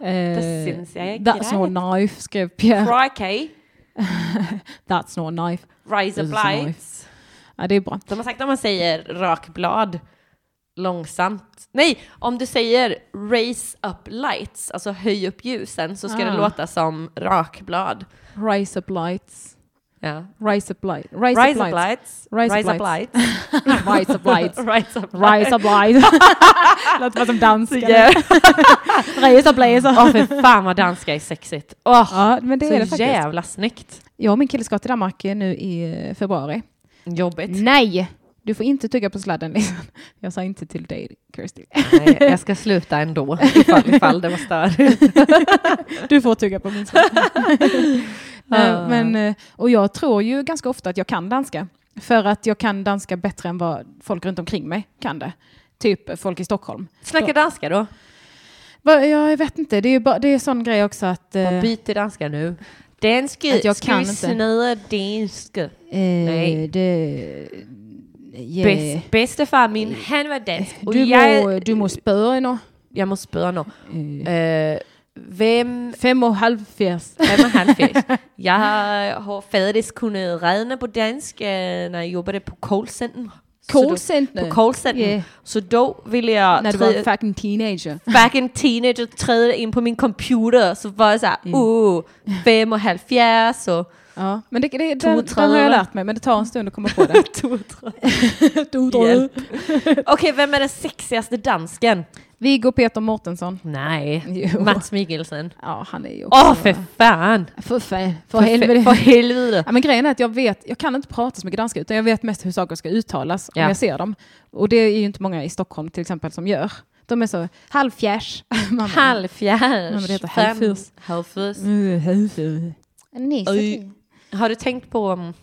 Det 0.00 0.06
Eh, 0.06 0.64
syns 0.64 0.94
jeg 0.96 1.14
er 1.14 1.18
That's 1.18 1.52
no 1.52 1.60
greit. 1.66 1.70
knife, 1.74 2.22
skrev 2.22 2.48
Pierre. 2.48 2.86
Crikey. 2.86 3.48
That's 4.90 5.16
no 5.16 5.30
knife. 5.30 5.66
Rise 5.90 6.22
Det 6.22 6.28
så 6.28 6.36
lights. 6.48 7.06
Ja, 7.58 7.66
det 7.66 7.74
är 7.74 7.80
bra. 7.80 7.98
De 8.08 8.18
har 8.18 8.24
sagt 8.24 8.40
att 8.40 8.46
man 8.48 8.56
säger 8.56 9.04
rakblad 9.04 10.00
långsamt. 10.76 11.68
Nej, 11.72 11.98
om 12.18 12.38
du 12.38 12.46
säger 12.46 12.94
raise 13.30 13.76
up 13.82 14.08
lights, 14.08 14.70
alltså 14.70 14.92
höj 14.92 15.28
upp 15.28 15.44
ljusen, 15.44 15.96
så 15.96 16.08
ska 16.08 16.18
det 16.24 16.30
Ah. 16.32 16.36
låta 16.36 16.66
som 16.66 17.10
rakblad. 17.16 18.04
Rise 18.34 18.78
up 18.78 18.90
lights. 18.90 19.49
Ja. 20.02 20.24
Rise 20.50 20.72
up 20.72 20.84
light. 20.84 21.06
Rise, 21.12 21.40
Rise 21.40 21.50
up 21.50 21.72
lights. 21.72 22.28
lights. 22.30 22.50
Rise 22.52 22.60
up 22.60 22.80
lights. 22.80 23.08
lights. 23.16 23.86
Rise 23.86 24.14
up 24.14 24.24
lights. 24.24 24.58
Rise 24.58 24.98
up 25.00 25.14
Rise 25.14 25.54
up 25.56 25.62
lights. 25.64 26.06
Låter 27.00 27.16
bara 27.18 27.26
som 27.26 27.38
danska. 27.38 28.10
Rise 29.16 29.50
up 29.50 29.56
lights. 29.58 29.86
Åh 29.86 30.12
fy 30.12 30.26
fan 30.26 30.64
vad 30.64 30.76
danska 30.76 31.14
är 31.14 31.18
sexigt. 31.20 31.74
Åh, 31.84 32.08
Ja, 32.12 32.38
men 32.42 32.58
det 32.58 32.66
är 32.66 32.70
det 32.70 32.86
så 32.86 32.90
faktiskt. 32.90 33.00
jävla 33.10 33.42
snyggt. 33.42 34.00
Jag 34.16 34.32
och 34.32 34.38
min 34.38 34.48
kille 34.48 34.64
ska 34.64 34.78
till 34.78 34.88
Danmark 34.88 35.24
nu 35.24 35.54
i 35.54 36.04
eh, 36.08 36.14
februari. 36.14 36.62
Jobbigt. 37.04 37.50
Nej! 37.62 38.08
Du 38.42 38.54
får 38.54 38.66
inte 38.66 38.88
tugga 38.88 39.10
på 39.10 39.18
sladden. 39.18 39.52
Liksom. 39.52 39.76
Jag 40.20 40.32
sa 40.32 40.42
inte 40.42 40.66
till 40.66 40.84
dig, 40.84 41.08
Kirsty. 41.36 41.64
Nej, 41.92 42.16
jag 42.20 42.40
ska 42.40 42.54
sluta 42.54 42.98
ändå 42.98 43.38
ifall, 43.54 43.94
ifall 43.94 44.20
det 44.20 44.28
var 44.28 44.36
störigt. 44.36 45.18
Du 46.08 46.20
får 46.20 46.34
tugga 46.34 46.60
på 46.60 46.70
min 46.70 46.86
sladd. 46.86 47.18
Eh. 48.52 48.88
Men, 48.88 49.16
eh, 49.16 49.34
och 49.52 49.70
jag 49.70 49.92
tror 49.94 50.22
ju 50.22 50.42
ganska 50.42 50.68
ofta 50.68 50.90
att 50.90 50.96
jag 50.96 51.06
kan 51.06 51.28
danska. 51.28 51.66
För 52.00 52.24
att 52.24 52.46
jag 52.46 52.58
kan 52.58 52.84
danska 52.84 53.16
bättre 53.16 53.48
än 53.48 53.58
vad 53.58 53.86
folk 54.02 54.24
runt 54.26 54.38
omkring 54.38 54.68
mig 54.68 54.88
kan 55.00 55.18
det. 55.18 55.32
Typ 55.78 56.18
folk 56.20 56.40
i 56.40 56.44
Stockholm. 56.44 56.86
Snacka 57.02 57.32
danska 57.32 57.68
då. 57.68 57.86
Jag 58.82 59.36
vet 59.36 59.58
inte, 59.58 59.80
det 59.80 59.88
är 59.88 59.90
ju 59.90 60.00
bara, 60.00 60.18
det 60.18 60.28
är 60.28 60.38
sån 60.38 60.64
grej 60.64 60.84
också 60.84 61.06
att... 61.06 61.36
eh, 61.36 61.60
Byt 61.60 61.84
till 61.84 61.94
danska 61.94 62.28
nu. 62.28 62.54
Danska, 63.00 63.54
Att 63.54 63.64
jag 63.64 63.76
ska 63.76 63.86
kan 63.86 63.98
vi 63.98 64.06
snöa 64.06 64.74
danska? 64.74 65.62
eh, 65.64 65.70
Nej. 66.00 66.68
det... 66.68 67.48
Yeah. 68.34 68.64
Bäst, 68.94 69.10
Bedstefar 69.10 69.68
min, 69.68 69.96
han 70.06 70.28
var 70.28 70.40
dansk. 70.40 70.76
Du, 70.80 71.04
jag, 71.04 71.44
må, 71.44 71.58
du 71.58 71.74
må 71.74 71.88
spørge 71.88 72.40
nu. 72.40 72.58
jag 72.88 73.08
måste 73.08 73.22
spöra 73.24 73.50
nu. 73.50 73.60
Eh, 74.26 74.34
Eh, 74.34 74.78
vem 75.28 75.94
fem 76.00 76.22
och 76.22 76.36
halvfjerds. 76.36 77.12
Vem 77.18 77.28
er 77.46 77.48
han 77.48 77.74
fisk? 77.74 78.06
Jeg 78.38 78.54
har, 78.56 79.20
har 79.20 79.44
faktisk 79.52 79.94
kunnet 79.94 80.42
regne 80.42 80.76
på 80.76 80.86
dansk, 80.86 81.40
øh, 81.40 81.46
når 81.90 81.98
jeg 81.98 82.12
jobbede 82.12 82.40
på 82.40 82.56
callcenter. 82.68 83.40
Så 83.62 83.72
Call 83.72 83.88
då- 83.88 83.96
center. 83.96 84.44
På 84.48 84.54
call 84.54 84.74
center. 84.74 85.08
Yeah. 85.08 85.22
Så 85.44 85.60
då 85.60 86.02
ville 86.06 86.32
jag 86.32 86.62
När 86.62 86.72
du 86.72 86.78
var 86.78 86.92
fucking 87.04 87.34
teenager. 87.34 87.98
back 88.12 88.34
in 88.34 88.48
teenager 88.48 89.06
träda 89.06 89.52
in 89.54 89.72
på 89.72 89.80
min 89.80 89.96
computer 89.96 90.74
så 90.74 90.88
var 90.88 91.10
jag 91.10 91.20
såhär, 91.20 91.36
Mm. 91.44 91.54
oh, 91.60 92.02
fem 92.44 92.72
och 92.72 92.80
halvfjerds 92.80 93.68
och 93.68 93.92
Ja, 94.14 94.40
men 94.50 94.62
det, 94.62 94.68
det, 94.68 94.78
den, 94.78 95.00
Två 95.26 95.40
den 95.40 95.50
har 95.50 95.58
jag 95.58 95.70
lärt 95.70 95.94
mig, 95.94 96.04
men 96.04 96.14
det 96.14 96.20
tar 96.20 96.38
en 96.38 96.46
stund 96.46 96.68
att 96.68 96.74
komma 96.74 96.88
på 96.88 97.04
det. 97.04 97.14
Hjälp. 99.06 99.32
Okej, 100.06 100.32
vem 100.32 100.54
är 100.54 100.60
den 100.60 100.68
sexigaste 100.68 101.36
dansken? 101.36 102.04
Viggo 102.42 102.72
Peter 102.72 103.00
Mortensson. 103.00 103.58
Nej, 103.62 104.24
Jo. 104.28 104.60
Mats 104.60 104.92
Mikkelsen. 104.92 105.52
Ja, 105.62 105.86
han 105.88 106.06
är 106.06 106.10
ju 106.10 106.24
också... 106.24 106.40
Åh, 106.44 106.54
för 106.54 106.74
fan! 106.98 107.46
För, 107.56 107.78
fan, 107.80 108.12
för 108.28 108.38
För 108.38 108.40
helvete. 108.46 108.82
För 108.82 108.92
helvete. 108.92 109.62
Ja, 109.66 109.72
men 109.72 109.82
grejen 109.82 110.06
är 110.06 110.10
att 110.10 110.20
jag 110.20 110.28
vet, 110.34 110.62
jag 110.68 110.78
kan 110.78 110.94
inte 110.94 111.08
prata 111.08 111.40
så 111.40 111.46
mycket 111.46 111.58
danska 111.58 111.80
utan 111.80 111.96
jag 111.96 112.02
vet 112.04 112.22
mest 112.22 112.46
hur 112.46 112.52
saker 112.52 112.76
ska 112.76 112.88
uttalas 112.88 113.50
Ja. 113.54 113.62
om 113.62 113.68
jag 113.68 113.76
ser 113.76 113.98
dem. 113.98 114.14
Och 114.50 114.68
det 114.68 114.76
är 114.76 114.98
ju 114.98 115.04
inte 115.04 115.22
många 115.22 115.44
i 115.44 115.48
Stockholm 115.48 115.90
till 115.90 116.00
exempel 116.00 116.32
som 116.32 116.46
gör. 116.46 116.72
De 117.06 117.22
är 117.22 117.26
så 117.26 117.48
halvfjärs. 117.68 118.44
Halvfjärs. 118.94 119.60
Det 120.06 120.12
heter 120.12 120.28
halvfjärs. 120.28 120.78
Halvfjärs. 121.00 121.58
"Mm, 121.58 122.00
halvfjärs." 122.00 122.74
Nej, 123.12 123.44
så 123.46 123.52
Oj. 123.52 123.58
fint. 123.72 123.96
Har 124.40 124.48
du 124.48 124.54
tänkt 124.54 124.90
på, 124.90 125.10
um, 125.10 125.34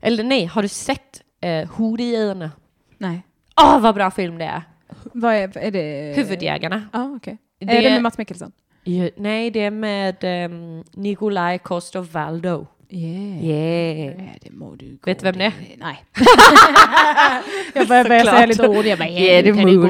eller 0.00 0.24
nej, 0.24 0.44
har 0.46 0.62
du 0.62 0.68
sett 0.68 1.22
eh, 1.40 1.68
Hordjägarna? 1.70 2.50
Nej. 2.98 3.22
Åh, 3.62 3.80
vad 3.80 3.94
bra 3.94 4.10
film 4.10 4.38
det 4.38 4.44
är! 4.44 4.62
Vad 5.12 5.34
är, 5.34 5.58
är 5.58 5.70
det? 5.70 6.12
Huvudjägarna. 6.16 6.88
Ja, 6.92 7.12
okej. 7.16 7.38
Det- 7.58 7.76
Är 7.78 7.82
det 7.82 7.90
med 7.90 8.02
Mats 8.02 8.18
Mikkelsen? 8.18 8.52
Ju- 8.84 9.10
Nej, 9.16 9.50
det 9.50 9.60
är 9.60 9.70
med 9.70 10.50
um, 10.50 10.84
Nikolaj 10.92 11.58
Coster-Waldau. 11.58 12.66
Yeah. 12.92 13.44
Yeah. 13.44 14.16
Ja, 14.18 14.30
det 14.42 14.50
må 14.52 14.74
du 14.74 14.98
Vet 15.04 15.18
du 15.18 15.24
vem 15.24 15.38
det 15.38 15.44
är? 15.44 15.52
Nej. 15.78 16.04
jag 17.74 17.88
börjar 17.88 18.04
börja 18.04 18.24
säga 18.24 18.46
lite 18.46 18.68
ord. 18.68 18.84
Jag 18.86 18.98
bara, 18.98 19.08
Yeah, 19.08 19.44
det 19.44 19.52
må 19.52 19.68
du 19.68 19.76
gå. 19.80 19.86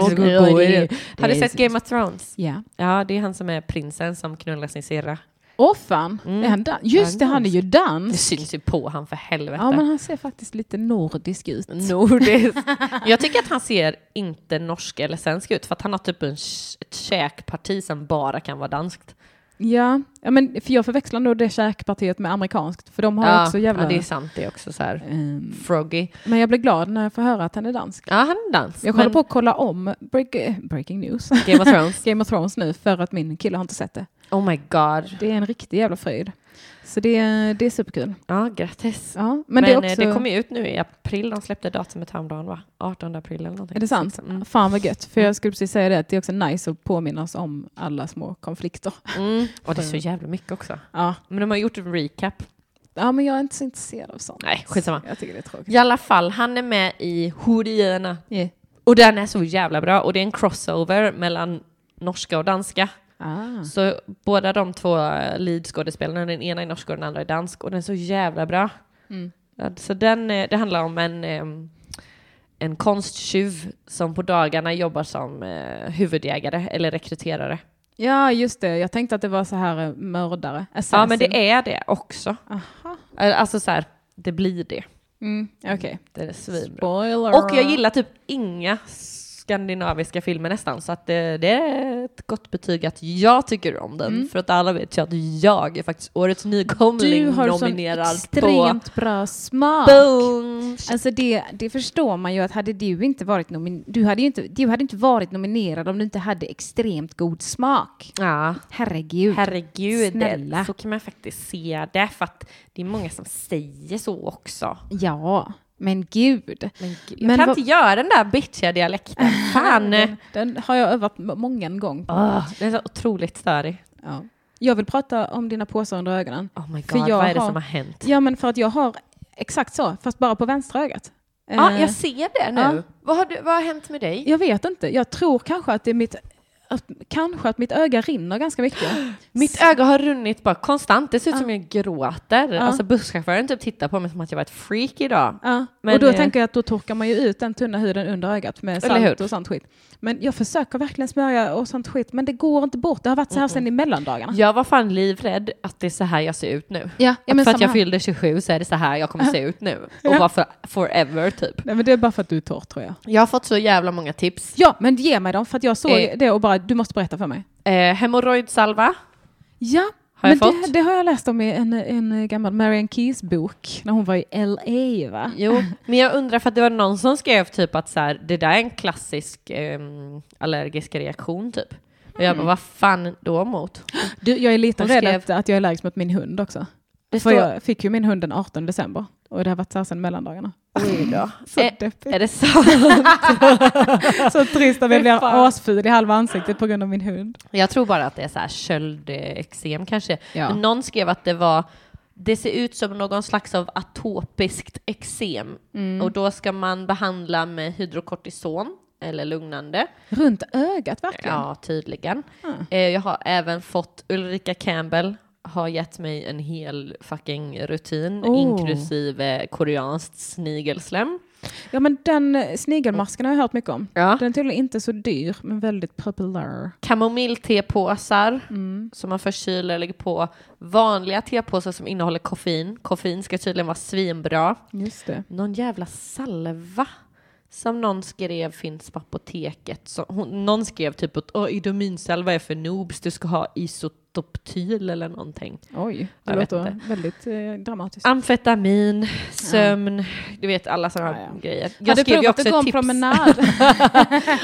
Har 1.21 1.29
du 1.29 1.35
sett 1.35 1.53
Game 1.53 1.77
of 1.77 1.83
Thrones? 1.83 2.33
Ja. 2.37 2.63
Ja, 2.77 3.05
det 3.09 3.17
är 3.17 3.21
han 3.21 3.35
som 3.35 3.51
är 3.51 3.61
prinsen 3.61 4.17
som 4.17 4.37
knullar 4.37 4.67
sin 4.69 4.83
syrra. 4.83 5.19
Åh 5.61 5.75
fan, 5.75 6.19
Mm. 6.27 6.45
är 6.45 6.49
han 6.49 6.63
dan- 6.63 6.79
Just 6.83 7.19
det, 7.19 7.25
Han 7.25 7.47
är 7.47 7.51
ju 7.51 7.61
Det 7.61 7.79
dans. 7.79 8.21
syns 8.27 8.55
ju 8.55 8.59
på 8.61 8.89
han 8.89 9.07
för 9.07 9.17
helvete. 9.17 9.59
Ja, 9.63 9.71
men 9.71 9.87
han 9.87 9.99
ser 9.99 10.17
faktiskt 10.17 10.55
lite 10.55 10.77
nordisk 10.77 11.49
ut. 11.49 11.69
Nordisk. 11.69 12.57
Jag 13.07 13.21
tycker 13.21 13.39
att 13.39 13.49
han 13.49 13.61
ser 13.61 13.97
inte 14.15 14.59
norsk 14.59 15.01
eller 15.01 15.17
svensk 15.17 15.51
ut 15.51 15.67
för 15.67 15.75
att 15.75 15.83
han 15.83 15.93
har 15.93 15.99
typ 15.99 16.23
en, 16.23 16.33
ett 16.33 16.95
käkparti 16.95 17.85
som 17.85 18.07
bara 18.07 18.41
kan 18.41 18.59
vara 18.59 18.69
danskt. 18.69 19.15
Ja, 19.63 20.01
ja 20.23 20.31
men 20.31 20.61
för 20.61 20.73
jag 20.73 20.85
förväxlar 20.85 21.21
nog 21.21 21.37
det 21.37 21.49
käkpartiet 21.49 22.19
med 22.19 22.33
amerikanskt, 22.33 22.89
för 22.89 23.03
de 23.03 23.19
har 23.19 23.37
ju 23.41 23.47
också 23.47 23.59
jävla... 23.59 23.83
ja, 23.83 23.89
det 23.89 23.97
är 23.97 24.03
sant. 24.03 24.31
Det 24.35 24.45
är 24.45 24.49
också 24.49 24.73
så 24.73 24.83
här 24.83 25.03
Ehm, 25.11 25.55
froggy. 25.65 26.09
men 26.25 26.39
jag 26.39 26.49
blir 26.49 26.59
glad 26.59 26.89
när 26.89 27.03
jag 27.03 27.13
får 27.13 27.23
höra 27.23 27.45
att 27.45 27.55
han 27.55 27.67
är 27.67 27.73
dansk. 27.73 28.05
Ja, 28.07 28.15
han 28.15 28.29
är 28.31 28.53
dansk. 28.53 28.79
Jag 28.85 28.93
håller 28.93 29.05
men 29.05 29.13
på 29.13 29.19
att 29.19 29.29
kolla 29.29 29.55
om 29.55 29.95
break, 30.01 30.37
Breaking 30.63 31.01
News, 31.01 31.29
Game 31.47 31.59
of 31.63 31.69
Thrones. 31.69 32.03
Game 32.05 32.23
of 32.23 32.29
Thrones 32.29 32.57
nu, 32.57 32.73
för 32.73 32.99
att 32.99 33.13
min 33.13 33.37
kille 33.37 33.57
har 33.57 33.63
inte 33.63 33.75
sett 33.75 33.95
det. 33.95 34.07
Oh 34.31 34.45
my 34.45 34.57
god. 34.57 35.17
Det 35.21 35.31
är 35.31 35.35
en 35.35 35.47
riktig 35.47 35.79
jävla 35.79 35.97
fröjd. 35.97 36.33
Så 36.85 37.01
det, 37.01 37.19
det 37.53 37.67
är 37.67 37.71
superkul. 37.71 38.15
Ja, 38.27 38.51
grattis. 38.57 39.13
Ja, 39.17 39.29
men, 39.29 39.45
Men, 39.47 39.65
det 39.65 39.73
eh, 39.73 39.79
också... 39.79 39.95
det 39.97 40.13
kommer 40.13 40.31
ju 40.31 40.37
ut 40.37 40.51
nu 40.51 40.67
i 40.67 40.79
april. 40.79 41.31
De 41.31 41.41
släppte 41.41 41.71
datumet 41.71 42.11
häromdagen 42.11 42.47
va? 42.47 42.61
18 42.79 43.17
april 43.17 43.41
eller 43.41 43.51
någonting. 43.51 43.77
Är 43.77 43.81
det 43.81 43.89
sant? 43.89 44.19
Mm. 44.19 44.45
Fan 44.45 44.71
vad 44.71 44.85
gött. 44.85 45.05
För 45.05 45.21
jag 45.21 45.37
skulle 45.37 45.53
precis 45.53 45.73
säga 45.73 45.89
det, 45.89 45.99
att 45.99 46.09
det 46.09 46.17
är 46.17 46.19
också 46.19 46.33
nice 46.33 46.71
att 46.71 46.85
påminna 46.85 47.23
oss 47.23 47.35
om 47.35 47.69
alla 47.75 48.07
små 48.07 48.35
konflikter. 48.35 48.93
Mm. 49.17 49.47
Och 49.65 49.75
det 49.75 49.81
är 49.81 49.85
så 49.85 49.97
jävla 49.97 50.29
mycket 50.29 50.53
också. 50.53 50.79
Ja. 50.93 51.15
Men 51.29 51.41
de 51.41 51.51
har 51.51 51.59
gjort 51.59 51.79
en 51.79 51.93
recap. 51.93 52.43
ja, 52.95 53.13
men 53.13 53.25
jag 53.25 53.37
är 53.37 53.41
inte 53.41 53.55
så 53.55 53.65
intresserad 53.65 54.11
av 54.11 54.19
sånt. 54.19 54.43
Nej, 54.43 54.65
skitsamma. 54.69 55.03
Jag 55.09 55.19
tycker 55.19 55.33
det 55.33 55.39
är 55.41 55.43
tråkigt. 55.43 55.69
I 55.69 55.77
alla 55.77 55.97
fall, 55.97 56.31
han 56.31 56.59
är 56.59 56.63
med 56.63 56.93
i 56.99 57.33
Horierna. 57.37 58.17
Yeah. 58.29 58.49
Och 58.85 58.97
den 58.97 59.19
är 59.19 59.27
så 59.27 59.45
jävla 59.45 59.81
bra. 59.81 60.01
Och 60.01 60.13
det 60.13 60.19
är 60.19 60.25
en 60.25 60.33
crossover 60.33 61.13
mellan 61.13 61.61
norska 62.01 62.39
och 62.39 62.45
danska. 62.45 62.89
Ah. 63.21 63.65
Så 63.65 63.95
båda 64.25 64.53
de 64.53 64.73
två 64.73 64.97
leadskådespelarna, 65.37 66.27
den 66.27 66.43
ena 66.43 66.63
är 66.63 66.67
norsk 66.67 66.91
och 66.91 66.97
den 66.97 67.03
andra 67.05 67.21
är 67.21 67.25
dansk. 67.25 67.65
Och 67.65 67.71
den 67.71 67.79
är 67.79 67.83
så 67.83 67.93
jävla 67.95 68.47
bra. 68.47 68.69
Mm. 69.11 69.33
Ja, 69.57 69.71
Så 69.77 69.95
den, 69.95 70.31
eh, 70.31 70.49
det 70.51 70.57
handlar 70.57 70.85
om 70.85 70.99
en, 70.99 71.25
em, 71.25 71.71
en 72.59 72.77
konsttjuv 72.77 73.73
som 73.87 74.15
på 74.15 74.23
dagarna 74.23 74.73
jobbar 74.73 75.03
som 75.03 75.43
eh, 75.43 75.91
huvudjägare 75.91 76.69
eller 76.71 76.91
rekryterare. 76.91 77.59
Ja, 77.97 78.33
just 78.33 78.61
det. 78.61 78.79
Jag 78.79 78.93
tänkte 78.93 79.15
att 79.15 79.23
det 79.23 79.29
var 79.29 79.45
så 79.45 79.57
här 79.57 79.87
eh, 79.89 79.93
mördare. 79.97 80.67
Ja, 80.73 80.79
Assassin. 80.79 81.09
men 81.09 81.19
det 81.19 81.51
är 81.51 81.63
det 81.63 81.83
också. 81.87 82.37
Aha. 82.51 82.97
Eh, 83.19 83.41
Alltså 83.41 83.61
så 83.61 83.71
här, 83.71 83.85
det 84.15 84.33
blir 84.33 84.65
det. 84.65 84.83
Mm, 85.21 85.49
Okej. 85.65 85.99
Det 86.13 86.21
är 86.23 86.33
svinbra. 86.33 86.77
Spoiler. 86.77 87.45
Och 87.45 87.51
jag 87.57 87.71
gillar 87.71 87.91
typ 87.91 88.07
inga 88.27 88.79
skandinaviska 89.51 90.21
filmer 90.21 90.49
nästan, 90.49 90.81
så 90.81 90.93
att 90.93 91.07
det, 91.07 91.39
det 91.39 91.49
är 91.51 92.05
ett 92.05 92.27
gott 92.27 92.51
betyg 92.51 92.87
att 92.87 93.03
jag 93.03 93.47
tycker 93.47 93.79
om 93.79 93.99
den. 93.99 94.15
Mm. 94.15 94.29
För 94.29 94.39
att 94.39 94.51
alla 94.51 94.73
vet 94.73 94.99
ju 94.99 95.03
att 95.03 95.13
jag 95.43 95.79
är 95.79 95.83
faktiskt 95.83 96.11
årets 96.15 96.45
nykomling 96.45 97.25
Du 97.25 97.31
har 97.31 97.49
sån 97.49 97.61
nominerad 97.61 98.07
på 98.07 98.13
extremt 98.13 98.95
bra 98.95 99.27
smak. 99.27 99.87
Boom! 99.89 100.77
Alltså 100.91 101.11
det, 101.11 101.43
det 101.53 101.71
förstår 101.71 102.17
man 102.17 102.35
ju 102.35 102.41
att 102.41 102.51
hade 102.53 102.73
du 102.73 103.05
inte 103.05 103.25
varit 103.25 103.49
nomin- 103.51 103.85
du 103.87 104.05
hade 104.05 104.23
inte, 104.23 104.43
du 104.43 104.69
hade 104.69 104.83
inte 104.83 104.97
varit 104.97 105.31
nominerad 105.31 105.89
om 105.89 105.99
du 105.99 106.05
inte 106.05 106.19
hade 106.19 106.47
extremt 106.47 107.15
god 107.17 107.43
smak. 107.43 108.13
Ja, 108.19 108.55
Herregud. 108.71 109.35
herregud. 109.37 110.13
Snälla. 110.13 110.65
Så 110.65 110.73
kan 110.73 110.91
man 110.91 111.01
faktiskt 111.01 111.49
se 111.49 111.87
det, 111.93 112.09
för 112.09 112.25
att 112.25 112.51
det 112.73 112.83
är 112.83 112.87
många 112.87 113.11
som 113.11 113.25
säger 113.25 113.99
så 113.99 114.27
också. 114.29 114.79
ja, 114.91 115.53
men 115.81 116.07
gud. 116.11 116.71
Men 116.79 116.89
gud, 117.09 117.19
jag 117.19 117.27
Men 117.27 117.39
kan 117.39 117.49
vad- 117.49 117.59
inte 117.59 117.71
göra 117.71 117.97
den 117.97 118.09
där 118.09 118.25
bitchiga 118.25 118.73
dialekten. 118.73 119.31
Fan! 119.53 119.91
Den, 119.91 120.17
den 120.33 120.57
har 120.67 120.75
jag 120.75 120.93
övat 120.93 121.19
många 121.19 121.69
gånger. 121.71 122.05
Åh, 122.09 122.49
den 122.59 122.69
är 122.69 122.79
så 122.79 122.85
otroligt 122.85 123.37
störig. 123.37 123.85
Ja. 124.03 124.23
Jag 124.59 124.75
vill 124.75 124.85
prata 124.87 125.27
om 125.33 125.49
dina 125.49 125.67
påsar 125.67 125.99
under 125.99 126.13
ögonen. 126.13 126.49
Oh 126.55 126.71
my 126.73 126.83
För 126.83 126.99
god, 126.99 127.09
jag 127.09 127.17
vad 127.17 127.27
är 127.27 127.35
det 127.35 127.41
har- 127.41 127.47
som 127.47 127.55
har 127.57 127.63
hänt? 127.63 128.05
Ja, 128.07 128.21
men 128.21 128.37
för 128.37 128.49
att 128.49 128.57
jag 128.57 128.69
har 128.69 128.95
exakt 129.37 129.75
så, 129.75 129.97
fast 130.03 130.19
bara 130.19 130.35
på 130.37 130.47
vänstra 130.47 130.83
ögat. 130.85 131.13
Ja, 131.51 131.71
Eh, 131.73 131.81
jag 131.81 131.91
ser 131.91 132.29
det 132.47 132.53
nu. 132.53 132.61
ja. 132.61 132.83
Vad, 133.03 133.17
har 133.17 133.25
du, 133.25 133.41
vad 133.43 133.55
har 133.55 133.63
hänt 133.63 133.89
med 133.89 134.01
dig? 134.01 134.25
Jag 134.31 134.39
vet 134.39 134.65
inte. 134.65 134.95
Jag 134.95 135.11
tror 135.11 135.39
kanske 135.39 135.73
att 135.73 135.85
det 135.85 135.91
är 135.91 135.95
mitt 135.95 136.15
att, 136.71 136.85
kanske 137.09 137.49
att 137.49 137.59
mitt 137.59 137.73
öga 137.73 138.01
rinner 138.01 138.39
ganska 138.39 138.63
mycket. 138.63 138.89
Mitt 139.33 139.63
öga 139.63 139.85
har 139.85 139.99
runnit 139.99 140.43
bara 140.43 140.55
konstant. 140.55 141.11
Det 141.13 141.21
ser 141.21 141.31
ut 141.31 141.35
Ja. 141.35 141.41
som 141.41 141.51
jag 141.51 141.69
gråter. 141.69 142.53
Ja. 142.53 142.61
Alltså 142.61 142.83
busschauffören 142.83 143.49
typ 143.49 143.61
tittar 143.61 143.89
på 143.89 144.01
mig 144.01 144.11
som 144.11 144.21
att 144.21 144.33
jag 144.33 144.37
var 144.37 144.43
ett 144.43 144.51
freak 144.51 145.01
idag. 145.01 145.39
Ja. 145.43 145.67
Men, 145.83 145.95
och 145.95 146.01
då 146.01 146.07
eh, 146.09 146.17
tänker 146.17 146.39
jag 146.41 146.45
att 146.45 146.53
då 146.53 146.63
torkar 146.63 146.95
man 146.95 147.09
ju 147.09 147.15
ut 147.15 147.41
den 147.41 147.55
tunna 147.55 147.79
huden 147.79 148.09
under 148.09 148.29
ögat 148.35 148.63
med 148.63 148.83
salt 148.83 149.21
och 149.21 149.31
sånt 149.31 149.49
skit. 149.49 149.63
Men 150.03 150.19
jag 150.21 150.35
försöker 150.35 150.79
verkligen 150.79 151.09
smörja 151.09 151.55
och 151.55 151.69
sånt 151.69 151.89
skit, 151.89 152.13
men 152.13 152.25
det 152.25 152.33
går 152.33 152.65
inte 152.65 152.79
bort. 152.79 153.03
Det 153.03 153.09
har 153.09 153.17
varit 153.17 153.33
så 153.33 153.39
här 153.41 153.49
sedan 153.49 153.67
i 153.67 153.71
mellandagarna. 153.71 154.33
Jag 154.37 154.53
var 154.53 154.65
fan 154.65 154.95
livrädd 154.95 155.51
att 155.63 155.81
det 155.81 155.87
är 155.87 155.91
så 155.91 156.05
här 156.05 156.21
jag 156.21 156.35
ser 156.35 156.51
ut 156.51 156.71
nu. 156.71 156.91
Ja, 156.97 157.15
ja 157.27 157.35
men 157.35 157.45
för 157.45 157.53
att 157.53 157.61
jag 157.61 157.69
här. 157.69 157.73
fyllde 157.75 158.01
27 158.01 158.41
så 158.41 158.53
är 158.53 158.59
det 158.59 158.65
så 158.65 158.75
här 158.75 158.97
jag 158.97 159.11
kommer 159.11 159.25
se 159.25 159.41
ut 159.41 159.61
nu. 159.61 159.77
Och 160.05 160.15
Ja. 160.15 160.19
bara 160.19 160.29
för, 160.29 160.45
forever 160.69 161.31
typ. 161.31 161.65
Nej, 161.65 161.75
men 161.75 161.85
det 161.85 161.93
är 161.93 161.97
bara 161.97 162.13
för 162.13 162.23
att 162.23 162.29
du 162.29 162.37
är 162.37 162.41
torr 162.41 162.61
tror 162.61 162.85
jag. 162.85 162.95
Jag 163.05 163.23
har 163.23 163.27
fått 163.27 163.45
så 163.45 163.57
jävla 163.57 163.93
många 163.93 164.13
tips. 164.13 164.53
Ja, 164.57 164.77
men 164.81 164.97
ge 164.97 165.21
mig 165.21 165.33
dem 165.33 165.47
för 165.47 165.57
att 165.57 165.65
jag 165.65 165.77
såg 165.77 165.91
Eh. 165.91 166.19
det 166.19 166.31
och 166.31 166.41
bara, 166.41 166.59
du 166.67 166.75
måste 166.75 166.95
berätta 166.95 167.19
för 167.19 167.27
mig. 167.27 167.45
Eh, 167.65 167.95
hemorrojdsalva 167.95 168.95
Ja, 169.59 169.81
har 170.15 170.29
men 170.29 170.39
jag 170.39 170.39
fått. 170.39 170.67
det, 170.67 170.73
det 170.73 170.81
har 170.81 170.93
jag 170.93 171.05
läst 171.05 171.29
om 171.29 171.41
i 171.41 171.53
en, 171.53 171.73
en 171.73 172.29
gammal 172.29 172.53
Marianne 172.53 172.89
Keys 172.91 173.23
bok 173.23 173.81
när 173.85 173.93
hon 173.93 174.05
var 174.05 174.15
i 174.15 174.25
LA 174.33 175.11
va? 175.11 175.33
Jo, 175.37 175.63
men 175.87 175.99
jag 175.99 176.15
undrar 176.15 176.39
för 176.39 176.49
att 176.49 176.55
det 176.55 176.61
var 176.61 176.71
någon 176.71 176.99
som 176.99 177.17
skrev 177.17 177.45
typ 177.45 177.75
att 177.75 177.89
så 177.89 178.01
här, 178.01 178.21
det 178.29 178.37
där 178.37 178.51
är 178.51 178.57
en 178.59 178.71
klassisk 178.71 179.41
ehm, 179.51 180.23
allergisk 180.39 180.95
reaktion 180.95 181.53
typ. 181.53 181.75
Och 182.15 182.23
jag 182.25 182.37
bara, 182.37 182.47
vad 182.47 182.59
fan 182.59 183.17
då 183.21 183.45
mot? 183.45 183.83
Du, 184.21 184.37
jag 184.39 184.55
är 184.55 184.59
lite 184.59 184.85
rädd 184.85 185.31
att 185.31 185.49
jag 185.49 185.55
är 185.55 185.57
allergisk 185.57 185.85
mot 185.85 185.97
min 185.97 186.11
hund 186.11 186.41
också. 186.41 186.67
Det 187.11 187.21
För 187.21 187.31
står- 187.31 187.33
jag 187.43 187.63
fick 187.63 187.85
ju 187.85 187.91
min 187.91 188.05
hund 188.05 188.21
den 188.21 188.33
18 188.33 188.67
december 188.67 189.05
och 189.29 189.45
det 189.45 189.51
har 189.51 189.57
varit 189.57 189.73
så 189.73 189.79
här 189.79 189.85
sedan 189.85 190.01
mellandagarna. 190.01 190.53
Oj 190.75 191.09
då. 191.13 191.31
Så 191.47 191.61
Eh, 191.61 191.73
deppigt. 191.79 192.07
Är 192.15 192.19
det 192.19 192.29
så? 192.29 192.47
Så 194.33 194.45
trist 194.45 194.83
att 194.83 194.91
jag 194.91 195.01
blir 195.03 195.19
asful 195.47 195.87
i 195.87 195.89
halva 195.89 196.15
ansiktet 196.15 196.59
på 196.59 196.67
grund 196.67 196.83
av 196.83 196.89
min 196.89 197.01
hund. 197.01 197.39
Jag 197.51 197.71
tror 197.71 197.87
bara 197.87 198.07
att 198.07 198.17
det 198.17 198.23
är 198.23 198.29
så 198.29 198.39
här 198.39 198.49
köldexem 198.49 199.87
kanske. 199.87 200.19
Ja. 200.33 200.49
Men 200.49 200.61
någon 200.63 200.83
skrev 200.83 201.09
att 201.09 201.25
det 201.25 201.35
var 201.35 201.65
det 202.15 202.37
ser 202.37 202.51
ut 202.51 202.75
som 202.77 202.99
någon 202.99 203.23
slags 203.23 203.55
av 203.55 203.71
atopiskt 203.75 204.79
eksem 204.87 205.57
Mm. 205.75 206.03
och 206.03 206.13
då 206.13 206.31
ska 206.31 206.53
man 206.53 206.87
behandla 206.87 207.47
med 207.47 207.73
hydrokortison 207.73 208.77
eller 209.03 209.25
lugnande. 209.25 209.87
Runt 210.09 210.43
ögat 210.53 211.05
verkligen. 211.05 211.37
Ja, 211.37 211.55
tydligen. 211.55 212.23
Eh, 212.71 212.79
Jag 212.79 213.01
har 213.01 213.19
även 213.25 213.63
fått 213.63 214.05
Ulrika 214.09 214.55
Campbell 214.55 215.15
har 215.43 215.69
gett 215.69 215.99
mig 215.99 216.25
en 216.25 216.39
hel 216.39 216.97
fucking 217.01 217.61
rutin 217.67 218.25
Oh. 218.25 218.41
inklusive 218.41 219.47
koreanskt 219.47 220.19
snigelslem. 220.19 221.19
Ja 221.71 221.81
men 221.81 221.97
den 222.05 222.37
eh, 222.37 222.57
snigelmasken 222.57 223.27
har 223.27 223.33
jag 223.33 223.41
hört 223.43 223.53
mycket 223.53 223.71
om. 223.71 223.89
Ja. 223.95 224.17
Den 224.21 224.29
är 224.29 224.33
tydligen 224.33 224.59
inte 224.59 224.81
så 224.81 224.93
dyr 224.93 225.37
men 225.43 225.61
väldigt 225.61 225.97
populär. 225.97 226.71
Kamomiltepåsar 226.81 228.41
Mm. 228.51 228.91
som 228.93 229.11
man 229.11 229.19
förkyler 229.19 229.79
lägger 229.79 229.93
på. 229.95 230.29
Vanliga 230.59 231.23
tepåsar 231.23 231.73
som 231.73 231.89
innehåller 231.89 232.19
koffein. 232.19 232.77
Koffein 232.83 233.23
ska 233.23 233.39
tydligen 233.39 233.67
vara 233.67 233.75
svinbra. 233.75 234.57
Just 234.73 235.07
det. 235.07 235.25
Någon 235.29 235.53
jävla 235.53 235.87
salva 235.87 236.87
som 237.51 237.81
någon 237.81 238.03
skrev 238.03 238.53
finns 238.53 238.91
på 238.91 238.99
apoteket. 238.99 239.89
Så 239.89 240.05
hon, 240.09 240.45
någon 240.47 240.65
skrev 240.65 240.93
typ 240.93 241.17
att 241.17 241.31
oh, 241.31 241.53
idominsalva 241.55 242.33
är 242.33 242.39
för 242.39 242.55
noobs, 242.55 243.01
du 243.01 243.11
ska 243.11 243.29
ha 243.29 243.53
isotoptyl 243.55 244.91
eller 244.91 245.09
någonting. 245.09 245.59
Oj, 245.77 245.97
det 246.25 246.33
Jag 246.33 246.41
låter 246.41 246.69
inte. 246.69 246.89
väldigt 246.89 247.27
eh, 247.27 247.65
dramatiskt. 247.65 248.07
Amfetamin, 248.07 249.07
sömn, 249.33 250.05
du 250.41 250.47
vet 250.47 250.67
alla 250.67 250.91
sådana 250.91 251.11
Ja, 251.21 251.29
ja. 251.35 251.41
grejer. 251.43 251.73
Har 251.87 251.95
du 251.97 252.05
provat 252.05 252.39
att 252.41 252.51
gå 252.51 252.59
en 252.59 252.73
promenad? 252.73 253.37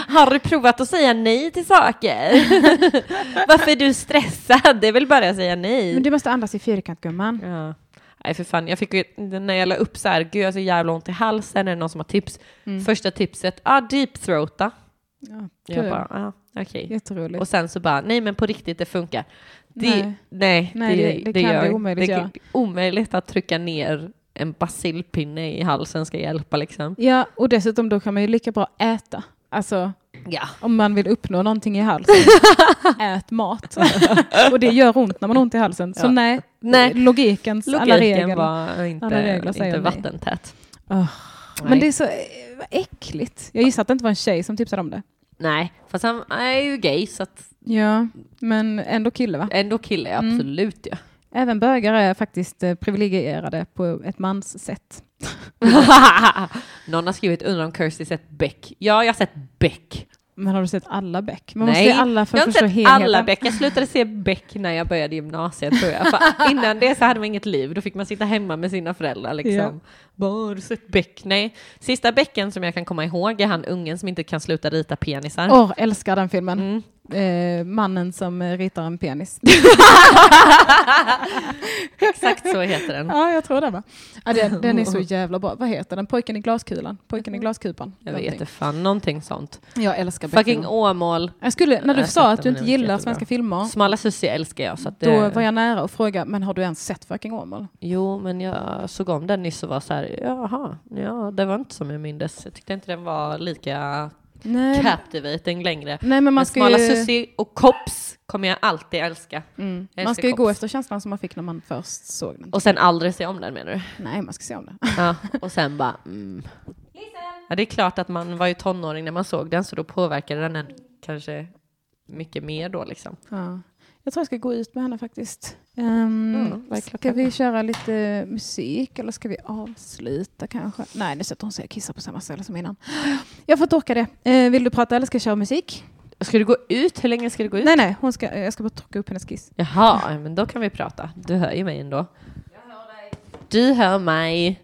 Har 0.09 0.31
du 0.31 0.39
provat 0.39 0.81
att 0.81 0.89
säga 0.89 1.13
nej 1.13 1.51
till 1.51 1.67
saker? 1.67 2.31
Varför 3.49 3.71
är 3.71 3.77
du 3.77 3.95
stressad? 3.95 4.81
Det 4.81 4.87
är 4.89 4.93
väl 4.93 5.07
bara 5.07 5.31
att 5.31 5.37
säga 5.37 5.57
nej. 5.57 5.95
Men 5.95 6.03
du 6.03 6.11
måste 6.11 6.31
andas 6.31 6.55
i 6.55 6.59
fyrkant 6.59 7.01
gumman. 7.01 7.41
Ja. 7.45 7.75
Nej 8.27 8.35
för 8.35 8.45
fan, 8.45 8.69
jag 8.69 8.79
fick 8.79 8.95
ju, 8.95 9.05
när 9.17 9.55
jag 9.55 9.69
la 9.69 9.75
upp 9.75 9.97
så 9.97 10.09
här, 10.09 10.23
gud 10.23 10.43
jag 10.43 10.47
har 10.47 10.53
så 10.53 10.59
jävla 10.59 10.93
ont 10.93 11.09
i 11.09 11.13
halsen, 11.13 11.69
är 11.69 11.73
det 11.73 11.79
någon 11.79 11.89
som 11.89 11.99
har 11.99 12.05
tips? 12.05 12.41
Mm. 12.65 12.85
Första 12.85 13.11
tipset, 13.11 13.61
ah, 13.63 13.81
deep 13.81 14.15
throata. 14.21 14.71
Ja, 15.19 15.49
Jag 15.67 15.85
bara, 15.91 16.07
ah, 16.11 16.33
okej. 16.63 16.87
Jätteroligt. 16.91 17.41
Och 17.41 17.49
sen 17.49 17.69
så 17.69 17.81
bara, 17.81 18.01
nej 18.01 18.21
men 18.21 18.35
på 18.35 18.47
riktigt 18.47 18.79
det 18.79 18.85
funkar. 18.85 19.25
Det, 19.69 19.89
Nej. 19.91 20.13
nej, 20.29 20.73
Nej, 20.75 20.97
det- 21.25 21.33
det 21.33 21.43
kan 21.43 21.53
gör- 21.53 21.63
det 21.63 21.71
omöjligt 21.73 22.07
det 22.07 22.13
är 22.13 22.19
göra. 22.19 22.31
omöjligt 22.53 23.15
att 23.15 23.27
trycka 23.27 23.59
ner 23.59 24.11
en 24.35 24.53
basilpinne 24.59 25.53
i 25.59 25.63
halsen 25.63 26.07
ska 26.07 26.19
hjälpa 26.19 26.57
liksom. 26.57 26.95
Ja, 26.99 27.27
och 27.37 27.49
dessutom 27.49 27.89
då 27.89 28.01
kan 28.01 28.15
man 28.15 28.23
ju 28.23 28.27
lika 28.29 28.53
bra 28.53 28.69
äta. 28.79 29.23
Alltså 29.49 29.93
Ja. 30.29 30.49
om 30.61 30.77
man 30.77 30.95
vill 30.95 31.07
uppnå 31.09 31.43
någonting 31.43 31.79
i 31.79 31.81
halsen, 31.81 32.15
ät 33.01 33.31
mat. 33.31 33.77
och 34.53 34.61
det 34.61 34.67
gör 34.67 34.97
ont 34.99 35.21
när 35.21 35.29
man 35.29 35.37
har 35.37 35.43
ont 35.43 35.55
i 35.55 35.59
halsen. 35.59 35.95
Så 35.95 36.07
Ja. 36.07 36.11
nej, 36.11 36.41
Nej. 36.61 36.95
logikens 36.95 37.69
alla 37.69 37.79
Logiken 37.79 37.99
regler. 38.19 38.37
var 38.37 38.85
inte, 38.85 39.07
alla 39.07 39.23
regler 39.23 39.53
säger 39.53 39.67
inte 39.67 39.79
vattentät. 39.81 40.55
Åh, 40.91 41.07
Men 41.65 41.81
det 41.81 41.87
är 41.87 41.93
så 41.93 42.05
eh, 42.05 42.11
äckligt. 42.71 43.51
Jag 43.53 43.65
gissar 43.65 43.83
att 43.83 43.89
det 43.89 43.93
inte 43.93 44.03
var 44.05 44.11
en 44.11 44.15
tjej 44.17 44.43
som 44.43 44.57
tipsade 44.57 44.81
om 44.81 44.91
det. 44.91 45.03
Nej, 45.39 45.73
fast 45.89 46.05
han 46.05 46.23
är 46.31 46.61
ju 46.61 46.77
gay 46.77 47.07
så 47.07 47.23
att 47.23 47.43
Ja, 47.65 48.07
men 48.41 48.79
ändå 48.79 49.11
kille 49.11 49.39
va? 49.39 49.49
ändå 49.53 49.79
kille, 49.79 50.11
Mm. 50.11 50.35
absolut 50.35 50.87
ja. 50.91 50.97
Även 51.35 51.61
bögar 51.61 51.93
är 51.95 52.15
faktiskt 52.15 52.63
eh, 52.63 52.75
privilegierade 52.75 53.67
på 53.75 54.01
ett 54.05 54.19
mans 54.19 54.65
sätt. 54.65 55.03
Någon 56.87 57.07
har 57.07 57.13
skrivit 57.13 57.43
undrar 57.43 57.65
om 57.65 57.73
Kirsty 57.73 58.05
sett 58.05 58.31
Beck. 58.31 58.73
Ja, 58.79 59.05
jag 59.05 59.13
har 59.13 59.17
sett 59.17 59.35
Beck. 59.59 60.07
Men 60.39 60.55
har 60.55 60.61
du 60.63 60.69
sett 60.69 60.85
alla 60.87 61.23
Beck? 61.23 61.55
Man 61.55 61.67
Nej, 61.67 61.85
måste 61.85 61.95
se 61.97 62.01
alla 62.01 62.27
för 62.27 62.39
jag 62.39 62.43
har 62.43 62.49
inte 62.49 62.59
sett 62.61 62.71
helheten. 62.71 63.03
alla 63.03 63.23
Beck. 63.23 63.39
Jag 63.43 63.55
slutade 63.55 63.87
se 63.87 64.05
Beck 64.05 64.55
när 64.55 64.71
jag 64.73 64.87
började 64.89 65.15
gymnasiet 65.15 65.81
tror 65.81 65.93
jag. 65.93 66.07
För 66.11 66.51
innan 66.51 66.79
det 66.79 66.99
så 66.99 67.05
hade 67.05 67.21
man 67.21 67.25
inget 67.25 67.47
liv. 67.47 67.75
Då 67.75 67.81
fick 67.81 67.95
man 67.95 68.07
sitta 68.07 68.25
hemma 68.25 68.57
med 68.57 68.71
sina 68.71 68.95
föräldrar 68.95 69.35
liksom. 69.35 69.57
Bara, 69.59 69.81
sett 70.63 70.89
Beck? 70.89 71.25
Nej. 71.25 71.55
Sista 71.81 72.13
Becken 72.13 72.53
som 72.53 72.63
jag 72.63 72.75
kan 72.75 72.85
komma 72.85 73.05
ihåg 73.05 73.41
är 73.41 73.47
han 73.47 73.65
ungen 73.65 73.99
som 73.99 74.09
inte 74.09 74.25
kan 74.25 74.41
sluta 74.41 74.71
rita 74.71 74.97
penisar. 74.97 75.49
Åh, 75.51 75.73
älskar 75.77 76.17
den 76.17 76.29
filmen. 76.29 76.59
Mm. 76.59 76.83
Eh, 77.13 77.65
mannen 77.65 78.13
som 78.13 78.43
eh, 78.43 78.59
ritar 78.59 78.83
en 78.83 78.99
penis. 78.99 79.41
Exakt 81.99 82.51
så 82.51 82.61
heter 82.61 82.95
den. 82.95 83.09
ja, 83.09 83.31
jag 83.31 83.45
tror 83.45 83.61
det 83.61 83.71
va. 83.71 83.83
Ja, 84.25 84.33
den, 84.33 84.61
den 84.61 84.79
är 84.79 84.85
så 84.85 84.99
jävla 85.15 85.39
bra. 85.39 85.55
Vad 85.55 85.69
heter 85.69 85.97
den? 85.97 86.07
Pojken 86.07 86.37
i 86.37 86.41
glaskulan? 86.41 86.99
Pojken 87.09 87.35
i 87.35 87.39
glaskupan? 87.39 87.93
Jag 87.99 88.07
Någonting. 88.13 88.31
vet 88.31 88.41
inte 88.41 88.53
fan, 88.53 88.83
någonting 88.83 89.23
sånt. 89.23 89.61
Jag 89.75 89.99
älskar 89.99 90.29
Fucking 90.29 90.61
Beck. 90.61 90.71
Åmål. 90.71 91.31
Jag 91.41 91.53
skulle, 91.53 91.81
när 91.81 91.87
Jag 91.87 91.97
du 91.97 92.01
har 92.01 92.07
sa 92.07 92.31
att 92.31 92.43
du 92.43 92.49
inte 92.49 92.65
gillar 92.65 92.99
svenska 92.99 93.27
filmer, 93.27 93.65
Smala 93.65 93.97
Sussie 93.97 94.31
älskar 94.31 94.65
jag. 94.65 94.79
Så 94.79 94.93
det... 94.99 95.21
då 95.21 95.29
var 95.29 95.43
jag 95.43 95.55
nära 95.55 95.81
att 95.81 95.91
fråga, 95.91 96.25
men 96.25 96.43
har 96.43 96.55
du 96.55 96.63
ens 96.63 96.85
sett 96.85 97.05
Fucking 97.05 97.33
Åmål? 97.33 97.67
Jo, 97.81 98.19
men 98.19 98.41
jag 98.41 98.91
såg 98.91 99.09
om 99.09 99.27
den 99.27 99.43
nyss 99.43 99.63
och 99.63 99.69
var 99.69 99.81
så 99.81 99.95
här, 99.95 100.05
jaha, 100.23 100.79
ja, 100.91 101.31
det 101.35 101.45
var 101.45 101.55
inte 101.55 101.75
som 101.75 101.91
jag 101.91 102.01
mindes. 102.01 102.45
Jag 102.45 102.55
tyckte 102.55 102.73
inte 102.73 102.87
den 102.93 103.05
var 103.05 103.39
lika 103.39 104.11
Nej, 104.43 104.83
captivating 104.83 105.63
längre. 105.63 105.99
nej 106.03 106.09
men 106.11 106.25
Men 106.25 106.35
man 106.35 106.47
ska 106.47 106.61
Smala 106.61 106.79
ju... 106.79 106.89
Sussie 106.89 107.27
och 107.37 107.55
Kops 107.55 108.19
kommer 108.27 108.49
jag 108.49 108.59
alltid 108.63 109.01
älska. 109.01 109.43
Mm. 109.59 109.89
Jag 109.95 110.05
Man 110.05 110.15
ska 110.15 110.27
ju 110.27 110.33
gå 110.33 110.37
Kops. 110.45 110.51
efter 110.53 110.69
känslan 110.69 111.01
som 111.01 111.11
man 111.11 111.19
fick 111.19 111.37
när 111.37 111.43
man 111.43 111.61
först 111.61 112.05
såg 112.07 112.35
den. 112.39 112.53
Och 112.53 112.63
sen 112.63 112.79
aldrig 112.79 113.15
se 113.15 113.27
om 113.27 113.41
den 113.41 113.55
menar 113.55 113.73
du? 113.73 113.81
Nej, 114.05 114.23
man 114.23 114.33
ska 114.35 114.43
se 114.43 114.57
om 114.57 114.67
det. 114.67 114.77
Ja, 114.97 115.17
och 115.41 115.53
sen 115.53 115.77
bara, 115.77 115.97
mm. 116.07 116.43
Ja, 117.49 117.57
det 117.57 117.63
är 117.63 117.67
klart 117.67 117.99
att 117.99 118.09
man 118.09 118.37
var 118.37 118.47
ju 118.47 118.55
tonåring 118.55 119.05
när 119.05 119.13
man 119.13 119.25
såg 119.25 119.51
den, 119.51 119.65
så 119.65 119.77
då 119.77 119.85
påverkade 119.85 120.41
den 120.41 120.57
en 120.57 120.67
kanske 121.03 121.47
mycket 122.09 122.45
mer 122.45 122.69
då 122.69 122.85
liksom. 122.85 123.17
Ja. 123.29 123.61
Jag 124.07 124.13
tror 124.13 124.21
jag 124.21 124.27
ska 124.27 124.37
gå 124.37 124.55
ut 124.55 124.75
med 124.75 124.85
henne 124.85 124.99
faktiskt. 124.99 125.57
Um, 125.77 126.65
är 126.71 126.99
ska 126.99 127.13
vi 127.13 127.31
köra 127.31 127.63
lite 127.63 128.27
musik 128.29 128.99
eller 128.99 129.13
ska 129.13 129.29
vi 129.29 129.37
avsluta 129.45 130.47
kanske? 130.47 130.85
Nej, 130.93 131.17
nu 131.17 131.25
sätter 131.25 131.43
hon 131.43 131.53
sig 131.53 131.65
och 131.65 131.71
kissar 131.71 131.95
på 131.95 132.01
samma 132.01 132.21
ställe 132.21 132.45
som 132.45 132.57
innan. 132.57 132.77
Jag 133.47 133.59
får 133.59 133.65
inte 133.65 133.77
orka 133.77 133.95
det. 133.95 134.07
Eh, 134.31 134.51
vill 134.51 134.65
du 134.65 134.71
prata 134.71 134.97
eller 134.97 135.07
ska 135.07 135.15
jag 135.15 135.23
köra 135.23 135.37
musik? 135.37 135.85
Ska 136.21 136.39
du 136.39 136.45
gå 136.45 136.57
ut? 136.69 137.05
Hur 137.05 137.09
länge 137.09 137.31
ska 137.31 137.43
du 137.43 137.49
gå 137.49 137.59
ut? 137.59 137.65
Nej, 137.65 137.77
nej, 137.77 137.97
hon 138.01 138.13
ska, 138.13 138.39
jag 138.39 138.53
ska 138.53 138.63
bara 138.63 138.71
torka 138.71 138.99
upp 138.99 139.09
hennes 139.09 139.25
kiss. 139.25 139.51
Jaha, 139.57 140.03
ja, 140.13 140.19
men 140.19 140.35
då 140.35 140.47
kan 140.47 140.61
vi 140.63 140.71
prata. 140.71 141.11
Du 141.15 141.35
hör 141.35 141.53
ju 141.53 141.65
mig 141.65 141.81
ändå. 141.81 142.07
Du 143.49 143.73
hör 143.73 143.99
mig. 143.99 144.63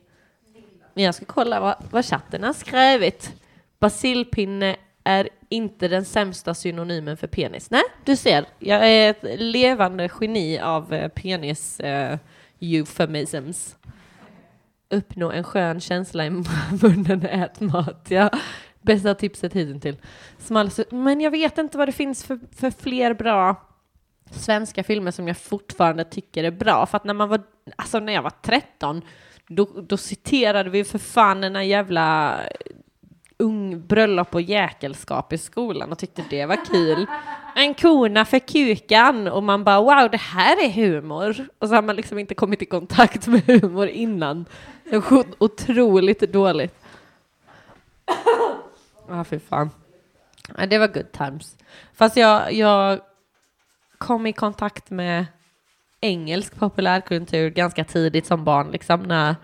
Men 0.95 1.05
jag 1.05 1.15
ska 1.15 1.25
kolla 1.25 1.61
vad, 1.61 1.75
vad 1.91 2.05
chatten 2.05 2.43
har 2.43 2.53
skrivit. 2.53 3.33
Basilpinne 3.79 4.77
är 5.05 5.29
inte 5.53 5.89
den 5.89 6.05
sämsta 6.05 6.55
synonymen 6.55 7.17
för 7.17 7.27
penis. 7.27 7.71
Nej, 7.71 7.83
du 8.05 8.17
ser. 8.17 8.47
Jag 8.59 8.91
är 8.91 9.11
ett 9.11 9.41
levande 9.41 10.09
geni 10.21 10.59
av 10.59 10.93
eh, 10.93 11.09
penis 11.09 11.81
uh, 11.85 12.19
euphemisms. 12.61 13.77
Uppnå 14.91 15.31
en 15.31 15.45
skön 15.45 15.81
känsla 15.81 16.27
i 16.27 16.31
munnen, 16.83 17.27
ät 17.27 17.61
mat. 17.61 18.07
Ja. 18.09 18.31
Bästa 18.81 19.15
tipset 19.15 19.53
hittills. 19.53 19.99
Men 20.91 21.21
jag 21.21 21.31
vet 21.31 21.59
inte 21.59 21.79
vad 21.79 21.89
det 21.89 21.93
finns 21.93 22.25
för, 22.25 22.41
för 22.57 22.71
fler 22.71 23.15
bra 23.15 23.69
svenska 24.31 24.85
filmer 24.85 25.11
som 25.11 25.29
jag 25.29 25.37
fortfarande 25.37 26.05
tycker 26.05 26.45
är 26.45 26.51
bra. 26.51 26.87
För 26.87 26.97
att 26.97 27.05
när 27.05 27.15
man 27.15 27.29
var, 27.29 27.43
alltså 27.77 27.99
när 27.99 28.13
jag 28.13 28.23
var 28.23 28.33
13, 28.43 29.03
då, 29.49 29.65
då 29.65 29.97
citerade 29.97 30.71
vi 30.71 30.85
för 30.85 30.99
fan 30.99 31.41
den 31.41 31.57
här 31.57 31.63
jävla 31.63 32.39
ung 33.43 33.87
bröllop 33.87 34.35
och 34.35 34.43
jäkelskap 34.43 35.33
i 35.33 35.39
skolan 35.39 35.93
och 35.93 35.99
tyckte 35.99 36.25
det 36.31 36.47
var 36.47 36.65
kul. 36.67 37.07
En 37.57 37.75
kona 37.75 38.25
för 38.25 38.39
kukan 38.39 39.29
och 39.29 39.43
man 39.43 39.65
bara 39.65 39.81
wow, 39.81 40.11
det 40.11 40.21
här 40.21 40.65
är 40.65 40.71
humor. 40.71 41.47
Och 41.59 41.69
så 41.69 41.75
har 41.75 41.83
man 41.83 41.97
liksom 41.97 42.19
inte 42.19 42.35
kommit 42.35 42.63
i 42.63 42.67
kontakt 42.67 43.27
med 43.27 43.43
humor 43.47 43.87
innan. 43.87 44.45
Det 44.91 45.11
var 45.11 45.25
otroligt 45.39 46.33
dåligt. 46.33 46.75
Ja, 49.09 49.21
ah, 49.21 49.25
fy 49.25 49.39
fan. 49.39 49.71
Ja, 50.59 50.67
det 50.67 50.79
var 50.79 50.89
good 50.89 51.13
times. 51.13 51.57
Fast 51.95 52.17
jag, 52.17 52.53
jag 52.53 53.01
kom 53.99 54.27
i 54.27 54.33
kontakt 54.33 54.91
med 54.91 55.27
engelsk 56.01 56.59
populärkultur 56.59 57.51
ganska 57.51 57.85
tidigt 57.85 58.27
som 58.27 58.45
barn. 58.45 58.71
Liksom, 58.71 59.03
när 59.03 59.37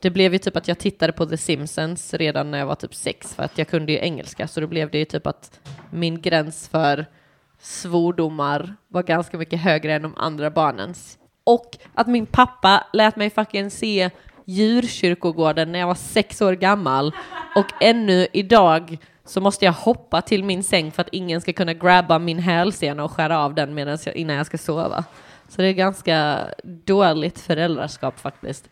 det 0.00 0.10
blev 0.10 0.32
ju 0.32 0.38
typ 0.38 0.56
att 0.56 0.68
jag 0.68 0.78
tittade 0.78 1.12
på 1.12 1.26
The 1.26 1.36
Simpsons 1.36 2.14
redan 2.14 2.50
när 2.50 2.58
jag 2.58 2.66
var 2.66 2.74
typ 2.74 2.94
sex 2.94 3.34
för 3.34 3.42
att 3.42 3.58
jag 3.58 3.68
kunde 3.68 3.92
ju 3.92 3.98
engelska 3.98 4.48
så 4.48 4.60
då 4.60 4.66
blev 4.66 4.90
det 4.90 4.98
ju 4.98 5.04
typ 5.04 5.26
att 5.26 5.60
min 5.90 6.20
gräns 6.20 6.68
för 6.68 7.06
svordomar 7.60 8.76
var 8.88 9.02
ganska 9.02 9.38
mycket 9.38 9.60
högre 9.60 9.94
än 9.94 10.02
de 10.02 10.14
andra 10.16 10.50
barnens. 10.50 11.18
Och 11.44 11.78
att 11.94 12.06
min 12.06 12.26
pappa 12.26 12.86
lät 12.92 13.16
mig 13.16 13.30
fucking 13.30 13.70
se 13.70 14.10
djurkyrkogården 14.44 15.72
när 15.72 15.78
jag 15.78 15.86
var 15.86 15.94
sex 15.94 16.42
år 16.42 16.52
gammal 16.52 17.12
och 17.56 17.66
ännu 17.80 18.26
idag 18.32 18.98
så 19.24 19.40
måste 19.40 19.64
jag 19.64 19.72
hoppa 19.72 20.22
till 20.22 20.44
min 20.44 20.62
säng 20.62 20.92
för 20.92 21.02
att 21.02 21.08
ingen 21.12 21.40
ska 21.40 21.52
kunna 21.52 21.74
grabba 21.74 22.18
min 22.18 22.38
hälsena 22.38 23.04
och 23.04 23.10
skära 23.10 23.38
av 23.38 23.54
den 23.54 23.78
jag, 23.78 24.16
innan 24.16 24.36
jag 24.36 24.46
ska 24.46 24.58
sova. 24.58 25.04
Så 25.48 25.62
det 25.62 25.68
är 25.68 25.72
ganska 25.72 26.46
dåligt 26.64 27.38
föräldraskap 27.38 28.20
faktiskt. 28.20 28.68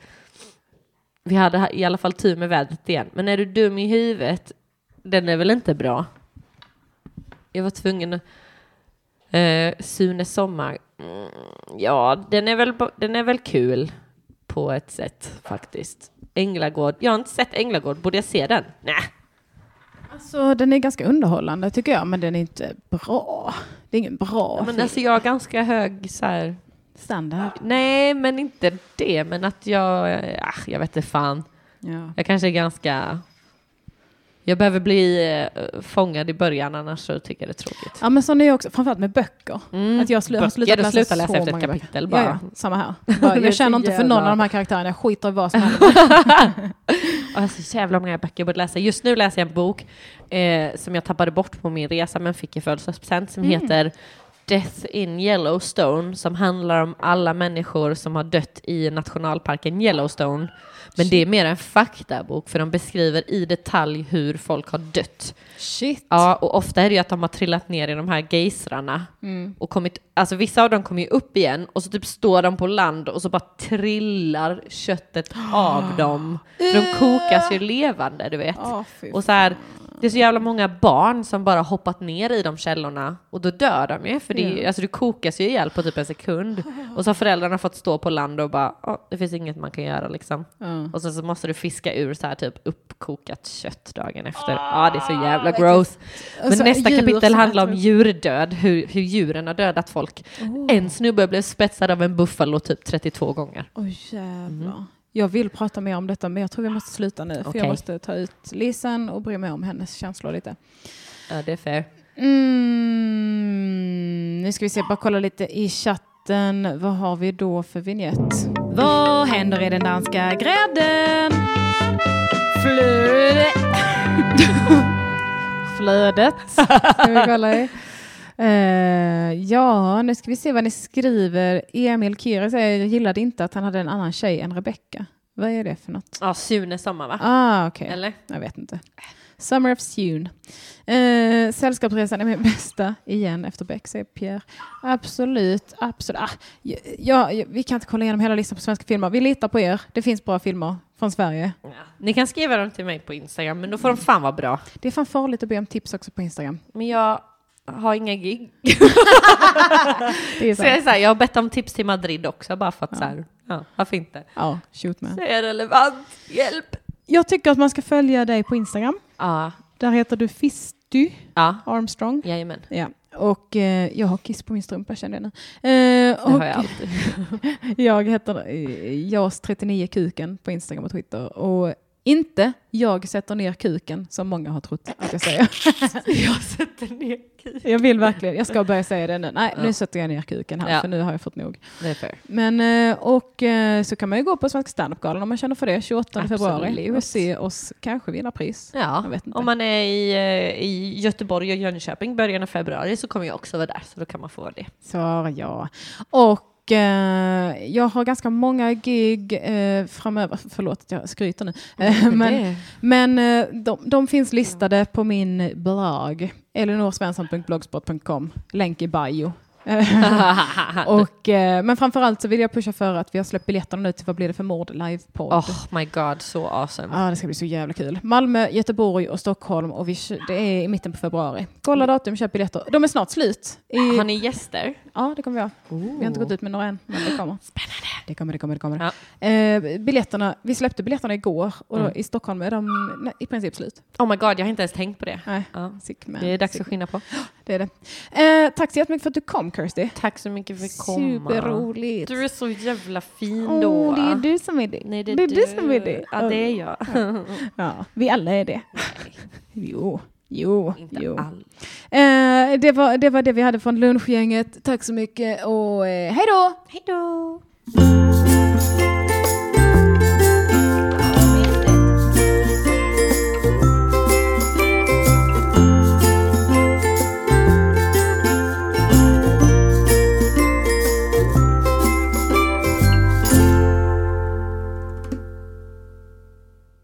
Vi 1.29 1.35
hade 1.35 1.68
i 1.72 1.85
alla 1.85 1.99
fall 1.99 2.12
tur 2.12 2.37
med 2.37 2.49
vädret 2.49 2.89
igen. 2.89 3.11
Men 3.12 3.29
är 3.29 3.37
du 3.37 3.45
dum 3.45 3.79
i 3.79 3.87
huvudet, 3.87 4.53
den 5.03 5.29
är 5.29 5.37
väl 5.37 5.51
inte 5.51 5.74
bra? 5.74 6.05
Jag 7.53 7.62
var 7.62 7.70
tvungen 7.70 8.12
att... 8.12 8.22
Uh, 9.35 9.74
Sune 9.81 10.24
Sommar, 10.24 10.79
mm, 10.99 11.29
ja, 11.79 12.24
den 12.31 12.49
är, 12.49 12.57
väl, 12.57 12.72
den 12.97 13.16
är 13.16 13.22
väl 13.22 13.39
kul 13.39 13.93
på 14.47 14.72
ett 14.72 14.91
sätt 14.91 15.41
faktiskt. 15.45 16.12
Änglagård, 16.35 16.95
jag 16.99 17.12
har 17.12 17.18
inte 17.18 17.31
sett 17.31 17.49
Änglagård, 17.53 17.97
borde 17.97 18.16
jag 18.16 18.24
se 18.24 18.47
den? 18.47 18.64
Nej. 18.81 18.95
Alltså, 20.12 20.55
den 20.55 20.72
är 20.72 20.79
ganska 20.79 21.05
underhållande 21.05 21.70
tycker 21.70 21.93
jag, 21.93 22.07
men 22.07 22.20
den 22.20 22.37
är 22.37 22.41
inte 22.41 22.74
bra. 22.91 23.55
Det 23.91 23.97
är 23.97 23.99
ingen 23.99 24.16
bra 24.16 24.57
Men 24.57 24.66
film. 24.66 24.83
alltså 24.83 25.01
jag 25.01 25.12
har 25.12 25.20
ganska 25.20 25.62
hög 25.62 26.11
så 26.11 26.26
här, 26.26 26.57
standard. 26.99 27.51
nej 27.61 28.14
men 28.14 28.38
inte 28.38 28.72
det, 28.96 29.24
men 29.24 29.44
att 29.44 29.66
jag, 29.66 30.12
äh, 30.12 30.53
jag 30.66 30.78
vet 30.78 30.96
inte 30.96 31.09
fan. 31.09 31.44
Ja. 31.80 32.12
Jag 32.16 32.26
kanske 32.26 32.49
är 32.49 32.53
ganska... 32.53 33.18
Jag 34.44 34.59
behöver 34.59 34.80
bli 34.80 35.32
eh, 35.55 35.80
fångad 35.82 36.30
i 36.30 36.34
början, 36.34 36.74
annars 36.74 37.01
så 37.01 37.18
tycker 37.20 37.42
jag 37.42 37.49
det 37.49 37.61
är 37.61 37.62
tråkigt. 37.62 37.99
ja, 38.01 38.11
men 38.11 38.22
sån 38.22 38.40
är 38.40 38.44
jag 38.44 38.55
också, 38.55 38.70
framförallt 38.70 38.99
med 38.99 39.11
böcker. 39.11 39.61
Mm. 39.72 40.01
Att 40.01 40.11
jag 40.11 40.20
slu- 40.20 40.34
har 40.34 40.40
Böcker, 40.40 40.51
slutat 40.51 40.76
du 40.76 40.82
läsa 40.82 40.90
slutar 40.92 41.14
så 41.16 41.22
läsa 41.22 41.32
efter 41.32 41.36
ett 41.49 41.51
många 41.53 41.66
böcker. 41.66 41.78
kapitel 41.78 42.09
bara. 42.09 42.22
Ja, 42.22 42.38
ja, 42.42 42.49
samma 42.55 42.76
här. 42.76 42.94
Bara, 43.20 43.36
jag 43.38 43.44
så 43.55 43.59
känner 43.59 43.78
inte 43.78 43.92
för 43.92 44.05
någon 44.05 44.18
av 44.22 44.28
de 44.28 44.40
här 44.40 44.49
karaktärerna, 44.49 44.88
jag 44.88 44.96
skiter 44.96 45.28
i 45.28 45.32
vad 45.32 45.51
som 45.51 45.62
händer. 45.62 45.88
jag 47.34 47.40
har 47.40 47.49
så 47.62 47.76
jävla 47.76 48.01
många 48.01 48.18
böcker 48.18 48.34
jag 48.36 48.46
borde 48.46 48.59
läsa. 48.59 48.78
Just 48.78 49.05
nu 49.05 49.16
läser 49.16 49.40
jag 49.40 49.49
en 49.49 49.55
bok 49.55 49.86
eh, 50.30 50.76
som 50.76 50.94
jag 50.94 51.05
tappade 51.05 51.30
bort 51.30 51.62
på 51.62 51.70
min 51.70 51.88
resa 51.88 52.18
men 52.18 52.34
fick 52.34 52.57
i 52.57 52.61
födelsedagspresent 52.61 53.30
som 53.30 53.42
Mm. 53.44 53.61
heter 53.61 53.92
Death 54.49 54.86
in 54.90 55.20
Yellowstone 55.20 56.16
som 56.16 56.34
handlar 56.34 56.82
om 56.82 56.94
alla 56.99 57.34
människor 57.34 57.94
som 57.94 58.16
har 58.16 58.24
dött 58.24 58.61
i 58.62 58.90
nationalparken 58.90 59.80
Yellowstone. 59.82 60.49
Men 60.96 61.09
det 61.09 61.16
är 61.16 61.26
mer 61.26 61.44
en 61.44 61.57
faktabok 61.57 62.49
för 62.49 62.59
de 62.59 62.70
beskriver 62.70 63.30
i 63.30 63.44
detalj 63.44 64.07
hur 64.11 64.34
folk 64.36 64.68
har 64.68 64.78
dött. 64.78 65.34
Shit. 65.57 66.07
Ja, 66.09 66.34
och 66.34 66.55
ofta 66.55 66.82
är 66.82 66.88
det 66.88 66.94
ju 66.94 67.01
att 67.01 67.09
de 67.09 67.20
har 67.20 67.28
trillat 67.28 67.68
ner 67.68 67.88
i 67.88 67.94
de 67.94 68.09
här 68.09 68.26
gejsrarna 68.30 69.07
och 69.59 69.70
kommit, 69.70 69.99
alltså 70.14 70.36
vissa 70.36 70.62
av 70.62 70.70
dem 70.70 70.82
kommer 70.82 71.03
ju 71.03 71.09
upp 71.09 71.36
igen 71.36 71.66
och 71.72 71.82
så 71.82 71.90
typ 71.90 72.07
står 72.07 72.42
de 72.42 72.57
på 72.57 72.66
land 72.66 73.09
och 73.09 73.22
så 73.22 73.28
bara 73.28 73.42
trillar 73.59 74.62
köttet 74.68 75.34
av 75.53 75.84
dem. 75.96 76.38
För 76.57 76.74
de 76.74 76.99
kokas 76.99 77.53
ju 77.53 77.59
levande, 77.59 78.28
du 78.28 78.36
vet. 78.36 78.57
Fy 79.01 79.11
Och 79.12 79.24
så 79.24 79.32
här, 79.32 79.57
det 80.01 80.07
är 80.07 80.11
så 80.11 80.18
jävla 80.18 80.40
många 80.40 80.68
barn 80.68 81.24
som 81.24 81.44
bara 81.44 81.62
hoppat 81.62 82.01
ner 82.01 82.32
i 82.32 82.42
de 82.42 82.57
källorna 82.57 83.16
och 83.30 83.40
då 83.40 83.51
dör 83.51 83.86
de 83.86 84.07
ju, 84.09 84.20
för 84.20 84.34
det, 84.45 84.66
alltså 84.66 84.82
du 84.82 84.89
kokas 84.89 85.41
ju 85.41 85.45
ihjäl 85.45 85.70
på 85.70 85.82
typ 85.82 85.99
en 85.99 86.05
sekund. 86.07 86.62
Och 86.97 87.05
så 87.05 87.09
har 87.11 87.14
föräldrarna 87.14 87.59
fått 87.59 87.74
stå 87.76 87.99
på 87.99 88.11
land 88.11 88.41
och 88.41 88.51
bara, 88.51 88.74
"Ja, 88.82 89.07
det 89.11 89.18
finns 89.18 89.32
inget 89.32 89.57
man 89.57 89.70
kan 89.70 89.84
göra 89.84 90.09
liksom. 90.09 90.45
Ja. 90.59 90.89
Och 90.93 91.03
sen 91.03 91.12
så 91.12 91.22
måste 91.22 91.47
du 91.47 91.55
fiska 91.55 91.95
ur 91.95 92.14
så 92.14 92.26
här 92.26 92.34
typ 92.34 92.55
uppkokat 92.64 93.47
kött 93.47 93.95
dagen 93.95 94.26
efter. 94.26 94.53
Ja, 94.53 94.91
det 94.93 94.99
är 94.99 95.18
så 95.18 95.24
jävla 95.24 95.51
gross. 95.51 95.99
Men 96.39 96.47
Alltså, 96.47 96.64
nästa 96.64 96.91
kapitel 96.91 97.34
handlar 97.34 97.66
om 97.66 97.74
djurdöd, 97.74 98.55
hur, 98.55 98.86
hur 98.86 99.01
djuren 99.01 99.47
har 99.47 99.55
dödat 99.55 99.91
folk. 99.91 100.24
En 100.68 100.91
snubbe 100.91 101.26
blev 101.28 101.43
spetsad 101.43 101.91
av 101.91 102.03
en 102.03 102.16
buffalo 102.16 102.61
typ 102.61 102.84
32 102.84 103.32
gånger. 103.32 103.70
Oj 103.74 103.99
jävlar. 104.11 104.84
Jag 105.12 105.28
vill 105.28 105.51
prata 105.51 105.80
mer 105.80 105.97
om 105.97 106.07
detta 106.07 106.28
men 106.28 106.41
jag 106.41 106.51
tror 106.51 106.62
vi 106.62 106.68
måste 106.70 106.91
sluta 106.91 107.24
nu 107.24 107.34
för 107.34 107.49
Okej. 107.49 107.59
jag 107.61 107.68
måste 107.68 107.99
ta 107.99 108.14
ut 108.14 108.53
Lisan 108.53 109.09
och 109.09 109.22
bry 109.22 109.39
mig 109.39 109.51
om 109.51 109.62
hennes 109.62 109.95
känslor 109.95 110.32
lite. 110.32 110.57
Ja, 111.30 111.43
det 111.47 111.53
är 111.53 111.57
fair. 111.57 111.84
Mm, 113.09 114.43
nu 114.43 114.53
ska 114.53 114.64
vi 114.64 114.69
se, 114.69 114.83
bara 114.89 114.97
kolla 114.97 115.19
lite 115.19 115.59
i 115.59 115.69
chatten. 115.69 116.79
Vad 116.81 116.97
har 116.97 117.16
vi 117.16 117.33
då 117.33 117.62
för 117.62 117.81
vignett? 117.81 118.49
Vad 118.59 119.29
händer 119.29 119.62
i 119.62 119.71
den 119.71 119.85
danska 119.85 120.35
grädden? 120.35 121.33
Flöde. 122.62 123.47
Flödet 125.79 126.35
ska 126.51 127.07
vi 127.09 127.23
kolla 127.27 127.55
i. 127.55 127.69
Eh, 128.37 129.33
ja, 129.33 130.03
nu 130.03 130.14
ska 130.14 130.31
vi 130.31 130.37
se 130.37 130.53
vad 130.53 130.64
ni 130.64 130.71
skriver. 130.71 131.62
Emil 131.73 132.16
Kira 132.16 132.51
säger, 132.51 132.79
jag 132.79 132.89
gillade 132.89 133.21
inte 133.21 133.45
att 133.45 133.55
han 133.55 133.64
hade 133.64 133.81
en 133.81 133.89
annan 133.89 134.12
tjej 134.12 134.41
än 134.41 134.55
Rebecca. 134.55 135.07
Vad 135.35 135.51
är 135.51 135.64
det 135.64 135.77
för 135.77 135.93
något? 135.93 136.19
Ja, 136.21 136.35
Sune 136.35 136.79
Sommar 136.79 137.09
va? 137.09 137.19
Ah, 137.23 137.66
okej. 137.66 137.89
Eller? 137.89 138.12
Jag 138.27 138.41
vet 138.41 138.59
inte. 138.59 138.81
Summer 139.39 139.72
of 139.72 139.80
Sune. 139.80 140.30
Eh, 140.86 141.53
Sällskapsresan 141.53 142.20
är 142.20 142.24
min 142.24 142.43
bästa, 142.43 142.95
igen 143.05 143.45
efter 143.45 143.64
Beck, 143.64 143.89
säger 143.89 144.05
Pierre. 144.05 144.41
Absolut, 144.82 145.74
absolut. 145.78 146.22
Ah, 146.22 146.30
ja, 146.99 147.32
ja, 147.32 147.45
vi 147.49 147.62
kan 147.62 147.74
inte 147.76 147.86
kolla 147.86 148.05
igenom 148.05 148.20
hela 148.20 148.34
listan 148.34 148.57
på 148.57 148.62
svenska 148.62 148.84
filmer. 148.84 149.11
Vi 149.11 149.20
litar 149.20 149.49
på 149.49 149.61
er. 149.61 149.80
Det 149.93 150.03
finns 150.03 150.24
bra 150.24 150.39
filmer 150.39 150.76
från 150.99 151.11
Sverige. 151.11 151.53
Ja. 151.62 151.70
Ni 151.99 152.14
kan 152.14 152.26
skriva 152.26 152.57
dem 152.57 152.70
till 152.70 152.84
mig 152.84 152.99
på 152.99 153.14
Instagram, 153.14 153.61
men 153.61 153.70
då 153.70 153.78
får 153.78 153.89
de 153.89 153.97
fan 153.97 154.22
vara 154.22 154.32
bra. 154.32 154.61
Det 154.74 154.89
är 154.89 154.93
fan 154.93 155.07
farligt 155.07 155.43
att 155.43 155.49
be 155.49 155.59
om 155.59 155.66
tips 155.66 155.95
också 155.95 156.11
på 156.11 156.22
Instagram. 156.22 156.59
Men 156.74 156.86
jag 156.86 157.20
har 157.66 157.95
inga 157.95 158.14
gig. 158.14 158.53
Det 160.41 160.51
är 160.51 160.55
Så 160.55 160.62
jag, 160.62 160.76
är 160.76 160.82
så 160.82 160.91
här, 160.91 160.99
jag 160.99 161.11
har 161.11 161.14
bett 161.14 161.36
om 161.36 161.51
tips 161.51 161.72
till 161.72 161.86
Madrid 161.86 162.26
också, 162.26 162.57
bara 162.57 162.72
för 162.72 162.84
att 162.84 162.99
så 162.99 163.05
här, 163.05 163.24
ja, 163.49 163.64
varför 163.76 163.97
inte? 163.97 164.24
Ja, 164.34 164.59
shoot 164.72 165.01
man. 165.01 165.16
Det 165.16 165.32
är 165.32 165.43
relevant, 165.43 166.07
hjälp! 166.28 166.76
Jag 167.07 167.28
tycker 167.28 167.51
att 167.51 167.59
man 167.59 167.70
ska 167.70 167.82
följa 167.82 168.24
dig 168.24 168.43
på 168.43 168.57
Instagram. 168.57 168.99
Ja, 169.19 169.53
Där 169.79 169.91
heter 169.91 170.16
du 170.16 170.29
Fisty 170.29 171.11
ja, 171.35 171.57
Armstrong. 171.66 172.23
jajamän. 172.25 172.61
Ja. 172.69 172.89
Och 173.16 173.57
eh, 173.57 173.99
jag 173.99 174.07
har 174.07 174.16
kiss 174.19 174.43
på 174.43 174.53
min 174.53 174.62
strumpa 174.62 174.95
kände 174.97 175.16
jag 175.16 175.23
nu. 175.23 175.29
Eh, 175.71 176.16
Det 176.16 176.31
har 176.33 176.45
jag 176.45 176.57
alltid. 176.57 176.89
jag 177.87 178.09
heter 178.09 178.35
eh, 178.49 178.93
JAS39kuken 179.11 180.37
på 180.37 180.51
Instagram 180.51 180.85
och 180.85 180.91
Twitter. 180.91 181.39
Och 181.39 181.75
inte 182.09 182.53
jag 182.71 183.09
sätter 183.09 183.35
ner 183.35 183.53
kuken 183.53 184.07
som 184.11 184.29
många 184.29 184.51
har 184.51 184.61
trott 184.61 184.89
att 184.99 185.13
jag 185.13 185.21
säger. 185.21 185.41
jag 186.27 186.43
sätter 186.43 186.95
ner 186.95 187.19
kul. 187.43 187.61
jag 187.65 187.79
vill 187.79 187.99
verkligen, 187.99 188.35
jag 188.37 188.47
ska 188.47 188.65
börja 188.65 188.85
säga 188.85 189.07
det 189.07 189.19
nu. 189.19 189.31
Nej, 189.35 189.55
Ja. 189.57 189.63
nu 189.63 189.73
sätter 189.73 190.01
jag 190.01 190.09
ner 190.09 190.23
kuken 190.23 190.61
här 190.61 190.71
Ja. 190.75 190.81
för 190.81 190.89
nu 190.89 191.01
har 191.01 191.11
jag 191.13 191.21
fått 191.21 191.37
nog. 191.37 191.59
Det 191.83 191.89
är 191.89 191.95
fair. 191.95 192.15
Men 192.23 192.61
eh, 192.91 192.99
och 192.99 193.43
eh, 193.43 193.83
så 193.83 193.97
kan 193.97 194.09
man 194.09 194.19
ju 194.19 194.25
gå 194.25 194.37
på 194.37 194.49
Svenska 194.49 194.69
standup-galan 194.71 195.23
om 195.23 195.29
man 195.29 195.39
känner 195.39 195.55
för 195.55 195.67
det 195.67 195.83
28 195.83 196.29
februari 196.29 196.69
Absolut. 196.69 196.97
och 196.97 197.05
se 197.05 197.37
oss 197.37 197.73
kanske 197.81 198.11
vinna 198.13 198.31
pris. 198.31 198.71
Ja, 198.75 199.05
om 199.35 199.45
man 199.45 199.61
är 199.61 199.83
i, 199.85 200.11
eh, 200.13 200.63
i 200.65 201.01
Göteborg 201.01 201.51
och 201.53 201.57
Jönköping 201.57 202.17
början 202.17 202.43
av 202.43 202.47
februari 202.47 202.97
så 202.97 203.09
kommer 203.09 203.27
jag 203.27 203.35
också 203.35 203.57
vara 203.57 203.67
där, 203.67 203.83
så 203.95 204.01
då 204.01 204.07
kan 204.07 204.21
man 204.21 204.31
få 204.31 204.51
det. 204.51 204.67
Så 204.83 204.97
ja. 205.37 205.69
Och 206.11 206.47
eh, 206.73 207.66
jag 207.66 207.89
har 207.89 208.05
ganska 208.05 208.31
många 208.31 208.73
gig 208.73 209.33
eh, 209.43 209.87
framöver. 209.87 210.39
Förlåt 210.51 210.81
att 210.81 210.91
jag 210.91 211.09
skryter 211.09 211.45
nu. 211.45 211.53
Eh, 211.79 212.11
men 212.11 212.57
men 212.81 213.19
eh, 213.19 213.47
de, 213.53 213.79
de 213.85 214.07
finns 214.07 214.33
listade 214.33 214.87
på 214.93 215.05
min 215.05 215.51
blogg. 215.55 216.33
elinorsvensson.blogspot.com. 216.55 218.31
Länk 218.53 218.83
i 218.83 218.89
bio. 218.89 219.33
och, 220.87 221.29
eh, 221.29 221.62
men 221.62 221.77
framförallt 221.77 222.23
så 222.23 222.29
vill 222.29 222.41
jag 222.41 222.53
pusha 222.53 222.73
för 222.73 222.95
att 222.95 223.14
vi 223.14 223.19
har 223.19 223.25
släppt 223.25 223.47
biljetterna 223.47 223.83
nu 223.83 223.93
till 223.93 224.05
Vad 224.07 224.16
blir 224.16 224.29
det 224.29 224.35
för 224.35 224.45
mord 224.45 224.71
livepodd. 224.75 225.33
oh 225.33 225.51
my 225.71 225.85
god, 225.85 226.23
så 226.23 226.47
awesome. 226.49 226.89
Ja, 227.03 227.11
det 227.11 227.16
ska 227.16 227.27
bli 227.27 227.35
så 227.35 227.45
jävla 227.45 227.75
kul. 227.75 227.99
Malmö, 228.03 228.49
Göteborg 228.51 229.09
och 229.09 229.21
Stockholm 229.21 229.73
och 229.73 229.89
vi, 229.89 229.97
det 230.29 230.35
är 230.35 230.62
i 230.62 230.69
mitten 230.69 230.93
på 230.93 230.99
februari. 230.99 231.47
Kolla 231.62 231.87
datum, 231.87 232.16
köp 232.16 232.33
biljetter. 232.33 232.62
De 232.73 232.85
är 232.85 232.89
snart 232.89 233.11
slut. 233.11 233.59
I, 233.69 233.79
Har 233.97 234.05
ni 234.05 234.14
gäster? 234.14 234.75
Ja, 234.95 235.12
det 235.16 235.23
kommer 235.23 235.35
vi 235.35 235.41
ha. 235.43 235.51
Vi 235.69 235.97
har 235.99 236.05
inte 236.07 236.21
gått 236.21 236.31
ut 236.33 236.43
med 236.43 236.53
några 236.53 236.64
än, 236.66 236.79
men 236.87 237.05
det 237.05 237.11
kommer. 237.16 237.37
Spännande. 237.43 237.75
Det 238.07 238.14
kommer, 238.14 238.33
det 238.33 238.39
kommer, 238.39 238.55
det 238.55 238.61
kommer. 238.61 238.93
Ja. 239.21 239.27
Eh, 239.29 239.81
biljetterna, 239.81 240.35
vi 240.43 240.55
släppte 240.55 240.83
biljetterna 240.83 241.14
igår 241.14 241.55
och 241.69 241.79
Mm. 241.79 241.93
i 241.95 242.03
Stockholm 242.03 242.43
är 242.43 242.51
de 242.51 242.97
nej, 243.03 243.12
i 243.21 243.27
princip 243.27 243.57
slut. 243.57 243.75
Oh 243.99 244.09
my 244.09 244.16
god, 244.16 244.31
jag 244.41 244.45
har 244.45 244.51
inte 244.51 244.62
ens 244.62 244.73
tänkt 244.73 244.99
på 244.99 245.05
det. 245.05 245.21
Nej, 245.27 245.43
Ja. 245.53 245.71
sick 245.83 246.07
man. 246.07 246.21
Det 246.21 246.27
är 246.31 246.39
dags 246.39 246.53
sick 246.53 246.61
att 246.61 246.66
skynda 246.66 246.87
på. 246.87 247.01
Det 247.49 247.55
är 247.55 247.59
det. 248.12 248.44
Eh, 248.44 248.51
tack 248.51 248.72
så 248.72 248.78
jättemycket 248.78 249.03
för 249.03 249.11
att 249.11 249.14
du 249.14 249.20
kom 249.20 249.53
Kirsty. 249.53 249.88
Tack 249.94 250.18
så 250.18 250.30
mycket 250.30 250.59
för 250.59 250.64
att 250.64 250.78
komma. 250.78 251.30
Superroligt. 251.30 252.09
Du 252.09 252.24
är 252.24 252.28
så 252.28 252.49
jävla 252.49 253.01
fin 253.01 253.61
då. 253.61 253.92
det 253.92 254.01
är 254.01 254.14
du 254.14 254.38
som 254.38 254.61
är 254.61 254.66
det. 254.66 254.82
Nej, 254.84 255.05
det 255.05 255.12
är, 255.12 255.16
det 255.16 255.22
är 255.22 255.28
du 255.28 255.46
som 255.59 255.70
är 255.70 255.80
det. 255.80 256.05
Ja, 256.12 256.22
det 256.28 256.36
är 256.36 256.51
jag. 256.51 256.76
Ja, 257.57 257.84
vi 257.94 258.11
alla 258.11 258.32
är 258.32 258.44
det. 258.44 258.61
Jo, 259.53 260.01
jo, 260.28 260.74
Inte 260.78 260.96
jo. 261.01 261.18
Eh, 261.90 262.61
det, 262.61 262.72
var, 262.72 262.99
det 262.99 263.11
var 263.11 263.22
det 263.22 263.32
vi 263.32 263.42
hade 263.42 263.61
från 263.61 263.80
lunchgänget. 263.80 264.64
Tack 264.64 264.84
så 264.84 264.92
mycket 264.92 265.44
och 265.44 265.86
eh, 265.86 266.12
hej 266.12 266.26
då! 266.26 266.53
Hej 266.68 266.82
då! 266.86 267.40